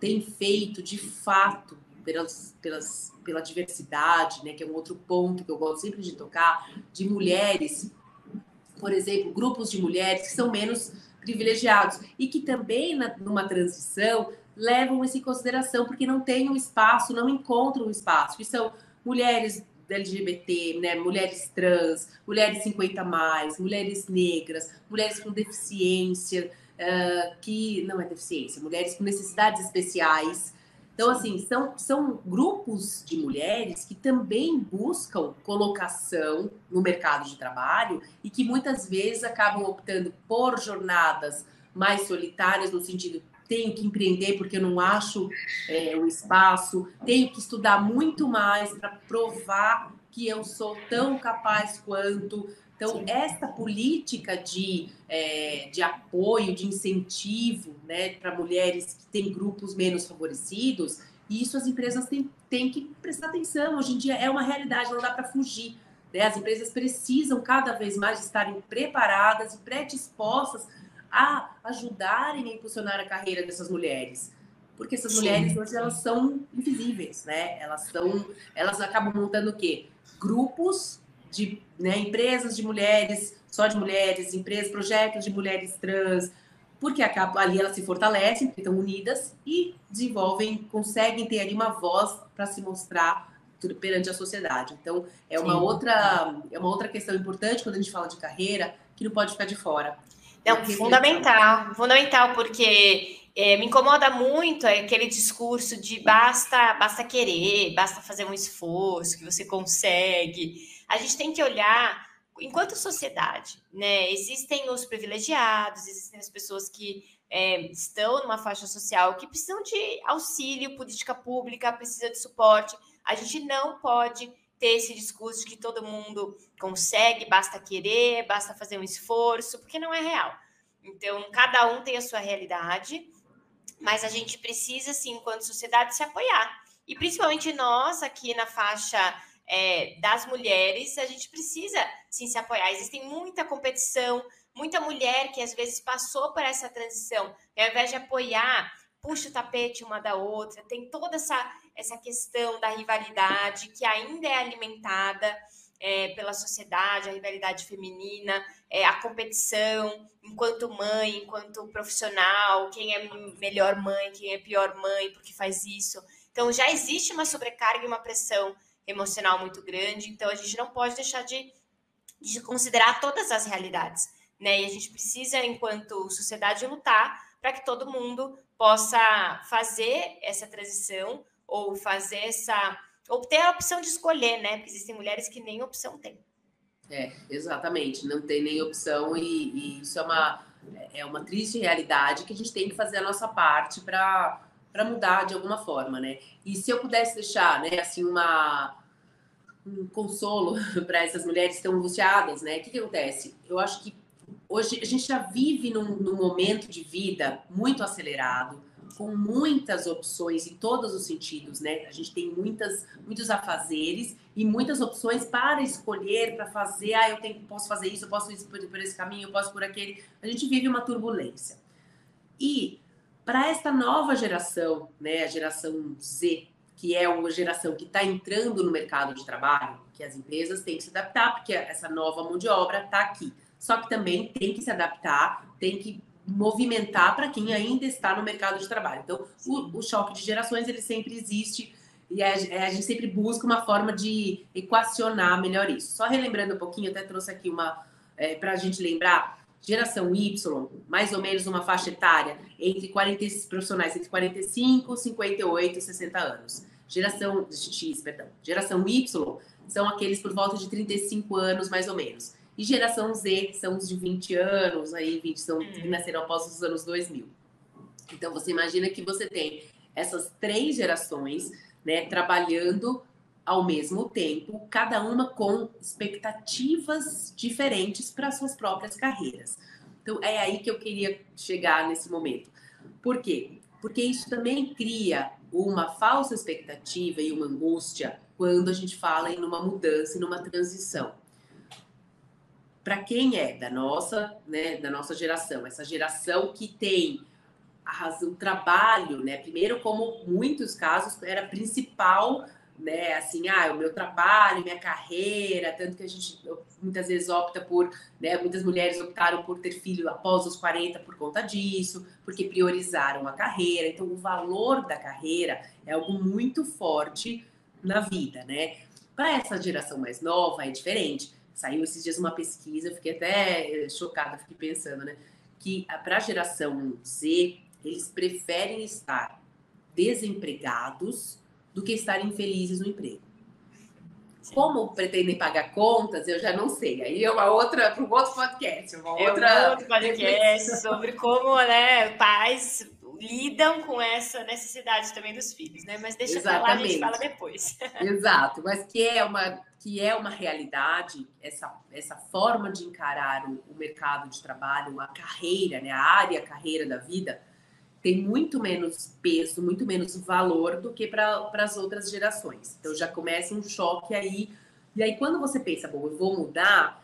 têm 0.00 0.20
feito 0.20 0.82
de 0.82 0.98
fato 0.98 1.76
pelas, 2.04 2.54
pelas, 2.60 3.12
pela 3.24 3.40
diversidade, 3.40 4.44
né? 4.44 4.52
Que 4.52 4.62
é 4.62 4.66
um 4.66 4.74
outro 4.74 4.94
ponto 4.94 5.44
que 5.44 5.50
eu 5.50 5.58
gosto 5.58 5.80
sempre 5.80 6.00
de 6.00 6.12
tocar, 6.12 6.70
de 6.92 7.08
mulheres, 7.08 7.90
por 8.78 8.92
exemplo, 8.92 9.32
grupos 9.32 9.70
de 9.70 9.80
mulheres 9.80 10.22
que 10.22 10.34
são 10.34 10.50
menos 10.50 10.92
privilegiados 11.20 12.00
e 12.18 12.26
que 12.26 12.40
também 12.40 12.96
na, 12.96 13.16
numa 13.18 13.48
transição 13.48 14.32
levam 14.56 15.04
isso 15.04 15.18
em 15.18 15.22
consideração, 15.22 15.86
porque 15.86 16.06
não 16.06 16.20
têm 16.20 16.50
um 16.50 16.56
espaço, 16.56 17.12
não 17.12 17.28
encontram 17.28 17.86
um 17.86 17.90
espaço, 17.90 18.36
que 18.36 18.44
são 18.44 18.72
mulheres 19.04 19.64
LGBT, 19.88 20.78
né, 20.80 20.94
mulheres 20.94 21.50
trans, 21.54 22.08
mulheres 22.26 22.62
50 22.62 23.04
mais, 23.04 23.58
mulheres 23.58 24.08
negras, 24.08 24.72
mulheres 24.88 25.20
com 25.20 25.30
deficiência, 25.30 26.50
uh, 26.78 27.36
que 27.40 27.82
não 27.84 28.00
é 28.00 28.04
deficiência, 28.04 28.62
mulheres 28.62 28.94
com 28.94 29.04
necessidades 29.04 29.64
especiais. 29.64 30.54
Então, 30.94 31.10
assim, 31.10 31.38
são, 31.38 31.76
são 31.78 32.20
grupos 32.24 33.02
de 33.04 33.16
mulheres 33.16 33.84
que 33.84 33.94
também 33.94 34.58
buscam 34.58 35.34
colocação 35.42 36.50
no 36.70 36.82
mercado 36.82 37.28
de 37.28 37.36
trabalho 37.36 38.02
e 38.22 38.28
que 38.28 38.44
muitas 38.44 38.88
vezes 38.88 39.24
acabam 39.24 39.64
optando 39.64 40.12
por 40.28 40.58
jornadas 40.60 41.46
mais 41.74 42.02
solitárias, 42.02 42.70
no 42.72 42.82
sentido 42.82 43.22
tenho 43.52 43.74
que 43.74 43.86
empreender 43.86 44.38
porque 44.38 44.56
eu 44.56 44.62
não 44.62 44.80
acho 44.80 45.28
é, 45.68 45.94
o 45.94 46.06
espaço, 46.06 46.88
tenho 47.04 47.30
que 47.30 47.38
estudar 47.38 47.82
muito 47.82 48.26
mais 48.26 48.72
para 48.72 48.88
provar 49.06 49.94
que 50.10 50.26
eu 50.26 50.42
sou 50.42 50.74
tão 50.88 51.18
capaz 51.18 51.78
quanto. 51.84 52.48
Então, 52.74 52.96
Sim. 52.96 53.04
esta 53.06 53.46
política 53.46 54.38
de, 54.38 54.88
é, 55.06 55.68
de 55.70 55.82
apoio, 55.82 56.54
de 56.54 56.66
incentivo 56.66 57.76
né, 57.86 58.14
para 58.14 58.34
mulheres 58.34 58.94
que 58.94 59.04
têm 59.06 59.30
grupos 59.30 59.74
menos 59.74 60.08
favorecidos, 60.08 61.02
isso 61.28 61.54
as 61.58 61.66
empresas 61.66 62.06
têm, 62.06 62.30
têm 62.48 62.70
que 62.70 62.90
prestar 63.02 63.26
atenção. 63.26 63.76
Hoje 63.76 63.92
em 63.92 63.98
dia 63.98 64.14
é 64.14 64.30
uma 64.30 64.42
realidade, 64.42 64.90
não 64.90 65.00
dá 65.00 65.10
para 65.10 65.24
fugir. 65.24 65.76
Né? 66.12 66.22
As 66.22 66.38
empresas 66.38 66.70
precisam 66.70 67.42
cada 67.42 67.74
vez 67.74 67.98
mais 67.98 68.24
estarem 68.24 68.62
preparadas 68.62 69.52
e 69.52 69.58
predispostas 69.58 70.66
a 71.12 71.50
ajudarem 71.62 72.50
a 72.50 72.54
impulsionar 72.54 72.98
a 72.98 73.04
carreira 73.04 73.44
dessas 73.44 73.68
mulheres. 73.68 74.32
Porque 74.76 74.94
essas 74.94 75.12
Sim. 75.12 75.18
mulheres 75.18 75.56
hoje 75.56 75.76
elas 75.76 75.94
são 76.00 76.40
invisíveis, 76.52 77.24
né? 77.26 77.60
Elas 77.60 77.82
são, 77.82 78.26
elas 78.54 78.80
acabam 78.80 79.12
montando 79.14 79.50
o 79.50 79.52
quê? 79.52 79.86
Grupos 80.18 81.00
de 81.30 81.62
né, 81.78 81.98
empresas 81.98 82.56
de 82.56 82.62
mulheres, 82.62 83.36
só 83.50 83.66
de 83.66 83.76
mulheres, 83.76 84.32
empresas, 84.32 84.70
projetos 84.70 85.24
de 85.24 85.30
mulheres 85.30 85.76
trans, 85.76 86.32
porque 86.80 87.02
acaba, 87.02 87.40
ali 87.40 87.60
elas 87.60 87.74
se 87.74 87.82
fortalecem, 87.84 88.48
porque 88.48 88.60
estão 88.60 88.76
unidas 88.76 89.34
e 89.46 89.74
desenvolvem, 89.90 90.58
conseguem 90.70 91.26
ter 91.28 91.40
ali 91.40 91.54
uma 91.54 91.68
voz 91.68 92.18
para 92.34 92.46
se 92.46 92.60
mostrar 92.60 93.32
perante 93.80 94.10
a 94.10 94.14
sociedade. 94.14 94.76
Então, 94.80 95.06
é 95.30 95.38
uma 95.38 95.60
outra 95.60 96.34
é 96.50 96.58
uma 96.58 96.68
outra 96.68 96.88
questão 96.88 97.14
importante 97.14 97.62
quando 97.62 97.76
a 97.76 97.78
gente 97.78 97.92
fala 97.92 98.08
de 98.08 98.16
carreira 98.16 98.74
que 98.96 99.04
não 99.04 99.12
pode 99.12 99.32
ficar 99.32 99.44
de 99.44 99.54
fora. 99.54 99.96
Não, 100.44 100.64
fundamental, 100.64 101.74
fundamental, 101.74 102.34
porque 102.34 103.20
é, 103.34 103.56
me 103.56 103.66
incomoda 103.66 104.10
muito 104.10 104.66
aquele 104.66 105.06
discurso 105.06 105.80
de 105.80 106.00
basta, 106.00 106.74
basta 106.74 107.04
querer, 107.04 107.74
basta 107.74 108.00
fazer 108.00 108.24
um 108.24 108.34
esforço, 108.34 109.18
que 109.18 109.24
você 109.24 109.44
consegue. 109.44 110.68
A 110.88 110.98
gente 110.98 111.16
tem 111.16 111.32
que 111.32 111.42
olhar 111.42 112.10
enquanto 112.40 112.76
sociedade, 112.76 113.62
né? 113.72 114.10
Existem 114.10 114.68
os 114.70 114.84
privilegiados, 114.84 115.86
existem 115.86 116.18
as 116.18 116.28
pessoas 116.28 116.68
que 116.68 117.04
é, 117.30 117.62
estão 117.70 118.22
numa 118.22 118.36
faixa 118.36 118.66
social 118.66 119.16
que 119.16 119.26
precisam 119.26 119.62
de 119.62 120.00
auxílio, 120.04 120.76
política 120.76 121.14
pública, 121.14 121.72
precisa 121.72 122.10
de 122.10 122.18
suporte. 122.18 122.76
A 123.04 123.14
gente 123.14 123.40
não 123.40 123.78
pode 123.78 124.30
ter 124.62 124.76
esse 124.76 124.94
discurso 124.94 125.40
de 125.40 125.46
que 125.46 125.56
todo 125.56 125.82
mundo 125.82 126.38
consegue, 126.60 127.28
basta 127.28 127.58
querer, 127.58 128.24
basta 128.28 128.54
fazer 128.54 128.78
um 128.78 128.84
esforço, 128.84 129.58
porque 129.58 129.76
não 129.76 129.92
é 129.92 130.00
real. 130.00 130.32
Então, 130.84 131.28
cada 131.32 131.66
um 131.72 131.82
tem 131.82 131.96
a 131.96 132.00
sua 132.00 132.20
realidade, 132.20 133.10
mas 133.80 134.04
a 134.04 134.08
gente 134.08 134.38
precisa, 134.38 134.92
sim, 134.92 135.14
enquanto 135.14 135.42
sociedade, 135.42 135.96
se 135.96 136.04
apoiar. 136.04 136.62
E 136.86 136.94
principalmente 136.94 137.52
nós, 137.52 138.04
aqui 138.04 138.36
na 138.36 138.46
faixa 138.46 139.00
é, 139.48 139.96
das 140.00 140.26
mulheres, 140.26 140.96
a 140.96 141.06
gente 141.06 141.28
precisa, 141.28 141.84
sim, 142.08 142.28
se 142.28 142.38
apoiar. 142.38 142.70
Existe 142.70 143.00
muita 143.00 143.44
competição, 143.44 144.24
muita 144.54 144.78
mulher 144.80 145.32
que 145.32 145.42
às 145.42 145.54
vezes 145.54 145.80
passou 145.80 146.32
por 146.32 146.42
essa 146.44 146.68
transição, 146.68 147.34
e 147.56 147.62
ao 147.62 147.70
invés 147.70 147.90
de 147.90 147.96
apoiar, 147.96 148.72
puxa 149.02 149.28
o 149.28 149.32
tapete 149.32 149.84
uma 149.84 149.98
da 149.98 150.14
outra, 150.14 150.62
tem 150.62 150.88
toda 150.88 151.16
essa 151.16 151.52
essa 151.74 151.98
questão 151.98 152.60
da 152.60 152.68
rivalidade 152.68 153.68
que 153.68 153.84
ainda 153.84 154.28
é 154.28 154.34
alimentada 154.34 155.36
é, 155.80 156.08
pela 156.10 156.32
sociedade, 156.32 157.08
a 157.08 157.12
rivalidade 157.12 157.64
feminina, 157.64 158.44
é, 158.70 158.84
a 158.84 159.00
competição 159.00 160.08
enquanto 160.22 160.70
mãe, 160.70 161.16
enquanto 161.16 161.66
profissional, 161.68 162.70
quem 162.70 162.94
é 162.94 163.08
melhor 163.38 163.76
mãe, 163.82 164.12
quem 164.12 164.32
é 164.32 164.38
pior 164.38 164.76
mãe, 164.76 165.10
porque 165.12 165.32
faz 165.32 165.66
isso. 165.66 166.00
Então 166.30 166.52
já 166.52 166.70
existe 166.70 167.12
uma 167.12 167.24
sobrecarga 167.24 167.84
e 167.84 167.88
uma 167.88 167.98
pressão 167.98 168.54
emocional 168.86 169.40
muito 169.40 169.60
grande, 169.62 170.08
então 170.08 170.30
a 170.30 170.34
gente 170.34 170.56
não 170.56 170.70
pode 170.70 170.94
deixar 170.94 171.22
de, 171.22 171.52
de 172.20 172.40
considerar 172.40 173.00
todas 173.00 173.30
as 173.32 173.46
realidades, 173.46 174.08
né? 174.38 174.60
E 174.60 174.64
a 174.64 174.68
gente 174.68 174.90
precisa, 174.90 175.44
enquanto 175.44 176.08
sociedade, 176.10 176.66
lutar 176.66 177.20
para 177.40 177.52
que 177.52 177.64
todo 177.64 177.90
mundo 177.90 178.38
possa 178.62 179.40
fazer 179.50 180.18
essa 180.22 180.46
transição 180.46 181.24
ou 181.48 181.74
fazer 181.74 182.18
essa 182.18 182.78
ou 183.08 183.20
ter 183.22 183.38
a 183.38 183.50
opção 183.50 183.80
de 183.80 183.88
escolher, 183.88 184.40
né? 184.40 184.58
Porque 184.58 184.70
existem 184.70 184.94
mulheres 184.94 185.28
que 185.28 185.40
nem 185.40 185.60
opção 185.64 185.98
têm. 185.98 186.16
É, 186.88 187.10
exatamente, 187.28 188.06
não 188.06 188.22
tem 188.22 188.40
nem 188.40 188.62
opção 188.62 189.16
e, 189.16 189.50
e 189.50 189.80
isso 189.80 189.98
é 189.98 190.02
uma 190.02 190.46
é 190.94 191.04
uma 191.04 191.24
triste 191.24 191.58
realidade 191.58 192.22
que 192.22 192.32
a 192.32 192.36
gente 192.36 192.52
tem 192.52 192.68
que 192.68 192.76
fazer 192.76 192.98
a 192.98 193.02
nossa 193.02 193.26
parte 193.26 193.80
para 193.80 194.40
para 194.72 194.84
mudar 194.84 195.26
de 195.26 195.34
alguma 195.34 195.58
forma, 195.58 195.98
né? 195.98 196.20
E 196.46 196.54
se 196.54 196.70
eu 196.70 196.78
pudesse 196.78 197.16
deixar, 197.16 197.60
né, 197.60 197.80
assim 197.80 198.04
uma 198.04 198.78
um 199.66 199.88
consolo 199.88 200.54
para 200.86 201.02
essas 201.02 201.26
mulheres 201.26 201.56
estão 201.56 201.72
angustiadas, 201.72 202.42
né? 202.42 202.58
O 202.58 202.62
que, 202.62 202.70
que 202.70 202.78
acontece? 202.78 203.34
Eu 203.48 203.58
acho 203.58 203.82
que 203.82 203.92
hoje 204.52 204.78
a 204.82 204.84
gente 204.84 205.06
já 205.06 205.18
vive 205.18 205.70
num, 205.70 205.96
num 205.96 206.14
momento 206.14 206.68
de 206.68 206.82
vida 206.82 207.42
muito 207.48 207.82
acelerado, 207.82 208.62
com 208.98 209.16
muitas 209.16 209.86
opções 209.86 210.46
em 210.46 210.54
todos 210.54 210.92
os 210.92 211.06
sentidos, 211.06 211.60
né? 211.60 211.86
A 211.86 211.90
gente 211.90 212.12
tem 212.12 212.30
muitas, 212.30 212.86
muitos 213.06 213.30
afazeres 213.30 214.14
e 214.36 214.44
muitas 214.44 214.82
opções 214.82 215.24
para 215.24 215.62
escolher, 215.62 216.36
para 216.36 216.46
fazer. 216.46 216.92
Ah, 216.92 217.08
eu 217.08 217.16
tenho, 217.16 217.40
posso 217.40 217.66
fazer 217.66 217.88
isso, 217.88 218.04
eu 218.04 218.08
posso 218.10 218.30
ir 218.30 218.36
por, 218.44 218.60
por 218.68 218.78
esse 218.78 218.94
caminho, 218.94 219.28
eu 219.28 219.32
posso 219.32 219.50
por 219.50 219.64
aquele. 219.64 220.04
A 220.22 220.26
gente 220.26 220.46
vive 220.46 220.68
uma 220.68 220.82
turbulência. 220.82 221.56
E 222.38 222.78
para 223.24 223.48
esta 223.48 223.72
nova 223.72 224.14
geração, 224.14 224.90
né, 225.00 225.24
a 225.24 225.26
geração 225.28 225.96
Z, 225.98 226.48
que 226.76 226.94
é 226.94 227.08
uma 227.08 227.30
geração 227.30 227.74
que 227.74 227.84
está 227.84 228.04
entrando 228.04 228.62
no 228.62 228.70
mercado 228.70 229.14
de 229.14 229.24
trabalho, 229.24 229.80
que 229.94 230.02
as 230.04 230.14
empresas 230.14 230.62
têm 230.62 230.76
que 230.76 230.82
se 230.82 230.90
adaptar, 230.90 231.36
porque 231.36 231.54
essa 231.54 231.88
nova 231.88 232.24
mão 232.24 232.36
de 232.36 232.48
obra 232.48 232.84
está 232.84 233.00
aqui. 233.00 233.32
Só 233.62 233.76
que 233.76 233.88
também 233.88 234.26
tem 234.26 234.52
que 234.52 234.60
se 234.60 234.72
adaptar, 234.72 235.46
tem 235.60 235.78
que 235.78 236.02
movimentar 236.26 237.14
para 237.14 237.28
quem 237.28 237.54
ainda 237.54 237.86
está 237.86 238.16
no 238.16 238.24
mercado 238.24 238.58
de 238.58 238.68
trabalho. 238.68 239.02
Então, 239.04 239.24
o, 239.46 239.78
o 239.78 239.80
choque 239.80 240.14
de 240.14 240.20
gerações 240.20 240.66
ele 240.66 240.82
sempre 240.82 241.16
existe 241.16 241.72
e 242.10 242.20
a, 242.24 242.32
a, 242.32 242.70
gente 242.70 242.82
sempre 242.82 243.06
busca 243.06 243.46
uma 243.46 243.64
forma 243.64 243.92
de 243.92 244.44
equacionar 244.52 245.40
melhor 245.40 245.70
isso. 245.70 245.96
Só 245.96 246.08
relembrando 246.08 246.54
um 246.56 246.58
pouquinho, 246.58 246.90
até 246.90 247.04
trouxe 247.04 247.30
aqui 247.30 247.48
uma 247.48 247.86
é, 248.16 248.34
para 248.34 248.50
a 248.50 248.56
gente 248.56 248.82
lembrar. 248.82 249.40
Geração 249.60 250.12
Y, 250.12 250.68
mais 250.88 251.12
ou 251.12 251.22
menos 251.22 251.46
uma 251.46 251.62
faixa 251.62 251.90
etária 251.90 252.36
entre 252.58 252.88
40 252.88 253.24
profissionais 253.48 253.94
entre 253.94 254.08
45, 254.08 254.96
58 254.96 255.78
e 255.78 255.80
60 255.80 256.18
anos. 256.18 256.66
Geração 256.88 257.46
X, 257.48 258.02
perdão. 258.02 258.26
Geração 258.42 258.84
Y 258.88 259.38
são 259.68 259.88
aqueles 259.88 260.20
por 260.20 260.34
volta 260.34 260.56
de 260.58 260.68
35 260.68 261.36
anos, 261.36 261.68
mais 261.68 261.86
ou 261.86 261.94
menos. 261.94 262.41
E 262.56 262.64
geração 262.64 263.14
Z 263.14 263.52
são 263.54 263.78
os 263.78 263.88
de 263.88 263.96
20 263.96 264.34
anos, 264.34 264.92
aí 264.92 265.18
20 265.20 265.40
são 265.40 265.58
uhum. 265.58 265.72
que 265.72 265.88
nasceram 265.88 266.22
após 266.22 266.46
os 266.46 266.62
anos 266.62 266.84
2000. 266.84 267.26
Então 268.12 268.32
você 268.32 268.50
imagina 268.50 268.90
que 268.90 269.02
você 269.02 269.26
tem 269.26 269.64
essas 269.94 270.30
três 270.38 270.76
gerações, 270.76 271.50
né, 271.84 272.06
trabalhando 272.06 273.02
ao 273.44 273.64
mesmo 273.64 274.08
tempo, 274.08 274.66
cada 274.70 275.02
uma 275.02 275.28
com 275.28 275.68
expectativas 275.80 277.32
diferentes 277.34 278.10
para 278.10 278.30
suas 278.30 278.54
próprias 278.54 278.96
carreiras. 278.96 279.58
Então 280.02 280.22
é 280.22 280.38
aí 280.38 280.58
que 280.58 280.70
eu 280.70 280.78
queria 280.78 281.20
chegar 281.36 281.88
nesse 281.88 282.10
momento. 282.10 282.50
Por 283.02 283.20
quê? 283.20 283.60
Porque 283.80 284.02
isso 284.02 284.28
também 284.28 284.74
cria 284.74 285.32
uma 285.52 285.90
falsa 285.92 286.34
expectativa 286.34 287.20
e 287.20 287.32
uma 287.32 287.46
angústia 287.46 288.20
quando 288.36 288.68
a 288.68 288.72
gente 288.72 288.96
fala 288.96 289.30
em 289.32 289.42
uma 289.42 289.62
mudança, 289.62 290.18
em 290.18 290.22
uma 290.22 290.40
transição 290.42 291.12
para 292.84 292.98
quem 292.98 293.38
é 293.38 293.54
da 293.54 293.70
nossa, 293.70 294.36
né, 294.46 294.76
da 294.76 294.90
nossa 294.90 295.14
geração, 295.14 295.66
essa 295.66 295.84
geração 295.84 296.52
que 296.52 296.68
tem 296.68 297.24
a 297.84 297.92
razão 297.92 298.34
trabalho, 298.34 299.22
né? 299.22 299.36
Primeiro, 299.38 299.80
como 299.80 300.24
muitos 300.26 300.74
casos 300.74 301.20
era 301.22 301.46
principal, 301.46 302.46
né? 302.78 303.14
Assim, 303.14 303.48
ah, 303.48 303.72
o 303.72 303.76
meu 303.76 303.92
trabalho, 303.92 304.62
minha 304.62 304.78
carreira, 304.78 305.72
tanto 305.72 305.96
que 305.96 306.02
a 306.02 306.08
gente 306.08 306.40
muitas 306.80 307.08
vezes 307.08 307.28
opta 307.28 307.60
por, 307.60 307.90
né? 308.20 308.38
Muitas 308.38 308.62
mulheres 308.62 309.00
optaram 309.00 309.42
por 309.42 309.58
ter 309.58 309.72
filho 309.72 310.08
após 310.08 310.46
os 310.46 310.56
40 310.56 311.00
por 311.00 311.16
conta 311.16 311.40
disso, 311.42 312.06
porque 312.24 312.44
priorizaram 312.44 313.26
a 313.26 313.32
carreira. 313.32 313.88
Então, 313.88 314.06
o 314.06 314.16
valor 314.16 314.86
da 314.86 314.96
carreira 314.96 315.62
é 315.84 315.92
algo 315.92 316.12
muito 316.12 316.64
forte 316.64 317.46
na 317.82 318.00
vida, 318.00 318.44
né? 318.44 318.76
Para 319.14 319.32
essa 319.32 319.60
geração 319.60 319.98
mais 319.98 320.20
nova 320.20 320.64
é 320.64 320.70
diferente 320.70 321.32
Saiu 321.54 321.84
esses 321.84 322.02
dias 322.02 322.18
uma 322.18 322.30
pesquisa, 322.30 322.88
eu 322.88 322.94
fiquei 322.94 323.12
até 323.12 323.88
chocada, 323.88 324.38
fiquei 324.38 324.56
pensando, 324.56 325.04
né? 325.04 325.16
Que 325.58 325.86
para 326.02 326.16
a 326.16 326.20
geração 326.20 326.94
Z, 327.04 327.58
eles 327.84 328.08
preferem 328.08 328.82
estar 328.84 329.40
desempregados 329.94 331.38
do 331.74 331.82
que 331.82 331.92
estar 331.92 332.24
infelizes 332.24 332.80
no 332.80 332.88
emprego. 332.88 333.20
Como 334.54 334.88
pretendem 334.88 335.38
pagar 335.38 335.72
contas, 335.72 336.26
eu 336.26 336.38
já 336.40 336.54
não 336.54 336.68
sei. 336.68 337.00
Aí 337.02 337.24
é 337.24 337.30
uma 337.30 337.46
outra, 337.46 337.92
para 337.92 338.02
um 338.02 338.10
outro 338.10 338.34
podcast. 338.34 338.96
Uma 338.96 339.12
outra 339.12 339.46
é 339.46 339.68
um 339.68 339.70
outro 339.70 339.86
podcast 339.86 340.80
sobre 340.80 341.12
como 341.12 341.56
né, 341.56 342.10
pais 342.16 342.90
lidam 343.22 343.82
com 343.82 344.02
essa 344.02 344.42
necessidade 344.42 345.14
também 345.14 345.32
dos 345.32 345.54
filhos, 345.54 345.84
né? 345.84 345.96
Mas 345.98 346.16
deixa 346.16 346.38
Exatamente. 346.38 346.64
pra 346.64 346.74
lá, 346.74 346.80
a 346.80 346.86
gente 346.86 346.98
fala 346.98 347.18
depois. 347.18 347.78
Exato, 348.00 348.62
mas 348.64 348.84
que 348.84 349.06
é 349.06 349.24
uma, 349.24 349.60
que 349.78 350.00
é 350.00 350.14
uma 350.14 350.28
realidade, 350.28 351.26
essa, 351.40 351.72
essa 351.92 352.16
forma 352.16 352.72
de 352.72 352.84
encarar 352.84 353.48
o, 353.48 353.62
o 353.70 353.74
mercado 353.76 354.28
de 354.28 354.42
trabalho, 354.42 355.00
a 355.00 355.06
carreira, 355.06 355.80
né? 355.80 355.90
a 355.90 356.02
área, 356.02 356.40
a 356.40 356.42
carreira 356.42 356.84
da 356.84 356.96
vida, 356.96 357.40
tem 358.02 358.20
muito 358.20 358.60
menos 358.60 359.16
peso, 359.22 359.62
muito 359.62 359.86
menos 359.86 360.16
valor 360.16 360.80
do 360.80 360.92
que 360.92 361.06
para 361.06 361.48
as 361.54 361.76
outras 361.76 362.10
gerações. 362.10 362.76
Então 362.80 362.92
já 362.96 363.06
começa 363.06 363.54
um 363.54 363.62
choque 363.62 364.14
aí. 364.14 364.50
E 364.96 365.02
aí, 365.02 365.16
quando 365.16 365.38
você 365.38 365.60
pensa, 365.60 365.86
bom, 365.86 366.08
eu 366.08 366.18
vou 366.18 366.36
mudar, 366.36 367.00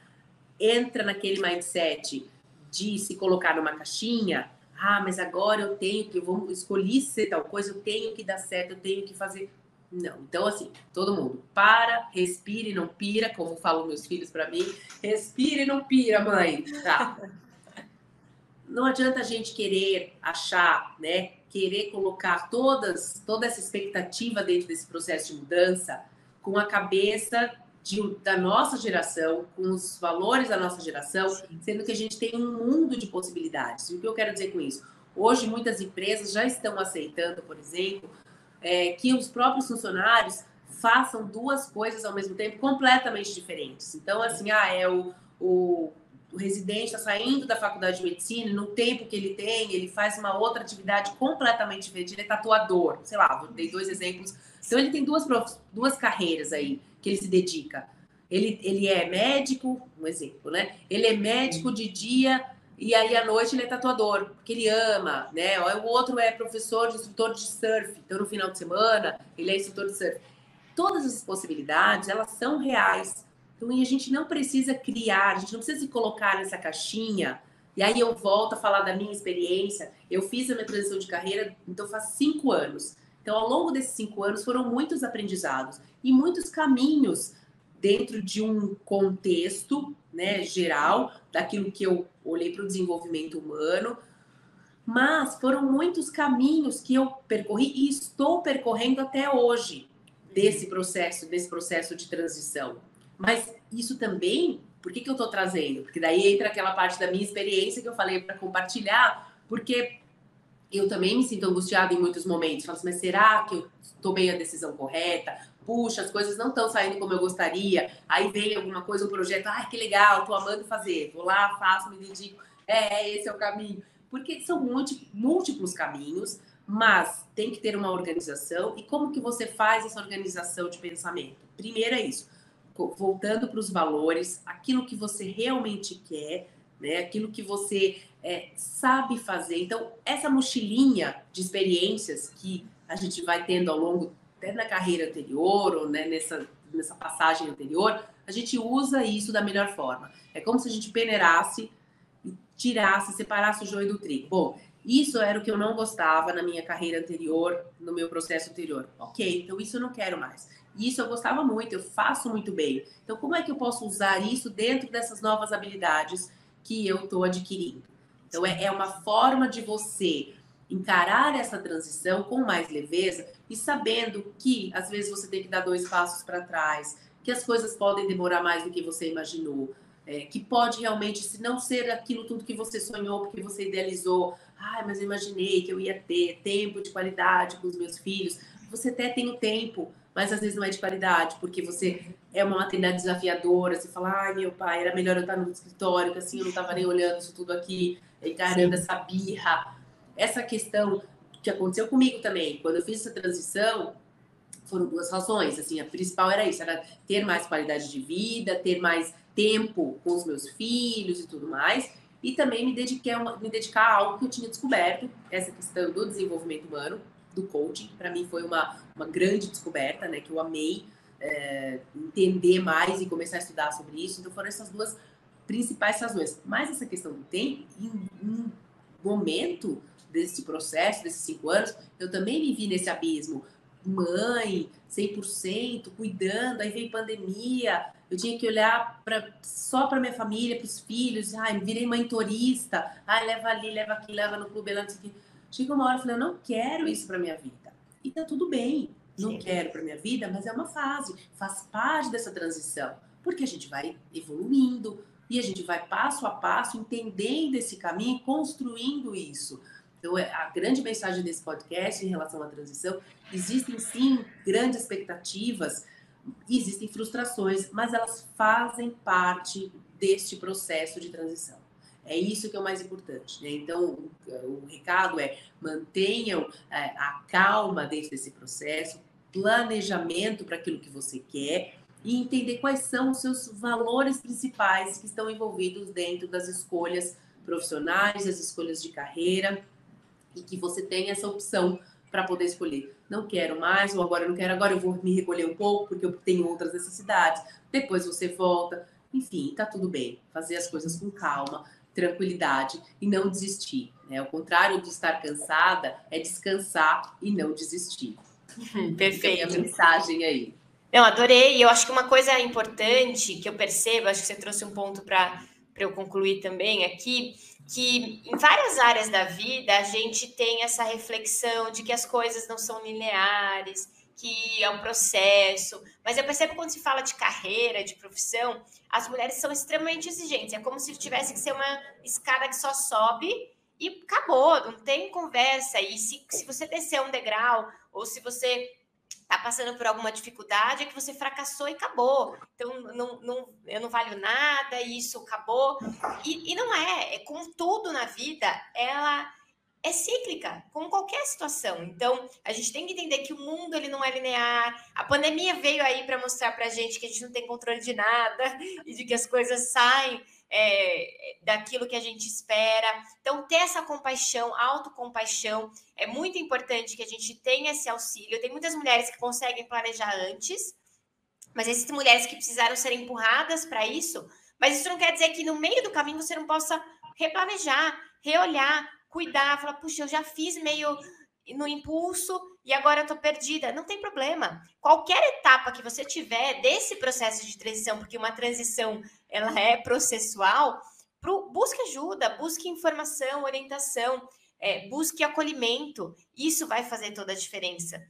entra 0.59 1.05
naquele 1.05 1.41
mindset 1.41 2.29
de 2.71 2.99
se 2.99 3.15
colocar 3.15 3.55
numa 3.55 3.77
caixinha 3.77 4.51
ah, 4.81 5.01
mas 5.03 5.19
agora 5.19 5.63
eu 5.63 5.77
tenho 5.77 6.09
que, 6.09 6.19
eu 6.19 6.25
vou 6.25 6.51
escolher 6.51 7.01
ser 7.01 7.27
tal 7.27 7.43
coisa, 7.43 7.71
eu 7.71 7.81
tenho 7.81 8.15
que 8.15 8.23
dar 8.23 8.39
certo, 8.39 8.73
eu 8.73 8.79
tenho 8.79 9.05
que 9.05 9.15
fazer. 9.15 9.51
Não, 9.91 10.19
então 10.21 10.47
assim, 10.47 10.71
todo 10.93 11.15
mundo 11.15 11.43
para, 11.53 12.09
respire, 12.13 12.75
não 12.75 12.87
pira, 12.87 13.33
como 13.35 13.57
falam 13.57 13.87
meus 13.87 14.07
filhos 14.07 14.31
para 14.31 14.51
mim, 14.51 14.65
respire, 15.03 15.65
não 15.65 15.83
pira, 15.83 16.21
mãe, 16.25 16.63
tá? 16.83 17.19
Não 18.69 18.85
adianta 18.85 19.21
a 19.21 19.23
gente 19.23 19.55
querer 19.55 20.15
achar, 20.21 20.95
né, 21.01 21.33
querer 21.49 21.91
colocar 21.91 22.51
todas, 22.51 23.23
toda 23.25 23.47
essa 23.47 23.61
expectativa 23.61 24.43
dentro 24.43 24.69
desse 24.69 24.87
processo 24.87 25.33
de 25.33 25.41
mudança 25.41 26.05
com 26.43 26.59
a 26.59 26.67
cabeça 26.67 27.51
de, 27.89 28.17
da 28.23 28.37
nossa 28.37 28.77
geração, 28.77 29.47
com 29.57 29.63
os 29.71 29.99
valores 29.99 30.51
da 30.51 30.59
nossa 30.59 30.79
geração, 30.83 31.27
Sim. 31.31 31.59
sendo 31.63 31.85
que 31.85 31.91
a 31.91 31.97
gente 31.97 32.19
tem 32.19 32.37
um 32.37 32.53
mundo 32.53 32.99
de 32.99 33.07
possibilidades. 33.07 33.89
E 33.89 33.95
o 33.95 34.01
que 34.01 34.07
eu 34.07 34.13
quero 34.13 34.35
dizer 34.35 34.53
com 34.53 34.61
isso? 34.61 34.87
Hoje, 35.17 35.47
muitas 35.47 35.81
empresas 35.81 36.31
já 36.31 36.45
estão 36.45 36.79
aceitando, 36.79 37.41
por 37.41 37.59
exemplo, 37.59 38.11
é, 38.61 38.93
que 38.93 39.15
os 39.15 39.29
próprios 39.29 39.67
funcionários 39.69 40.45
façam 40.69 41.27
duas 41.27 41.71
coisas 41.71 42.05
ao 42.05 42.15
mesmo 42.15 42.35
tempo 42.35 42.59
completamente 42.59 43.35
diferentes. 43.35 43.95
Então, 43.95 44.23
assim, 44.23 44.51
ah, 44.51 44.67
é 44.67 44.87
o, 44.87 45.15
o, 45.41 45.91
o 46.31 46.37
residente 46.37 46.95
está 46.95 46.99
saindo 46.99 47.47
da 47.47 47.57
faculdade 47.57 47.97
de 47.97 48.05
medicina, 48.05 48.53
no 48.53 48.67
tempo 48.67 49.07
que 49.07 49.17
ele 49.17 49.33
tem, 49.33 49.73
ele 49.73 49.89
faz 49.89 50.19
uma 50.19 50.37
outra 50.37 50.61
atividade 50.61 51.13
completamente 51.13 51.85
diferente, 51.85 52.13
ele 52.13 52.21
é 52.21 52.25
tatuador, 52.25 52.99
sei 53.03 53.17
lá, 53.17 53.49
dei 53.55 53.71
dois 53.71 53.89
exemplos. 53.89 54.35
Então, 54.65 54.79
ele 54.79 54.91
tem 54.91 55.03
duas, 55.03 55.27
duas 55.73 55.97
carreiras 55.97 56.53
aí 56.53 56.83
que 57.01 57.09
ele 57.09 57.17
se 57.17 57.29
dedica. 57.29 57.89
Ele, 58.31 58.61
ele 58.63 58.87
é 58.87 59.09
médico, 59.09 59.89
um 59.99 60.07
exemplo, 60.07 60.51
né? 60.51 60.77
Ele 60.91 61.07
é 61.07 61.17
médico 61.17 61.73
de 61.73 61.89
dia 61.89 62.45
e 62.77 62.95
aí 62.95 63.17
à 63.17 63.25
noite 63.25 63.57
ele 63.57 63.63
é 63.63 63.67
tatuador, 63.67 64.27
porque 64.27 64.53
ele 64.53 64.69
ama, 64.69 65.29
né? 65.33 65.59
O 65.77 65.87
outro 65.87 66.19
é 66.19 66.31
professor, 66.31 66.89
instrutor 66.89 67.33
de 67.33 67.41
surf, 67.41 67.95
então 68.05 68.19
no 68.19 68.27
final 68.27 68.51
de 68.51 68.59
semana 68.59 69.19
ele 69.37 69.51
é 69.51 69.57
instrutor 69.57 69.87
de 69.87 69.97
surf. 69.97 70.21
Todas 70.77 71.05
essas 71.05 71.25
possibilidades, 71.25 72.09
elas 72.09 72.31
são 72.33 72.59
reais. 72.59 73.27
Então 73.57 73.69
a 73.71 73.85
gente 73.85 74.13
não 74.13 74.27
precisa 74.27 74.75
criar, 74.75 75.37
a 75.37 75.39
gente 75.41 75.53
não 75.53 75.59
precisa 75.61 75.81
se 75.81 75.89
colocar 75.89 76.37
nessa 76.37 76.57
caixinha. 76.57 77.41
E 77.77 77.83
aí 77.83 77.99
eu 77.99 78.15
volto 78.15 78.53
a 78.53 78.57
falar 78.57 78.83
da 78.83 78.95
minha 78.95 79.11
experiência. 79.11 79.91
Eu 80.11 80.23
fiz 80.23 80.51
a 80.51 80.55
minha 80.55 80.67
transição 80.67 80.99
de 80.99 81.07
carreira, 81.07 81.57
então 81.67 81.89
faz 81.89 82.11
cinco 82.11 82.53
anos. 82.53 82.97
Então, 83.29 83.41
ao 83.41 83.47
longo 83.47 83.71
desses 83.71 83.91
cinco 83.91 84.25
anos, 84.25 84.43
foram 84.43 84.71
muitos 84.71 85.05
aprendizados 85.05 85.79
e 86.03 86.11
muitos 86.11 86.49
caminhos 86.49 87.35
dentro 87.79 88.23
de 88.23 88.41
um 88.41 88.75
contexto 88.87 89.95
né, 90.11 90.43
geral, 90.43 91.13
daquilo 91.31 91.71
que 91.71 91.85
eu 91.85 92.09
olhei 92.25 92.55
para 92.55 92.65
o 92.65 92.67
desenvolvimento 92.67 93.39
humano, 93.39 93.99
mas 94.87 95.39
foram 95.39 95.71
muitos 95.71 96.09
caminhos 96.09 96.81
que 96.81 96.95
eu 96.95 97.11
percorri 97.29 97.71
e 97.75 97.91
estou 97.91 98.41
percorrendo 98.41 99.03
até 99.03 99.31
hoje 99.31 99.91
desse 100.33 100.67
processo, 100.67 101.29
desse 101.29 101.51
processo 101.51 101.95
de 101.95 102.09
transição. 102.09 102.79
Mas 103.19 103.55
isso 103.71 103.99
também 103.99 104.59
Por 104.81 104.93
que, 104.93 105.01
que 105.01 105.11
eu 105.11 105.15
estou 105.15 105.29
trazendo? 105.29 105.83
Porque 105.83 106.01
daí 106.01 106.33
entra 106.33 106.49
aquela 106.49 106.71
parte 106.71 106.99
da 106.99 107.11
minha 107.11 107.25
experiência 107.25 107.83
que 107.83 107.89
eu 107.89 107.95
falei 107.95 108.21
para 108.21 108.39
compartilhar, 108.39 109.37
porque 109.49 109.99
eu 110.73 110.89
também 110.89 111.17
me 111.17 111.25
sinto 111.25 111.47
angustiada 111.47 111.95
em 111.95 111.99
muitos 111.99 112.27
momentos. 112.27 112.67
Falo 112.67 112.79
assim, 112.79 112.89
mas 112.89 113.01
será 113.01 113.45
que 113.45 113.55
eu 113.55 113.69
tomei 114.03 114.31
a 114.31 114.37
decisão 114.37 114.77
correta? 114.77 115.37
Puxa, 115.65 116.03
as 116.03 116.11
coisas 116.11 116.37
não 116.37 116.49
estão 116.49 116.71
saindo 116.71 116.99
como 116.99 117.13
eu 117.13 117.19
gostaria. 117.19 117.91
Aí 118.09 118.31
vem 118.31 118.55
alguma 118.57 118.83
coisa, 118.83 119.05
um 119.05 119.09
projeto, 119.09 119.47
ai, 119.47 119.69
que 119.69 119.77
legal, 119.77 120.25
tô 120.25 120.35
amando 120.35 120.65
fazer. 120.65 121.11
Vou 121.15 121.25
lá, 121.25 121.57
faço, 121.59 121.91
me 121.91 121.99
dedico. 121.99 122.43
É, 122.67 123.09
esse 123.11 123.29
é 123.29 123.33
o 123.33 123.39
caminho. 123.39 123.83
Porque 124.11 124.41
são 124.41 124.61
múltiplos 125.13 125.75
caminhos, 125.75 126.41
mas 126.67 127.27
tem 127.35 127.51
que 127.51 127.61
ter 127.61 127.77
uma 127.77 127.91
organização. 127.91 128.75
E 128.77 128.83
como 128.83 129.11
que 129.11 129.21
você 129.21 129.47
faz 129.47 129.85
essa 129.87 130.01
organização 130.01 130.69
de 130.69 130.79
pensamento? 130.79 131.37
Primeiro 131.57 131.95
é 131.95 132.03
isso, 132.03 132.29
voltando 132.97 133.49
para 133.49 133.59
os 133.59 133.71
valores, 133.71 134.41
aquilo 134.47 134.87
que 134.87 134.95
você 134.95 135.25
realmente 135.25 135.97
quer, 135.97 136.49
né? 136.81 136.99
Aquilo 136.99 137.31
que 137.31 137.43
você 137.43 138.03
é, 138.23 138.49
sabe 138.57 139.19
fazer. 139.19 139.63
Então, 139.63 139.93
essa 140.05 140.29
mochilinha 140.29 141.23
de 141.33 141.41
experiências 141.41 142.29
que 142.29 142.65
a 142.89 142.97
gente 142.97 143.23
vai 143.23 143.45
tendo 143.45 143.71
ao 143.71 143.79
longo 143.79 144.13
até 144.37 144.53
da 144.53 144.67
carreira 144.67 145.09
anterior 145.09 145.77
ou 145.77 145.89
né, 145.89 146.07
nessa, 146.07 146.49
nessa 146.73 146.95
passagem 146.95 147.49
anterior, 147.49 148.03
a 148.27 148.33
gente 148.33 148.59
usa 148.59 149.05
isso 149.05 149.33
da 149.33 149.43
melhor 149.43 149.75
forma. 149.75 150.13
É 150.33 150.41
como 150.41 150.59
se 150.59 150.69
a 150.69 150.73
gente 150.73 150.91
peneirasse 150.91 151.71
tirasse, 152.59 153.13
separasse 153.13 153.63
o 153.63 153.67
joio 153.67 153.89
do 153.89 153.99
trigo. 153.99 154.29
Bom, 154.29 154.61
isso 154.85 155.19
era 155.19 155.39
o 155.39 155.43
que 155.43 155.51
eu 155.51 155.57
não 155.57 155.75
gostava 155.75 156.33
na 156.33 156.43
minha 156.43 156.63
carreira 156.63 156.99
anterior, 156.99 157.65
no 157.79 157.95
meu 157.95 158.09
processo 158.09 158.51
anterior. 158.51 158.89
Ok, 158.99 159.43
então 159.43 159.61
isso 159.61 159.77
eu 159.77 159.81
não 159.81 159.93
quero 159.93 160.19
mais. 160.19 160.49
Isso 160.77 161.01
eu 161.01 161.09
gostava 161.09 161.43
muito, 161.43 161.73
eu 161.73 161.83
faço 161.83 162.29
muito 162.29 162.53
bem. 162.53 162.85
Então, 163.05 163.17
como 163.17 163.35
é 163.35 163.43
que 163.43 163.51
eu 163.51 163.57
posso 163.57 163.87
usar 163.87 164.19
isso 164.19 164.51
dentro 164.51 164.91
dessas 164.91 165.21
novas 165.21 165.53
habilidades 165.53 166.31
que 166.65 166.87
eu 166.87 167.05
estou 167.05 167.25
adquirindo? 167.25 167.83
Então, 168.29 168.45
é, 168.45 168.65
é 168.65 168.71
uma 168.71 168.87
forma 169.03 169.49
de 169.49 169.63
você 169.63 170.35
encarar 170.71 171.39
essa 171.39 171.59
transição 171.59 172.23
com 172.23 172.39
mais 172.39 172.69
leveza 172.69 173.27
e 173.49 173.57
sabendo 173.57 174.35
que 174.39 174.71
às 174.75 174.91
vezes 174.91 175.11
você 175.11 175.27
tem 175.27 175.43
que 175.43 175.49
dar 175.49 175.61
dois 175.61 175.89
passos 175.89 176.23
para 176.23 176.43
trás, 176.43 176.97
que 177.25 177.31
as 177.31 177.45
coisas 177.45 177.75
podem 177.75 178.07
demorar 178.07 178.43
mais 178.43 178.65
do 178.65 178.71
que 178.71 178.83
você 178.83 179.11
imaginou, 179.11 179.75
é, 180.07 180.21
que 180.21 180.41
pode 180.41 180.81
realmente 180.81 181.21
se 181.21 181.41
não 181.41 181.59
ser 181.59 181.91
aquilo 181.91 182.27
tudo 182.27 182.45
que 182.45 182.55
você 182.55 182.81
sonhou, 182.81 183.21
porque 183.21 183.43
você 183.43 183.69
idealizou, 183.69 184.35
ai, 184.59 184.87
mas 184.87 184.99
eu 184.99 185.05
imaginei 185.05 185.63
que 185.63 185.71
eu 185.71 185.81
ia 185.81 186.03
ter 186.07 186.41
tempo 186.43 186.83
de 186.83 186.91
qualidade 186.91 187.57
com 187.57 187.69
os 187.69 187.77
meus 187.77 187.99
filhos. 187.99 188.39
Você 188.71 188.91
até 188.91 189.09
tem 189.09 189.29
o 189.29 189.37
tempo, 189.37 189.93
mas 190.19 190.33
às 190.33 190.41
vezes 190.41 190.57
não 190.57 190.65
é 190.65 190.69
de 190.69 190.79
qualidade, 190.79 191.37
porque 191.39 191.63
você 191.63 192.03
é 192.35 192.43
uma 192.43 192.57
maternidade 192.57 192.97
desafiadora, 192.97 193.81
você 193.81 193.87
fala, 193.87 194.11
ai, 194.11 194.35
meu 194.35 194.51
pai, 194.51 194.81
era 194.81 194.93
melhor 194.93 195.15
eu 195.15 195.21
estar 195.21 195.37
no 195.37 195.49
escritório, 195.49 196.11
que 196.11 196.19
assim 196.19 196.39
eu 196.39 196.43
não 196.43 196.49
estava 196.49 196.75
nem 196.75 196.85
olhando 196.85 197.21
isso 197.21 197.33
tudo 197.33 197.53
aqui, 197.53 198.01
encarando 198.21 198.75
essa 198.75 198.97
birra. 198.97 199.77
Essa 200.17 200.43
questão 200.43 201.01
que 201.41 201.49
aconteceu 201.49 201.87
comigo 201.87 202.21
também, 202.21 202.59
quando 202.59 202.75
eu 202.75 202.83
fiz 202.83 203.07
essa 203.07 203.13
transição, 203.13 203.95
foram 204.65 204.87
duas 204.87 205.09
razões, 205.13 205.57
assim, 205.57 205.79
a 205.79 205.85
principal 205.85 206.29
era 206.33 206.45
isso, 206.45 206.65
era 206.65 206.83
ter 207.07 207.25
mais 207.25 207.47
qualidade 207.47 207.89
de 207.89 208.01
vida, 208.01 208.57
ter 208.57 208.81
mais 208.81 209.15
tempo 209.37 210.01
com 210.03 210.17
os 210.17 210.27
meus 210.27 210.49
filhos 210.49 211.21
e 211.21 211.29
tudo 211.29 211.47
mais, 211.47 211.93
e 212.21 212.33
também 212.33 212.67
me, 212.67 212.75
dediquei 212.75 213.13
a 213.13 213.21
uma, 213.21 213.37
me 213.37 213.49
dedicar 213.49 213.83
a 213.83 213.95
algo 213.99 214.19
que 214.19 214.25
eu 214.25 214.31
tinha 214.31 214.49
descoberto, 214.49 215.09
essa 215.31 215.53
questão 215.53 215.93
do 215.93 216.05
desenvolvimento 216.07 216.67
humano, 216.67 217.01
do 217.41 217.49
coaching. 217.49 217.91
Para 217.99 218.11
mim 218.11 218.27
foi 218.27 218.43
uma, 218.43 218.79
uma 218.95 219.07
grande 219.07 219.49
descoberta, 219.49 220.09
né? 220.09 220.21
Que 220.21 220.31
eu 220.31 220.41
amei 220.41 220.85
é, 221.21 221.81
entender 221.95 222.61
mais 222.61 223.01
e 223.01 223.07
começar 223.07 223.37
a 223.37 223.41
estudar 223.41 223.73
sobre 223.73 224.05
isso. 224.05 224.21
Então 224.21 224.33
foram 224.33 224.49
essas 224.49 224.69
duas 224.69 224.97
principais 225.47 226.01
razões. 226.01 226.41
Mas 226.45 226.71
essa 226.71 226.87
questão 226.87 227.13
do 227.13 227.23
tempo, 227.25 227.65
em 227.81 228.09
um 228.23 228.51
momento 229.03 229.81
desse 230.11 230.43
processo, 230.43 231.03
desses 231.03 231.21
cinco 231.21 231.51
anos, 231.51 231.75
eu 231.99 232.11
também 232.11 232.41
me 232.41 232.55
vi 232.55 232.67
nesse 232.67 232.89
abismo. 232.89 233.45
Mãe, 233.85 234.69
100%, 234.91 235.91
cuidando, 235.97 236.61
aí 236.61 236.71
veio 236.71 236.91
pandemia, 236.91 237.87
eu 238.11 238.17
tinha 238.17 238.39
que 238.39 238.47
olhar 238.47 239.03
pra, 239.05 239.31
só 239.43 239.87
para 239.87 240.01
minha 240.01 240.13
família, 240.13 240.57
para 240.57 240.65
os 240.65 240.81
filhos, 240.81 241.35
ai, 241.35 241.59
virei 241.61 241.87
mãe 241.87 242.07
turista, 242.09 242.91
ai, 243.07 243.27
leva 243.27 243.49
ali, 243.49 243.71
leva 243.71 243.93
aqui, 243.95 244.13
leva 244.13 244.37
no 244.37 244.47
clube, 244.47 244.73
leva 244.73 244.91
aqui. 244.91 245.13
Chega 245.51 245.75
uma 245.75 245.87
hora 245.87 245.97
e 245.97 246.01
falei, 246.01 246.17
eu 246.17 246.21
não 246.21 246.39
quero 246.39 246.87
isso 246.87 247.07
para 247.07 247.19
minha 247.19 247.37
vida. 247.37 247.73
E 248.05 248.11
tá 248.11 248.25
tudo 248.25 248.49
bem, 248.49 248.91
não 249.19 249.33
Sim. 249.33 249.39
quero 249.39 249.71
para 249.71 249.83
minha 249.83 249.97
vida, 249.97 250.31
mas 250.33 250.47
é 250.47 250.53
uma 250.53 250.67
fase, 250.67 251.15
faz 251.35 251.67
parte 251.71 252.11
dessa 252.11 252.31
transição, 252.31 252.95
porque 253.23 253.45
a 253.45 253.47
gente 253.47 253.69
vai 253.69 253.97
evoluindo 254.15 255.03
e 255.29 255.39
a 255.39 255.43
gente 255.43 255.63
vai 255.63 255.87
passo 255.87 256.27
a 256.27 256.31
passo 256.31 256.79
entendendo 256.79 257.55
esse 257.55 257.77
caminho, 257.77 258.21
construindo 258.21 259.15
isso. 259.15 259.61
Então, 259.99 260.17
é, 260.17 260.33
a 260.33 260.49
grande 260.51 260.81
mensagem 260.81 261.23
desse 261.23 261.43
podcast 261.43 262.05
em 262.05 262.09
relação 262.09 262.43
à 262.43 262.47
transição, 262.47 263.01
existem 263.33 263.79
sim 263.79 264.25
grandes 264.47 264.81
expectativas, 264.81 265.85
existem 266.49 266.89
frustrações, 266.89 267.71
mas 267.73 267.93
elas 267.93 268.27
fazem 268.37 268.91
parte 268.91 269.73
deste 269.99 270.37
processo 270.37 271.01
de 271.01 271.09
transição. 271.11 271.59
É 272.09 272.17
isso 272.17 272.51
que 272.51 272.57
é 272.57 272.61
o 272.61 272.65
mais 272.65 272.81
importante. 272.81 273.43
Né? 273.43 273.51
Então, 273.51 273.99
o, 274.27 274.33
o, 274.33 274.67
recado 274.67 275.21
é 275.21 275.39
mantenham 275.61 276.49
é, 276.71 276.87
a 276.97 277.23
calma 277.29 277.87
dentro 277.87 278.11
desse 278.11 278.31
processo, 278.31 279.01
planejamento 279.33 280.45
para 280.45 280.57
aquilo 280.57 280.81
que 280.81 280.89
você 280.89 281.19
quer 281.19 281.75
e 282.05 282.21
entender 282.21 282.59
quais 282.59 282.81
são 282.81 283.11
os 283.11 283.19
seus 283.19 283.49
valores 283.49 284.21
principais 284.21 284.99
que 284.99 285.07
estão 285.07 285.29
envolvidos 285.29 285.91
dentro 285.91 286.27
das 286.29 286.49
escolhas 286.49 287.17
profissionais, 287.45 288.27
as 288.27 288.39
escolhas 288.39 288.83
de 288.83 288.91
carreira 288.91 289.63
e 290.35 290.43
que 290.43 290.57
você 290.57 290.83
tenha 290.83 291.13
essa 291.13 291.27
opção 291.27 291.79
para 292.11 292.25
poder 292.25 292.45
escolher. 292.45 292.95
Não 293.09 293.27
quero 293.27 293.59
mais, 293.59 293.97
ou 293.97 294.03
agora 294.03 294.29
não 294.29 294.35
quero, 294.35 294.55
agora 294.55 294.73
eu 294.73 294.81
vou 294.81 294.99
me 295.03 295.15
recolher 295.15 295.47
um 295.47 295.55
pouco 295.55 295.89
porque 295.89 296.07
eu 296.07 296.13
tenho 296.13 296.47
outras 296.47 296.73
necessidades. 296.73 297.43
Depois 297.71 298.07
você 298.07 298.29
volta. 298.29 298.87
Enfim, 299.13 299.55
tá 299.57 299.65
tudo 299.65 299.89
bem. 299.89 300.21
Fazer 300.33 300.57
as 300.57 300.69
coisas 300.69 300.97
com 300.97 301.11
calma 301.11 301.65
tranquilidade 301.99 302.81
e 303.01 303.07
não 303.09 303.29
desistir. 303.29 303.93
Né? 304.09 304.23
O 304.23 304.27
contrário 304.27 304.81
de 304.81 304.89
estar 304.89 305.21
cansada 305.21 305.97
é 306.11 306.21
descansar 306.21 307.17
e 307.21 307.33
não 307.33 307.53
desistir. 307.53 308.17
Perfeito. 308.97 309.55
a 309.55 309.59
mensagem 309.59 310.25
aí. 310.25 310.55
Não, 310.93 311.05
adorei. 311.05 311.63
Eu 311.63 311.69
acho 311.69 311.87
que 311.87 311.93
uma 311.93 312.05
coisa 312.05 312.39
importante 312.39 313.35
que 313.35 313.49
eu 313.49 313.55
percebo, 313.55 314.09
acho 314.09 314.21
que 314.21 314.29
você 314.29 314.37
trouxe 314.37 314.65
um 314.65 314.71
ponto 314.71 315.03
para 315.03 315.43
eu 315.77 315.93
concluir 315.93 316.41
também 316.41 316.85
aqui, 316.85 317.35
que 317.67 318.23
em 318.25 318.37
várias 318.39 318.79
áreas 318.79 319.09
da 319.11 319.25
vida 319.25 319.77
a 319.77 319.83
gente 319.83 320.29
tem 320.29 320.63
essa 320.63 320.85
reflexão 320.85 321.71
de 321.71 321.83
que 321.83 321.93
as 321.93 322.07
coisas 322.07 322.49
não 322.49 322.57
são 322.57 322.83
lineares, 322.83 323.89
que 324.19 324.63
é 324.63 324.69
um 324.69 324.81
processo. 324.81 325.81
Mas 326.05 326.19
eu 326.19 326.25
percebo 326.25 326.57
quando 326.57 326.71
se 326.71 326.81
fala 326.81 327.03
de 327.03 327.15
carreira, 327.15 327.85
de 327.85 327.95
profissão, 327.95 328.65
as 328.91 329.09
mulheres 329.09 329.37
são 329.37 329.53
extremamente 329.53 330.09
exigentes. 330.09 330.53
É 330.53 330.59
como 330.59 330.79
se 330.81 330.95
tivesse 330.97 331.33
que 331.33 331.39
ser 331.39 331.53
uma 331.53 331.83
escada 332.05 332.49
que 332.49 332.57
só 332.57 332.75
sobe 332.75 333.33
e 333.79 334.03
acabou, 334.03 334.65
não 334.65 334.81
tem 334.81 335.11
conversa. 335.13 335.81
E 335.81 335.97
se, 335.97 336.27
se 336.31 336.45
você 336.45 336.67
descer 336.67 337.01
um 337.01 337.11
degrau, 337.13 337.71
ou 337.93 338.05
se 338.05 338.21
você 338.21 338.69
está 339.23 339.39
passando 339.39 339.77
por 339.77 339.87
alguma 339.87 340.11
dificuldade, 340.11 340.83
é 340.83 340.87
que 340.87 340.95
você 340.95 341.15
fracassou 341.15 341.69
e 341.69 341.75
acabou. 341.75 342.37
Então, 342.55 342.81
não, 342.95 343.21
não, 343.21 343.49
eu 343.67 343.81
não 343.81 343.89
valho 343.89 344.19
nada, 344.19 344.81
isso 344.83 345.19
acabou. 345.21 345.79
E, 346.25 346.53
e 346.53 346.55
não 346.57 346.75
é, 346.75 347.15
é 347.15 347.19
com 347.21 347.53
tudo 347.53 347.93
na 347.93 348.07
vida, 348.07 348.49
ela 348.75 349.33
é 349.83 349.93
cíclica, 349.93 350.65
como 350.73 350.91
qualquer 350.91 351.25
situação. 351.25 351.83
Então, 351.85 352.29
a 352.45 352.53
gente 352.53 352.73
tem 352.73 352.87
que 352.87 352.93
entender 352.93 353.19
que 353.19 353.33
o 353.33 353.39
mundo 353.39 353.75
ele 353.75 353.89
não 353.89 354.05
é 354.05 354.11
linear. 354.11 354.91
A 354.95 355.05
pandemia 355.05 355.55
veio 355.55 355.83
aí 355.83 356.05
para 356.05 356.19
mostrar 356.19 356.53
para 356.53 356.67
a 356.67 356.71
gente 356.71 356.99
que 356.99 357.07
a 357.07 357.09
gente 357.09 357.23
não 357.23 357.33
tem 357.33 357.47
controle 357.47 357.81
de 357.81 357.95
nada 357.95 358.59
e 358.85 358.95
de 358.95 359.05
que 359.05 359.15
as 359.15 359.27
coisas 359.27 359.71
saem 359.71 360.23
é, 360.51 361.37
daquilo 361.43 361.87
que 361.87 361.97
a 361.97 362.01
gente 362.01 362.27
espera. 362.27 363.03
Então, 363.21 363.47
ter 363.47 363.57
essa 363.57 363.83
compaixão, 363.83 364.55
autocompaixão, 364.59 365.71
é 365.97 366.07
muito 366.07 366.39
importante 366.39 366.97
que 366.97 367.03
a 367.03 367.07
gente 367.07 367.35
tenha 367.37 367.73
esse 367.73 367.89
auxílio. 367.89 368.41
Tem 368.41 368.51
muitas 368.51 368.75
mulheres 368.75 369.11
que 369.11 369.19
conseguem 369.19 369.69
planejar 369.69 370.13
antes, 370.31 370.75
mas 371.55 371.69
existem 371.69 371.95
mulheres 371.95 372.27
que 372.27 372.37
precisaram 372.37 372.75
ser 372.75 372.93
empurradas 372.93 373.65
para 373.65 373.87
isso. 373.87 374.29
Mas 374.61 374.81
isso 374.81 374.89
não 374.89 374.99
quer 374.99 375.13
dizer 375.13 375.31
que 375.31 375.45
no 375.45 375.55
meio 375.55 375.83
do 375.83 375.91
caminho 375.91 376.21
você 376.21 376.35
não 376.35 376.47
possa 376.47 376.83
replanejar, 377.17 377.97
reolhar, 378.23 378.98
cuidar, 379.09 379.61
falar, 379.61 379.75
puxa, 379.75 380.03
eu 380.03 380.09
já 380.09 380.23
fiz 380.23 380.61
meio 380.63 380.97
no 381.55 381.67
impulso 381.67 382.39
e 382.65 382.73
agora 382.73 383.01
eu 383.01 383.07
tô 383.07 383.17
perdida. 383.17 383.73
Não 383.73 383.85
tem 383.85 384.01
problema. 384.01 384.61
Qualquer 384.81 385.23
etapa 385.39 385.73
que 385.73 385.83
você 385.83 386.05
tiver 386.05 386.61
desse 386.61 386.97
processo 386.97 387.47
de 387.47 387.57
transição, 387.57 387.99
porque 387.99 388.19
uma 388.19 388.33
transição 388.33 389.03
ela 389.29 389.59
é 389.59 389.77
processual, 389.79 390.81
pro, 391.21 391.51
busque 391.51 391.81
ajuda, 391.83 392.37
busque 392.37 392.69
informação, 392.69 393.45
orientação, 393.45 394.29
é, 394.61 394.89
busque 394.89 395.25
acolhimento. 395.25 396.15
Isso 396.37 396.67
vai 396.67 396.85
fazer 396.85 397.13
toda 397.13 397.33
a 397.33 397.37
diferença. 397.37 398.03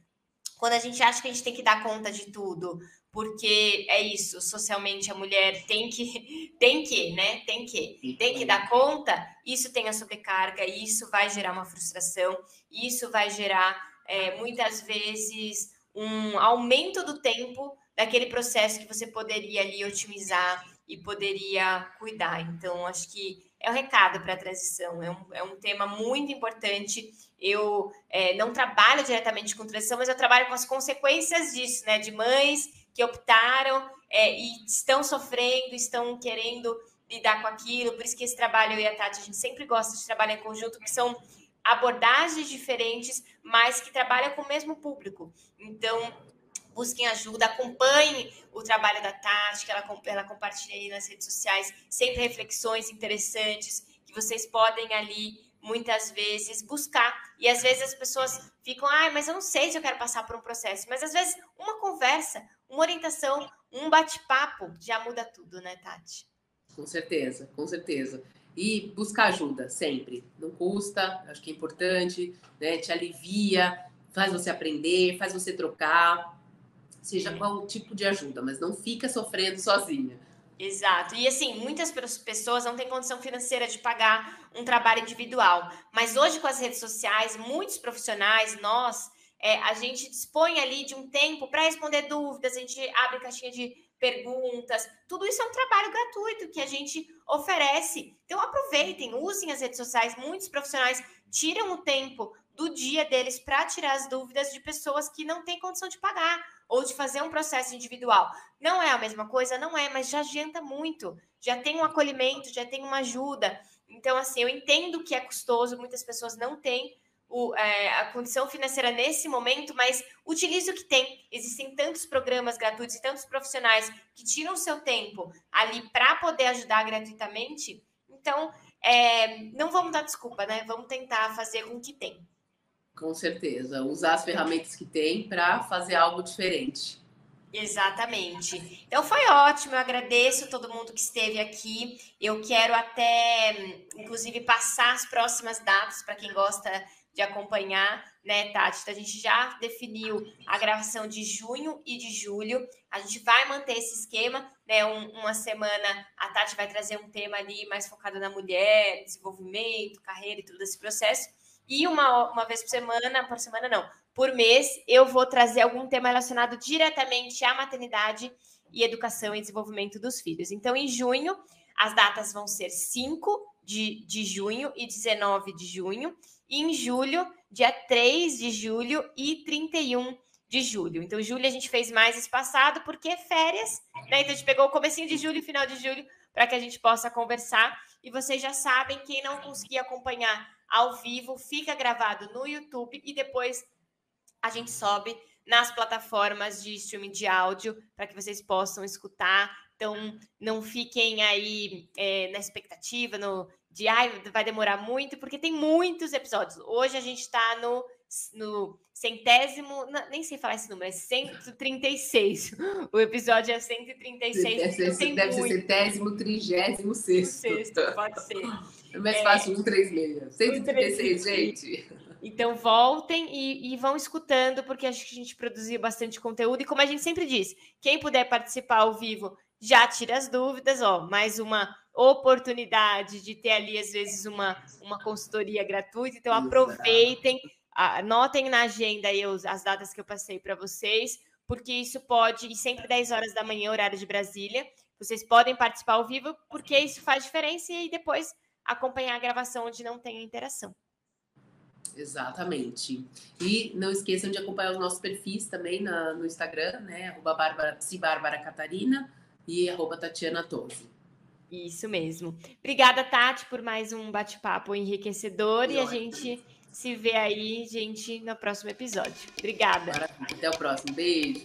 Quando 0.57 0.73
a 0.73 0.79
gente 0.79 1.01
acha 1.01 1.21
que 1.21 1.29
a 1.29 1.31
gente 1.31 1.43
tem 1.43 1.53
que 1.53 1.63
dar 1.63 1.81
conta 1.81 2.11
de 2.11 2.31
tudo, 2.31 2.79
porque 3.11 3.87
é 3.89 4.01
isso, 4.01 4.39
socialmente 4.39 5.11
a 5.11 5.15
mulher 5.15 5.65
tem 5.65 5.89
que, 5.89 6.53
tem 6.59 6.83
que, 6.83 7.11
né? 7.13 7.41
Tem 7.45 7.65
que, 7.65 8.15
tem 8.19 8.35
que 8.35 8.45
dar 8.45 8.69
conta, 8.69 9.27
isso 9.45 9.73
tem 9.73 9.87
a 9.87 9.93
sobrecarga, 9.93 10.65
isso 10.65 11.09
vai 11.09 11.29
gerar 11.29 11.53
uma 11.53 11.65
frustração, 11.65 12.37
isso 12.71 13.09
vai 13.09 13.29
gerar 13.29 13.81
é, 14.07 14.37
muitas 14.37 14.81
vezes 14.81 15.71
um 15.95 16.37
aumento 16.37 17.03
do 17.03 17.19
tempo 17.19 17.75
daquele 17.95 18.27
processo 18.27 18.79
que 18.79 18.87
você 18.87 19.07
poderia 19.07 19.61
ali 19.61 19.83
otimizar 19.83 20.65
e 20.87 20.97
poderia 20.97 21.81
cuidar. 21.99 22.41
Então, 22.41 22.85
acho 22.85 23.11
que 23.11 23.43
é 23.59 23.69
o 23.69 23.73
um 23.73 23.75
recado 23.75 24.21
para 24.21 24.33
a 24.33 24.37
transição, 24.37 25.03
é 25.03 25.11
um, 25.11 25.33
é 25.33 25.43
um 25.43 25.59
tema 25.59 25.85
muito 25.85 26.31
importante. 26.31 27.11
Eu 27.37 27.91
é, 28.09 28.35
não 28.35 28.53
trabalho 28.53 29.03
diretamente 29.03 29.55
com 29.55 29.67
transição, 29.67 29.97
mas 29.97 30.07
eu 30.07 30.15
trabalho 30.15 30.47
com 30.47 30.53
as 30.53 30.65
consequências 30.65 31.53
disso, 31.53 31.85
né? 31.85 31.99
De 31.99 32.11
mães 32.11 32.78
que 32.99 33.03
optaram 33.05 33.89
é, 34.09 34.37
e 34.37 34.65
estão 34.65 35.01
sofrendo, 35.01 35.73
estão 35.73 36.19
querendo 36.19 36.77
lidar 37.09 37.41
com 37.41 37.47
aquilo. 37.47 37.93
Por 37.93 38.03
isso 38.03 38.17
que 38.17 38.25
esse 38.25 38.35
trabalho, 38.35 38.73
eu 38.73 38.79
e 38.79 38.87
a 38.87 38.93
Tati, 38.93 39.21
a 39.21 39.23
gente 39.23 39.37
sempre 39.37 39.65
gosta 39.65 39.97
de 39.97 40.05
trabalhar 40.05 40.33
em 40.33 40.43
conjunto, 40.43 40.77
que 40.81 40.89
são 40.89 41.15
abordagens 41.63 42.49
diferentes, 42.49 43.23
mas 43.41 43.79
que 43.79 43.89
trabalham 43.89 44.31
com 44.31 44.41
o 44.41 44.47
mesmo 44.49 44.75
público. 44.75 45.33
Então, 45.57 46.13
busquem 46.73 47.07
ajuda, 47.07 47.45
acompanhem 47.45 48.33
o 48.51 48.61
trabalho 48.61 49.01
da 49.01 49.13
Tati, 49.13 49.65
que 49.65 49.71
ela, 49.71 50.01
ela 50.03 50.23
compartilha 50.25 50.75
aí 50.75 50.89
nas 50.89 51.07
redes 51.07 51.23
sociais, 51.23 51.73
sempre 51.89 52.19
reflexões 52.19 52.89
interessantes 52.89 53.79
que 54.05 54.13
vocês 54.13 54.45
podem 54.45 54.93
ali 54.93 55.39
muitas 55.61 56.11
vezes 56.11 56.61
buscar. 56.61 57.13
E 57.39 57.47
às 57.47 57.61
vezes 57.61 57.81
as 57.81 57.95
pessoas 57.95 58.51
ficam, 58.61 58.89
ah, 58.89 59.09
mas 59.11 59.29
eu 59.29 59.33
não 59.33 59.41
sei 59.41 59.71
se 59.71 59.77
eu 59.77 59.81
quero 59.81 59.97
passar 59.97 60.25
por 60.25 60.35
um 60.35 60.41
processo. 60.41 60.85
Mas 60.89 61.01
às 61.01 61.13
vezes 61.13 61.37
uma 61.57 61.79
conversa, 61.79 62.45
uma 62.69 62.81
orientação, 62.81 63.49
um 63.71 63.89
bate-papo 63.89 64.73
já 64.79 64.99
muda 65.03 65.25
tudo, 65.25 65.59
né, 65.61 65.75
Tati? 65.77 66.27
Com 66.75 66.85
certeza, 66.85 67.49
com 67.55 67.67
certeza. 67.67 68.23
E 68.55 68.91
buscar 68.95 69.27
ajuda 69.27 69.69
sempre. 69.69 70.23
Não 70.37 70.51
custa, 70.51 71.23
acho 71.27 71.41
que 71.41 71.49
é 71.49 71.53
importante, 71.53 72.33
né? 72.59 72.77
Te 72.77 72.91
alivia, 72.91 73.85
faz 74.11 74.31
você 74.31 74.49
aprender, 74.49 75.17
faz 75.17 75.33
você 75.33 75.53
trocar, 75.53 76.39
seja 77.01 77.35
qual 77.35 77.65
tipo 77.65 77.95
de 77.95 78.05
ajuda, 78.05 78.41
mas 78.41 78.59
não 78.59 78.73
fica 78.73 79.07
sofrendo 79.07 79.59
sozinha. 79.59 80.19
Exato. 80.57 81.15
E 81.15 81.25
assim, 81.25 81.55
muitas 81.55 81.91
pessoas 82.19 82.65
não 82.65 82.75
têm 82.75 82.89
condição 82.89 83.21
financeira 83.21 83.65
de 83.65 83.79
pagar 83.79 84.49
um 84.53 84.65
trabalho 84.65 85.01
individual. 85.01 85.71
Mas 85.93 86.17
hoje, 86.17 86.39
com 86.39 86.47
as 86.47 86.59
redes 86.59 86.79
sociais, 86.79 87.37
muitos 87.37 87.77
profissionais, 87.77 88.59
nós, 88.59 89.09
é, 89.41 89.57
a 89.59 89.73
gente 89.73 90.09
dispõe 90.09 90.59
ali 90.59 90.83
de 90.83 90.95
um 90.95 91.09
tempo 91.09 91.47
para 91.47 91.61
responder 91.61 92.03
dúvidas, 92.03 92.55
a 92.55 92.59
gente 92.59 92.79
abre 92.95 93.19
caixinha 93.19 93.51
de 93.51 93.73
perguntas. 93.97 94.89
Tudo 95.07 95.25
isso 95.25 95.41
é 95.41 95.45
um 95.45 95.51
trabalho 95.51 95.91
gratuito 95.91 96.49
que 96.49 96.61
a 96.61 96.65
gente 96.65 97.07
oferece. 97.27 98.17
Então 98.25 98.39
aproveitem, 98.39 99.13
usem 99.15 99.51
as 99.51 99.61
redes 99.61 99.77
sociais. 99.77 100.15
Muitos 100.17 100.47
profissionais 100.47 101.03
tiram 101.29 101.73
o 101.73 101.77
tempo 101.77 102.33
do 102.53 102.73
dia 102.73 103.05
deles 103.05 103.39
para 103.39 103.65
tirar 103.65 103.93
as 103.93 104.09
dúvidas 104.09 104.51
de 104.51 104.59
pessoas 104.59 105.07
que 105.09 105.23
não 105.23 105.43
têm 105.43 105.59
condição 105.59 105.87
de 105.87 105.97
pagar 105.97 106.45
ou 106.67 106.83
de 106.83 106.93
fazer 106.93 107.21
um 107.21 107.29
processo 107.29 107.73
individual. 107.73 108.29
Não 108.59 108.81
é 108.81 108.91
a 108.91 108.97
mesma 108.97 109.27
coisa, 109.27 109.57
não 109.57 109.77
é, 109.77 109.89
mas 109.89 110.09
já 110.09 110.19
adianta 110.19 110.61
muito. 110.61 111.17
Já 111.39 111.57
tem 111.61 111.77
um 111.77 111.83
acolhimento, 111.83 112.53
já 112.53 112.65
tem 112.65 112.83
uma 112.83 112.97
ajuda. 112.97 113.59
Então, 113.87 114.17
assim, 114.17 114.41
eu 114.41 114.49
entendo 114.49 115.03
que 115.03 115.15
é 115.15 115.21
custoso, 115.21 115.77
muitas 115.77 116.03
pessoas 116.03 116.35
não 116.35 116.59
têm 116.59 116.97
o, 117.29 117.55
é, 117.55 117.99
a 117.99 118.05
condição 118.11 118.49
financeira 118.49 118.91
nesse 118.91 119.29
momento, 119.29 119.75
mas 119.75 120.03
utilize 120.25 120.69
o 120.69 120.73
que 120.73 120.83
tem. 120.83 121.25
Existem 121.31 121.75
tantos 121.75 122.05
programas 122.05 122.57
gratuitos 122.57 122.95
e 122.95 123.01
tantos 123.01 123.23
profissionais 123.23 123.89
que 124.15 124.23
tiram 124.23 124.53
o 124.53 124.57
seu 124.57 124.81
tempo 124.81 125.31
ali 125.51 125.87
para 125.89 126.15
poder 126.15 126.47
ajudar 126.47 126.83
gratuitamente. 126.83 127.83
Então, 128.09 128.51
é, 128.83 129.43
não 129.53 129.71
vamos 129.71 129.91
dar 129.91 130.01
desculpa, 130.01 130.45
né? 130.45 130.63
Vamos 130.65 130.87
tentar 130.87 131.35
fazer 131.35 131.63
com 131.63 131.77
o 131.77 131.81
que 131.81 131.93
tem. 131.93 132.19
Com 132.95 133.13
certeza. 133.13 133.83
Usar 133.83 134.15
as 134.15 134.25
ferramentas 134.25 134.75
que 134.75 134.85
tem 134.85 135.29
para 135.29 135.63
fazer 135.63 135.95
algo 135.95 136.23
diferente. 136.23 136.99
Exatamente. 137.51 138.85
Então 138.87 139.03
foi 139.03 139.25
ótimo, 139.27 139.73
eu 139.73 139.79
agradeço 139.79 140.49
todo 140.49 140.69
mundo 140.69 140.93
que 140.93 140.99
esteve 140.99 141.39
aqui. 141.39 141.99
Eu 142.21 142.41
quero 142.41 142.75
até, 142.75 143.85
inclusive, 143.95 144.41
passar 144.41 144.93
as 144.93 145.05
próximas 145.05 145.59
datas 145.59 146.03
para 146.03 146.15
quem 146.15 146.31
gosta 146.31 146.69
de 147.13 147.21
acompanhar, 147.21 148.03
né, 148.23 148.51
Tati? 148.51 148.79
Então, 148.81 148.93
a 148.93 148.97
gente 148.97 149.19
já 149.19 149.57
definiu 149.59 150.21
a 150.45 150.57
gravação 150.57 151.07
de 151.07 151.23
junho 151.23 151.81
e 151.85 151.97
de 151.97 152.11
julho. 152.11 152.65
A 152.91 152.99
gente 152.99 153.19
vai 153.19 153.47
manter 153.47 153.73
esse 153.73 154.01
esquema, 154.01 154.51
né? 154.67 154.85
Um, 154.85 155.09
uma 155.19 155.33
semana 155.33 156.07
a 156.17 156.29
Tati 156.29 156.55
vai 156.55 156.67
trazer 156.67 156.97
um 156.97 157.09
tema 157.09 157.37
ali 157.37 157.65
mais 157.67 157.87
focado 157.87 158.19
na 158.19 158.29
mulher, 158.29 159.03
desenvolvimento, 159.03 160.01
carreira 160.01 160.41
e 160.41 160.45
tudo 160.45 160.61
esse 160.61 160.77
processo. 160.77 161.29
E 161.67 161.85
uma, 161.87 162.31
uma 162.31 162.45
vez 162.45 162.61
por 162.63 162.69
semana, 162.69 163.27
por 163.27 163.37
semana 163.37 163.69
não, 163.69 163.87
por 164.13 164.33
mês, 164.33 164.67
eu 164.87 165.05
vou 165.05 165.25
trazer 165.25 165.61
algum 165.61 165.87
tema 165.87 166.09
relacionado 166.09 166.57
diretamente 166.57 167.45
à 167.45 167.53
maternidade 167.53 168.31
e 168.71 168.83
educação 168.83 169.35
e 169.35 169.41
desenvolvimento 169.41 169.99
dos 169.99 170.19
filhos. 170.19 170.51
Então, 170.51 170.75
em 170.75 170.87
junho, 170.87 171.37
as 171.77 171.95
datas 171.95 172.33
vão 172.33 172.47
ser 172.47 172.69
5 172.69 173.45
de, 173.63 174.05
de 174.05 174.25
junho 174.25 174.73
e 174.75 174.87
19 174.87 175.55
de 175.55 175.65
junho. 175.65 176.15
Em 176.49 176.73
julho, 176.73 177.25
dia 177.51 177.71
3 177.71 178.39
de 178.39 178.51
julho 178.51 179.07
e 179.15 179.43
31 179.43 180.17
de 180.47 180.63
julho. 180.63 181.03
Então, 181.03 181.21
julho 181.21 181.45
a 181.45 181.49
gente 181.49 181.69
fez 181.69 181.91
mais 181.91 182.17
espaçado 182.17 182.81
porque 182.81 183.09
é 183.09 183.17
férias, 183.17 183.81
né? 184.09 184.21
Então, 184.21 184.31
a 184.31 184.35
gente 184.35 184.45
pegou 184.45 184.65
o 184.65 184.71
comecinho 184.71 185.07
de 185.07 185.15
julho 185.15 185.37
e 185.37 185.43
final 185.43 185.67
de 185.67 185.75
julho 185.75 186.05
para 186.33 186.47
que 186.47 186.55
a 186.55 186.59
gente 186.59 186.79
possa 186.79 187.09
conversar. 187.11 187.79
E 188.03 188.09
vocês 188.09 188.41
já 188.41 188.51
sabem, 188.51 188.97
quem 189.05 189.21
não 189.21 189.41
conseguir 189.41 189.77
acompanhar 189.77 190.49
ao 190.67 190.95
vivo, 190.97 191.37
fica 191.37 191.75
gravado 191.75 192.31
no 192.33 192.47
YouTube 192.47 192.99
e 193.03 193.13
depois 193.13 193.63
a 194.41 194.49
gente 194.49 194.71
sobe 194.71 195.15
nas 195.45 195.71
plataformas 195.71 196.63
de 196.63 196.73
streaming 196.75 197.11
de 197.11 197.27
áudio 197.27 197.75
para 197.95 198.07
que 198.07 198.15
vocês 198.15 198.41
possam 198.41 198.83
escutar. 198.83 199.55
Então, 199.75 200.17
não 200.39 200.61
fiquem 200.61 201.21
aí 201.23 201.89
é, 201.95 202.29
na 202.31 202.39
expectativa 202.39 203.17
no, 203.17 203.47
de 203.71 203.87
ai, 203.87 204.11
vai 204.31 204.43
demorar 204.43 204.77
muito, 204.77 205.17
porque 205.17 205.37
tem 205.37 205.51
muitos 205.51 206.13
episódios. 206.13 206.57
Hoje 206.65 206.97
a 206.97 207.01
gente 207.01 207.21
está 207.21 207.57
no, 207.61 207.83
no 208.33 208.79
centésimo, 208.93 209.85
não, 209.89 210.09
nem 210.09 210.23
sei 210.23 210.37
falar 210.37 210.55
esse 210.55 210.69
número, 210.69 210.89
é 210.89 210.91
136. 210.91 212.55
O 212.91 212.99
episódio 212.99 213.53
é 213.53 213.59
136. 213.59 214.57
Deve, 214.57 214.93
ser, 214.93 215.13
deve 215.13 215.31
ser 215.33 215.47
centésimo, 215.47 216.15
trigésimo, 216.17 216.95
sexto. 216.95 217.41
sexto. 217.41 217.93
Pode 217.93 218.21
ser. 218.25 218.41
É 218.91 218.97
mais 218.97 219.21
fácil, 219.21 219.55
136. 219.55 220.33
136, 220.33 221.23
gente. 221.23 221.87
Então 222.21 222.53
voltem 222.53 223.33
e, 223.33 223.73
e, 223.73 223.77
vão 223.77 223.95
escutando, 223.95 224.61
porque 224.63 224.85
acho 224.85 225.07
que 225.07 225.15
a 225.15 225.23
gente 225.23 225.37
produziu 225.37 225.79
bastante 225.79 226.19
conteúdo. 226.19 226.61
E 226.61 226.65
como 226.65 226.81
a 226.81 226.85
gente 226.85 227.01
sempre 227.01 227.25
diz, 227.25 227.55
quem 227.79 227.97
puder 227.97 228.27
participar 228.27 228.79
ao 228.79 228.93
vivo 228.93 229.37
já 229.59 229.87
tira 229.87 230.17
as 230.17 230.29
dúvidas, 230.29 230.81
ó. 230.81 231.01
Mais 231.01 231.37
uma 231.39 231.75
oportunidade 231.93 233.21
de 233.21 233.35
ter 233.35 233.51
ali, 233.51 233.77
às 233.77 233.91
vezes, 233.91 234.25
uma, 234.25 234.61
uma 234.81 235.01
consultoria 235.03 235.63
gratuita. 235.65 236.17
Então, 236.17 236.33
aproveitem, 236.33 237.39
anotem 237.73 238.49
na 238.49 238.63
agenda 238.63 239.09
aí 239.09 239.21
as 239.23 239.63
datas 239.63 239.93
que 239.93 239.99
eu 239.99 240.05
passei 240.05 240.39
para 240.39 240.55
vocês, 240.55 241.19
porque 241.45 241.73
isso 241.73 241.99
pode, 242.01 242.47
e 242.47 242.55
sempre 242.55 242.87
10 242.87 243.11
horas 243.11 243.33
da 243.33 243.43
manhã, 243.43 243.71
horário 243.71 243.97
de 243.97 244.05
Brasília. 244.05 244.65
Vocês 244.97 245.25
podem 245.25 245.55
participar 245.55 245.93
ao 245.93 246.07
vivo, 246.07 246.35
porque 246.49 246.77
isso 246.77 247.01
faz 247.01 247.25
diferença, 247.25 247.73
e 247.73 247.89
depois 247.89 248.33
acompanhar 248.63 249.15
a 249.15 249.19
gravação 249.19 249.65
onde 249.65 249.83
não 249.83 249.99
tem 249.99 250.23
interação. 250.23 250.73
Exatamente. 251.95 253.05
E 253.41 253.73
não 253.75 253.91
esqueçam 253.91 254.29
de 254.29 254.37
acompanhar 254.37 254.71
os 254.71 254.79
nossos 254.79 254.99
perfis 254.99 255.47
também 255.47 255.81
na, 255.81 256.13
no 256.13 256.25
Instagram, 256.25 256.81
né? 256.81 257.09
Arroba 257.09 257.33
Bárbara, 257.33 257.77
Bárbara 257.99 258.39
Catarina 258.41 259.11
e 259.49 259.67
arroba 259.67 259.97
Tatiana 259.97 260.43
Tose. 260.43 260.87
Isso 261.51 261.89
mesmo. 261.89 262.37
Obrigada, 262.59 263.03
Tati, 263.03 263.47
por 263.47 263.63
mais 263.63 263.91
um 263.91 264.11
bate-papo 264.11 264.75
enriquecedor. 264.75 265.71
E, 265.71 265.73
e 265.73 265.79
a 265.79 265.85
gente 265.85 266.39
se 266.71 266.95
vê 266.95 267.15
aí, 267.15 267.65
gente, 267.67 268.19
no 268.19 268.35
próximo 268.35 268.69
episódio. 268.69 269.15
Obrigada. 269.39 270.07
Até 270.21 270.47
o 270.47 270.55
próximo. 270.55 270.93
Beijo. 270.93 271.41